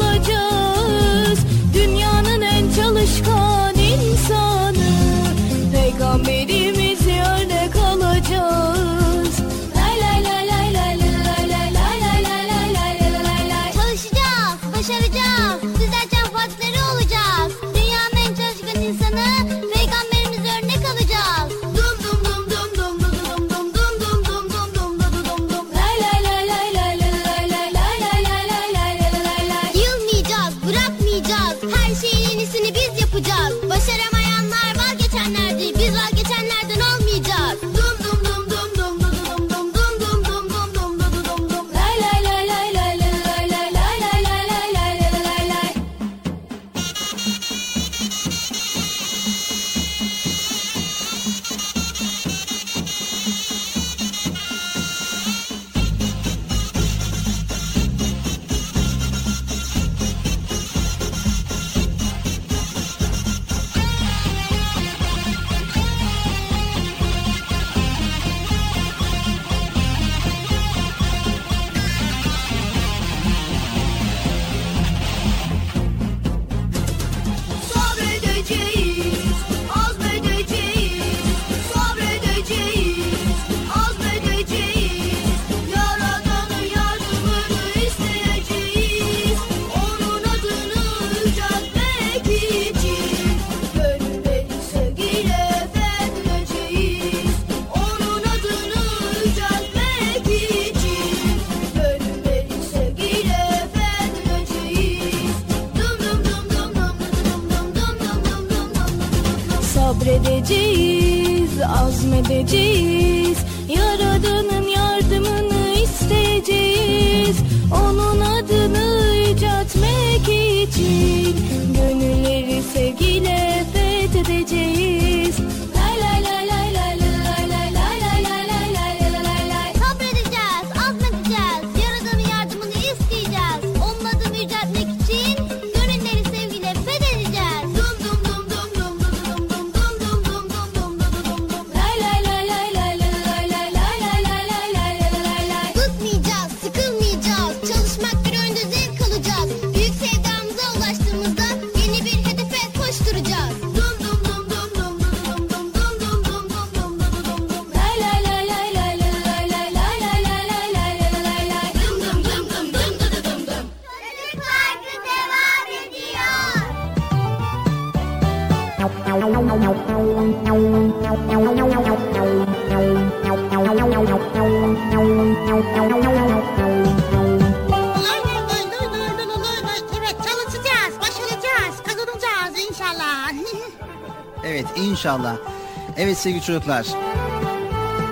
Sevgili 186.25 186.43
çocuklar. 186.43 186.87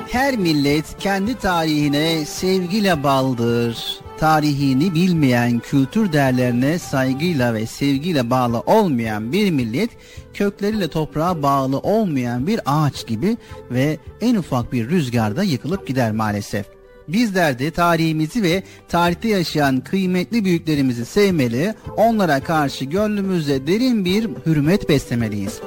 Her 0.08 0.36
millet 0.36 0.84
kendi 0.98 1.38
tarihine 1.38 2.24
sevgiyle 2.24 3.02
bağlıdır. 3.02 4.00
Tarihini 4.18 4.94
bilmeyen, 4.94 5.58
kültür 5.58 6.12
değerlerine 6.12 6.78
saygıyla 6.78 7.54
ve 7.54 7.66
sevgiyle 7.66 8.30
bağlı 8.30 8.60
olmayan 8.60 9.32
bir 9.32 9.50
millet, 9.50 9.90
kökleriyle 10.34 10.88
toprağa 10.88 11.42
bağlı 11.42 11.78
olmayan 11.78 12.46
bir 12.46 12.60
ağaç 12.66 13.06
gibi 13.06 13.36
ve 13.70 13.98
en 14.20 14.34
ufak 14.34 14.72
bir 14.72 14.88
rüzgarda 14.88 15.42
yıkılıp 15.42 15.86
gider 15.86 16.12
maalesef. 16.12 16.66
Bizler 17.08 17.58
de 17.58 17.70
tarihimizi 17.70 18.42
ve 18.42 18.62
tarihte 18.88 19.28
yaşayan 19.28 19.80
kıymetli 19.80 20.44
büyüklerimizi 20.44 21.04
sevmeli, 21.04 21.74
onlara 21.96 22.40
karşı 22.40 22.84
gönlümüzde 22.84 23.66
derin 23.66 24.04
bir 24.04 24.28
hürmet 24.46 24.88
beslemeliyiz. 24.88 25.60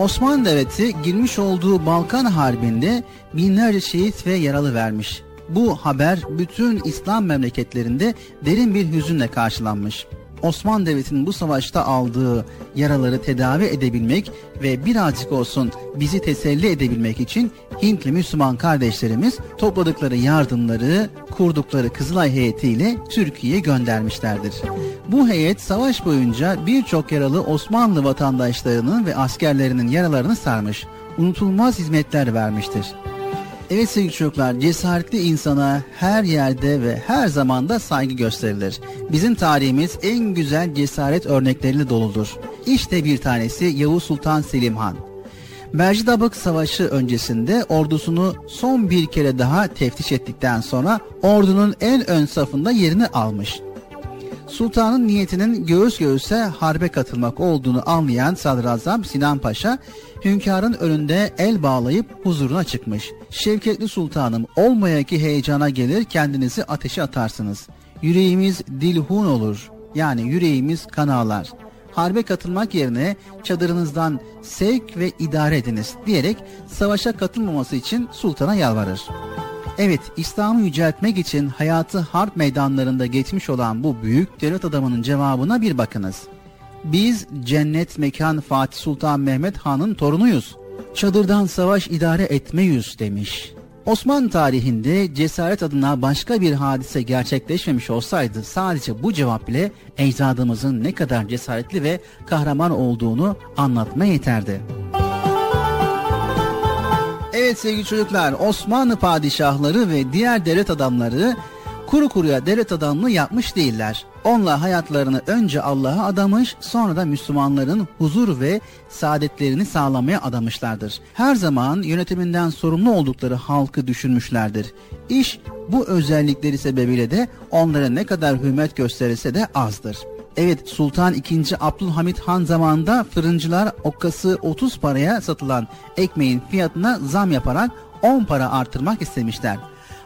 Osmanlı 0.00 0.44
Devleti 0.44 1.02
girmiş 1.02 1.38
olduğu 1.38 1.86
Balkan 1.86 2.24
Harbi'nde 2.24 3.04
binlerce 3.32 3.80
şehit 3.80 4.26
ve 4.26 4.34
yaralı 4.34 4.74
vermiş. 4.74 5.22
Bu 5.48 5.76
haber 5.76 6.18
bütün 6.30 6.80
İslam 6.84 7.24
memleketlerinde 7.24 8.14
derin 8.44 8.74
bir 8.74 8.92
hüzünle 8.92 9.28
karşılanmış. 9.28 10.06
Osmanlı 10.42 10.86
Devleti'nin 10.86 11.26
bu 11.26 11.32
savaşta 11.32 11.84
aldığı 11.84 12.46
yaraları 12.76 13.22
tedavi 13.22 13.64
edebilmek 13.64 14.32
ve 14.62 14.84
birazcık 14.84 15.32
olsun 15.32 15.72
bizi 15.96 16.20
teselli 16.20 16.70
edebilmek 16.70 17.20
için 17.20 17.52
Hintli 17.82 18.12
Müslüman 18.12 18.56
kardeşlerimiz 18.56 19.38
topladıkları 19.58 20.16
yardımları 20.16 21.08
kurdukları 21.30 21.92
Kızılay 21.92 22.32
heyetiyle 22.32 22.96
Türkiye'ye 23.10 23.60
göndermişlerdir. 23.60 24.54
Bu 25.08 25.28
heyet 25.28 25.60
savaş 25.60 26.04
boyunca 26.04 26.66
birçok 26.66 27.12
yaralı 27.12 27.42
Osmanlı 27.42 28.04
vatandaşlarının 28.04 29.06
ve 29.06 29.16
askerlerinin 29.16 29.88
yaralarını 29.88 30.36
sarmış, 30.36 30.86
unutulmaz 31.18 31.78
hizmetler 31.78 32.34
vermiştir. 32.34 32.86
Evet 33.70 33.90
sevgili 33.90 34.12
çocuklar, 34.12 34.60
cesaretli 34.60 35.20
insana 35.20 35.82
her 35.96 36.24
yerde 36.24 36.82
ve 36.82 37.02
her 37.06 37.28
zamanda 37.28 37.78
saygı 37.78 38.14
gösterilir. 38.14 38.80
Bizim 39.12 39.34
tarihimiz 39.34 39.98
en 40.02 40.18
güzel 40.18 40.74
cesaret 40.74 41.26
örnekleriyle 41.26 41.88
doludur. 41.88 42.36
İşte 42.66 43.04
bir 43.04 43.18
tanesi 43.18 43.64
Yavuz 43.64 44.02
Sultan 44.02 44.40
Selim 44.40 44.76
Han. 44.76 44.96
Bercidabık 45.74 46.36
Savaşı 46.36 46.84
öncesinde 46.84 47.64
ordusunu 47.68 48.34
son 48.48 48.90
bir 48.90 49.06
kere 49.06 49.38
daha 49.38 49.68
teftiş 49.68 50.12
ettikten 50.12 50.60
sonra 50.60 51.00
ordunun 51.22 51.74
en 51.80 52.10
ön 52.10 52.26
safında 52.26 52.70
yerini 52.70 53.06
almış. 53.06 53.60
Sultanın 54.46 55.06
niyetinin 55.06 55.66
göğüs 55.66 55.98
göğüse 55.98 56.36
harbe 56.36 56.88
katılmak 56.88 57.40
olduğunu 57.40 57.90
anlayan 57.90 58.34
Sadrazam 58.34 59.04
Sinan 59.04 59.38
Paşa, 59.38 59.78
hünkârın 60.24 60.72
önünde 60.72 61.30
el 61.38 61.62
bağlayıp 61.62 62.06
huzuruna 62.26 62.64
çıkmış. 62.64 63.10
Şevketli 63.30 63.88
sultanım 63.88 64.46
olmaya 64.56 65.02
ki 65.02 65.22
heyecana 65.22 65.68
gelir 65.70 66.04
kendinizi 66.04 66.64
ateşe 66.64 67.02
atarsınız. 67.02 67.68
Yüreğimiz 68.02 68.60
dilhun 68.66 69.26
olur. 69.26 69.70
Yani 69.94 70.22
yüreğimiz 70.22 70.86
kan 70.86 71.08
ağlar. 71.08 71.48
Harbe 71.92 72.22
katılmak 72.22 72.74
yerine 72.74 73.16
çadırınızdan 73.44 74.20
sevk 74.42 74.96
ve 74.96 75.12
idare 75.18 75.56
ediniz 75.56 75.94
diyerek 76.06 76.36
savaşa 76.66 77.12
katılmaması 77.12 77.76
için 77.76 78.08
sultana 78.12 78.54
yalvarır. 78.54 79.00
Evet, 79.78 80.00
İslam'ı 80.16 80.60
yüceltmek 80.60 81.18
için 81.18 81.48
hayatı 81.48 81.98
harp 81.98 82.36
meydanlarında 82.36 83.06
geçmiş 83.06 83.50
olan 83.50 83.84
bu 83.84 83.96
büyük 84.02 84.40
devlet 84.40 84.64
adamının 84.64 85.02
cevabına 85.02 85.62
bir 85.62 85.78
bakınız. 85.78 86.22
Biz 86.84 87.26
cennet 87.44 87.98
mekan 87.98 88.40
Fatih 88.40 88.78
Sultan 88.78 89.20
Mehmet 89.20 89.56
Han'ın 89.56 89.94
torunuyuz. 89.94 90.56
Çadırdan 90.94 91.46
savaş 91.46 91.86
idare 91.86 92.22
etmeyiz 92.22 92.98
demiş. 92.98 93.52
Osmanlı 93.86 94.30
tarihinde 94.30 95.14
cesaret 95.14 95.62
adına 95.62 96.02
başka 96.02 96.40
bir 96.40 96.52
hadise 96.52 97.02
gerçekleşmemiş 97.02 97.90
olsaydı 97.90 98.44
sadece 98.44 99.02
bu 99.02 99.12
cevap 99.12 99.48
bile 99.48 99.72
ecdadımızın 99.98 100.84
ne 100.84 100.92
kadar 100.92 101.28
cesaretli 101.28 101.82
ve 101.82 102.00
kahraman 102.26 102.70
olduğunu 102.70 103.36
anlatmaya 103.56 104.12
yeterdi. 104.12 104.60
Evet 107.32 107.58
sevgili 107.58 107.84
çocuklar 107.84 108.34
Osmanlı 108.48 108.96
padişahları 108.96 109.88
ve 109.88 110.12
diğer 110.12 110.44
devlet 110.44 110.70
adamları 110.70 111.36
kuru 111.90 112.08
kuruya 112.08 112.46
devlet 112.46 112.72
adamlığı 112.72 113.10
yapmış 113.10 113.56
değiller. 113.56 114.04
Onlar 114.24 114.58
hayatlarını 114.58 115.22
önce 115.26 115.62
Allah'a 115.62 116.06
adamış 116.06 116.56
sonra 116.60 116.96
da 116.96 117.04
Müslümanların 117.04 117.88
huzur 117.98 118.40
ve 118.40 118.60
saadetlerini 118.88 119.66
sağlamaya 119.66 120.22
adamışlardır. 120.22 121.00
Her 121.14 121.34
zaman 121.34 121.82
yönetiminden 121.82 122.50
sorumlu 122.50 122.92
oldukları 122.92 123.34
halkı 123.34 123.86
düşünmüşlerdir. 123.86 124.72
İş 125.08 125.38
bu 125.68 125.86
özellikleri 125.86 126.58
sebebiyle 126.58 127.10
de 127.10 127.28
onlara 127.50 127.88
ne 127.88 128.04
kadar 128.04 128.38
hürmet 128.38 128.76
gösterilse 128.76 129.34
de 129.34 129.46
azdır. 129.54 129.98
Evet 130.36 130.68
Sultan 130.68 131.14
II. 131.14 131.44
Abdülhamit 131.60 132.20
Han 132.20 132.44
zamanında 132.44 133.06
fırıncılar 133.14 133.72
okkası 133.84 134.38
30 134.42 134.78
paraya 134.78 135.20
satılan 135.20 135.68
ekmeğin 135.96 136.42
fiyatına 136.50 136.98
zam 136.98 137.32
yaparak 137.32 137.70
10 138.02 138.24
para 138.24 138.50
artırmak 138.52 139.02
istemişler. 139.02 139.58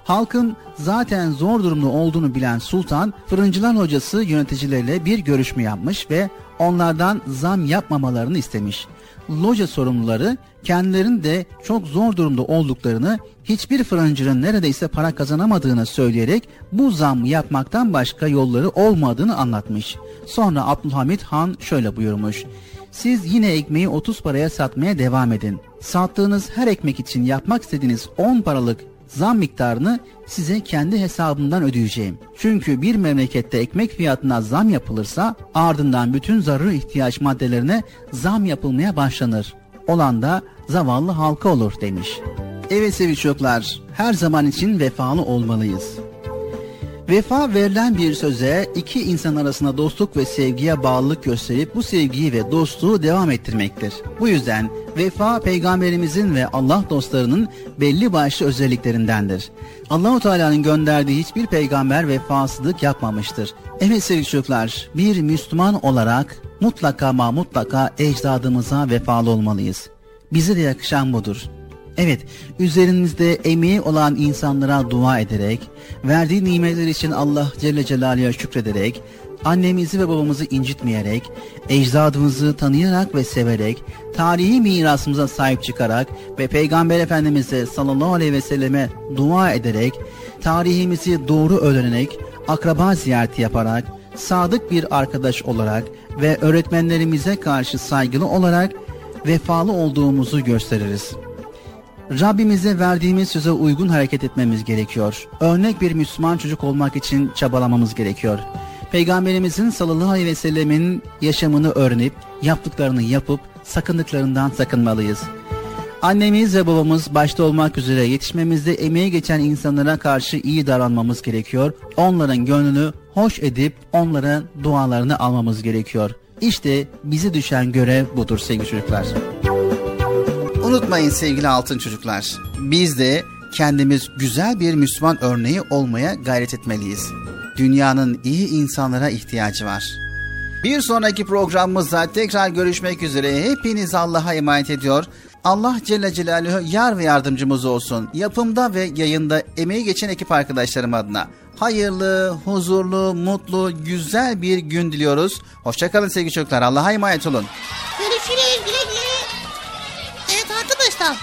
Halkın 0.05 0.57
zaten 0.75 1.31
zor 1.31 1.65
durumda 1.65 1.87
olduğunu 1.87 2.35
bilen 2.35 2.59
sultan 2.59 3.15
fırıncılar 3.27 3.77
hocası 3.77 4.23
yöneticileriyle 4.23 5.05
bir 5.05 5.19
görüşme 5.19 5.63
yapmış 5.63 6.11
ve 6.11 6.31
onlardan 6.59 7.21
zam 7.27 7.67
yapmamalarını 7.67 8.39
istemiş. 8.39 8.87
Loca 9.31 9.67
sorumluları 9.67 10.37
kendilerinin 10.65 11.23
de 11.23 11.47
çok 11.65 11.87
zor 11.87 12.17
durumda 12.17 12.43
olduklarını, 12.43 13.19
hiçbir 13.45 13.85
fırıncının 13.85 14.43
neredeyse 14.43 14.89
para 14.89 15.15
kazanamadığını 15.15 15.87
söyleyerek 15.87 16.49
bu 16.73 16.91
zam 16.91 17.25
yapmaktan 17.25 17.93
başka 17.93 18.29
yolları 18.29 18.69
olmadığını 18.69 19.37
anlatmış. 19.37 19.97
Sonra 20.27 20.67
Abdülhamit 20.67 21.23
Han 21.23 21.57
şöyle 21.61 21.97
buyurmuş. 21.97 22.45
Siz 22.93 23.35
yine 23.35 23.53
ekmeği 23.53 23.89
30 23.89 24.21
paraya 24.21 24.51
satmaya 24.51 24.99
devam 24.99 25.33
edin. 25.33 25.61
Sattığınız 25.81 26.51
her 26.55 26.67
ekmek 26.67 27.01
için 27.01 27.25
yapmak 27.25 27.63
istediğiniz 27.63 28.09
10 28.19 28.41
paralık 28.41 28.81
zam 29.09 29.39
miktarını 29.39 30.01
size 30.27 30.61
kendi 30.61 31.01
hesabımdan 31.01 31.63
ödeyeceğim. 31.63 32.19
Çünkü 32.39 32.83
bir 32.83 32.97
memlekette 32.97 33.59
ekmek 33.59 33.91
fiyatına 33.91 34.41
zam 34.41 34.69
yapılırsa 34.69 35.35
ardından 35.55 36.15
bütün 36.15 36.41
zaruri 36.41 36.77
ihtiyaç 36.77 37.21
maddelerine 37.21 37.83
zam 38.13 38.45
yapılmaya 38.45 38.97
başlanır. 38.97 39.55
Olan 39.87 40.23
da 40.23 40.43
zavallı 40.69 41.11
halka 41.11 41.49
olur 41.49 41.73
demiş. 41.81 42.21
Evet 42.71 42.95
sevgili 42.95 43.17
çocuklar 43.17 43.81
her 43.95 44.13
zaman 44.13 44.47
için 44.47 44.81
vefalı 44.81 45.23
olmalıyız. 45.23 45.99
Vefa 47.09 47.55
verilen 47.55 47.99
bir 47.99 48.15
söze 48.15 48.67
iki 48.75 49.03
insan 49.03 49.37
arasında 49.37 49.79
dostluk 49.79 50.17
ve 50.17 50.25
sevgiye 50.25 50.83
bağlılık 50.83 51.25
gösterip 51.25 51.75
bu 51.75 51.83
sevgiyi 51.83 52.33
ve 52.33 52.51
dostluğu 52.51 53.03
devam 53.03 53.31
ettirmektir. 53.31 53.93
Bu 54.21 54.29
yüzden 54.29 54.71
vefa 54.97 55.41
peygamberimizin 55.41 56.35
ve 56.35 56.47
Allah 56.47 56.85
dostlarının 56.91 57.49
belli 57.81 58.13
başlı 58.13 58.47
özelliklerindendir. 58.47 59.51
Allahu 59.91 60.21
Teala'nın 60.21 60.63
gönderdiği 60.63 61.23
hiçbir 61.23 61.47
peygamber 61.47 62.09
vefasızlık 62.09 62.83
yapmamıştır. 62.83 63.55
Evet 63.81 64.05
sevgili 64.05 64.27
çocuklar, 64.27 64.89
bir 64.95 65.21
Müslüman 65.21 65.87
olarak 65.87 66.37
mutlaka 66.61 67.13
ma 67.13 67.33
mutlaka 67.33 67.91
ecdadımıza 67.99 68.89
vefalı 68.91 69.31
olmalıyız. 69.31 69.91
Bize 70.33 70.57
de 70.57 70.61
yakışan 70.61 71.13
budur. 71.13 71.43
Evet, 71.97 72.21
üzerinizde 72.59 73.35
emeği 73.35 73.81
olan 73.81 74.17
insanlara 74.17 74.91
dua 74.91 75.19
ederek, 75.19 75.61
verdiği 76.05 76.45
nimetler 76.45 76.87
için 76.87 77.11
Allah 77.11 77.53
Celle 77.61 77.85
Celaluhu'ya 77.85 78.33
şükrederek, 78.33 79.03
annemizi 79.45 80.01
ve 80.01 80.09
babamızı 80.09 80.45
incitmeyerek, 80.45 81.23
ecdadımızı 81.69 82.57
tanıyarak 82.57 83.15
ve 83.15 83.25
severek, 83.25 83.83
tarihi 84.17 84.61
mirasımıza 84.61 85.29
sahip 85.29 85.63
çıkarak 85.63 86.09
ve 86.39 86.47
Peygamber 86.47 87.01
Efendimiz'e 87.01 87.67
sallallahu 87.67 88.15
aleyhi 88.15 88.33
ve 88.33 88.41
selleme 88.41 88.89
dua 89.17 89.53
ederek, 89.53 89.95
tarihimizi 90.43 91.29
doğru 91.29 91.57
öğrenerek, 91.57 92.19
akraba 92.49 92.95
ziyareti 92.95 93.43
yaparak, 93.43 93.85
sadık 94.15 94.71
bir 94.71 94.99
arkadaş 94.99 95.43
olarak 95.43 95.85
ve 96.21 96.37
öğretmenlerimize 96.37 97.37
karşı 97.37 97.79
saygılı 97.79 98.27
olarak 98.27 98.73
vefalı 99.27 99.73
olduğumuzu 99.73 100.41
gösteririz. 100.45 101.13
Rabbimize 102.11 102.79
verdiğimiz 102.79 103.29
söze 103.29 103.51
uygun 103.51 103.89
hareket 103.89 104.25
etmemiz 104.25 104.65
gerekiyor. 104.65 105.29
Örnek 105.41 105.81
bir 105.81 105.93
Müslüman 105.93 106.37
çocuk 106.37 106.65
olmak 106.65 106.97
için 106.97 107.31
çabalamamız 107.35 107.95
gerekiyor. 107.95 108.39
Peygamberimizin 108.93 109.71
sallallahu 109.71 110.11
aleyhi 110.11 110.27
ve 110.27 110.35
sellemin 110.35 111.03
yaşamını 111.21 111.71
öğrenip, 111.71 112.13
yaptıklarını 112.43 113.03
yapıp, 113.03 113.41
sakındıklarından 113.63 114.51
sakınmalıyız. 114.51 115.23
Annemiz 116.03 116.57
ve 116.57 116.67
babamız 116.67 117.15
başta 117.15 117.43
olmak 117.43 117.79
üzere 117.79 118.05
yetişmemizde 118.05 118.75
emeği 118.75 119.11
geçen 119.11 119.41
insanlara 119.41 119.97
karşı 119.97 120.37
iyi 120.37 120.67
davranmamız 120.67 121.23
gerekiyor. 121.23 121.73
Onların 121.97 122.45
gönlünü 122.45 122.93
hoş 123.15 123.39
edip 123.39 123.75
onların 123.93 124.45
dualarını 124.63 125.19
almamız 125.19 125.63
gerekiyor. 125.63 126.11
İşte 126.41 126.87
bize 127.05 127.35
düşen 127.35 127.73
görev 127.73 128.05
budur 128.17 128.39
sevgili 128.39 128.69
çocuklar. 128.69 129.07
Unutmayın 130.75 131.11
sevgili 131.11 131.49
altın 131.49 131.79
çocuklar. 131.79 132.37
Biz 132.59 132.99
de 132.99 133.25
kendimiz 133.53 134.11
güzel 134.17 134.61
bir 134.61 134.75
Müslüman 134.75 135.25
örneği 135.25 135.63
olmaya 135.71 136.15
gayret 136.15 136.55
etmeliyiz. 136.55 137.11
Dünyanın 137.57 138.21
iyi 138.25 138.49
insanlara 138.49 139.09
ihtiyacı 139.09 139.67
var. 139.67 139.85
Bir 140.65 140.81
sonraki 140.81 141.25
programımızda 141.25 142.13
tekrar 142.13 142.49
görüşmek 142.49 143.03
üzere. 143.03 143.43
Hepiniz 143.43 143.95
Allah'a 143.95 144.35
emanet 144.35 144.71
ediyor. 144.71 145.05
Allah 145.45 145.81
Celle 145.85 146.13
Celaluhu 146.13 146.61
yar 146.65 146.99
ve 146.99 147.05
yardımcımız 147.05 147.65
olsun. 147.65 148.09
Yapımda 148.15 148.75
ve 148.75 148.91
yayında 148.97 149.43
emeği 149.57 149.85
geçen 149.85 150.09
ekip 150.09 150.33
arkadaşlarım 150.33 150.95
adına. 150.95 151.29
Hayırlı, 151.57 152.39
huzurlu, 152.45 153.15
mutlu, 153.15 153.85
güzel 153.85 154.43
bir 154.43 154.59
gün 154.59 154.93
diliyoruz. 154.93 155.41
Hoşçakalın 155.65 156.09
sevgili 156.09 156.33
çocuklar. 156.33 156.63
Allah'a 156.63 156.93
emanet 156.93 157.27
olun. 157.27 157.45
Görüşürüz 157.99 158.61
güle 158.67 158.93
güle. 158.93 159.14
Arkadaşlar. 160.65 161.17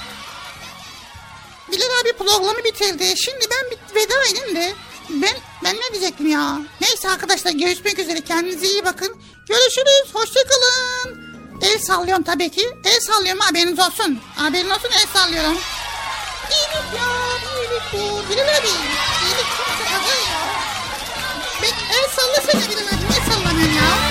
Bilal 1.71 2.01
abi 2.01 2.13
programı 2.17 2.63
bitirdi. 2.63 3.13
Şimdi 3.17 3.45
ben 3.51 3.71
bir 3.71 3.95
veda 3.95 4.23
edeyim 4.31 4.55
de. 4.55 4.73
Ben, 5.09 5.35
ben 5.63 5.75
ne 5.75 5.93
diyecektim 5.93 6.27
ya? 6.27 6.57
Neyse 6.81 7.09
arkadaşlar 7.09 7.51
görüşmek 7.51 7.99
üzere. 7.99 8.21
Kendinize 8.21 8.67
iyi 8.67 8.85
bakın. 8.85 9.21
Görüşürüz. 9.47 10.13
Hoşçakalın. 10.13 11.31
El 11.61 11.79
sallıyorum 11.79 12.23
tabii 12.23 12.49
ki. 12.51 12.69
El 12.85 12.99
sallıyorum 12.99 13.39
haberiniz 13.39 13.79
olsun. 13.79 14.19
Haberin 14.35 14.69
olsun 14.69 14.89
el 15.01 15.07
sallıyorum. 15.13 15.57
İyilik 16.51 16.87
ya. 16.97 17.07
iyilik 17.57 17.93
bu. 17.93 18.29
Bilal 18.29 18.57
abi. 18.57 18.67
İyilik 18.67 19.47
çok 19.57 19.67
şaka 19.67 20.15
ya. 20.31 20.41
Ben, 21.61 21.95
el 21.95 22.07
sallasana 22.09 22.69
Bilal 22.71 22.87
abi. 22.87 23.05
Ne 23.19 23.33
sallamıyorsun 23.33 23.75
ya? 23.75 24.10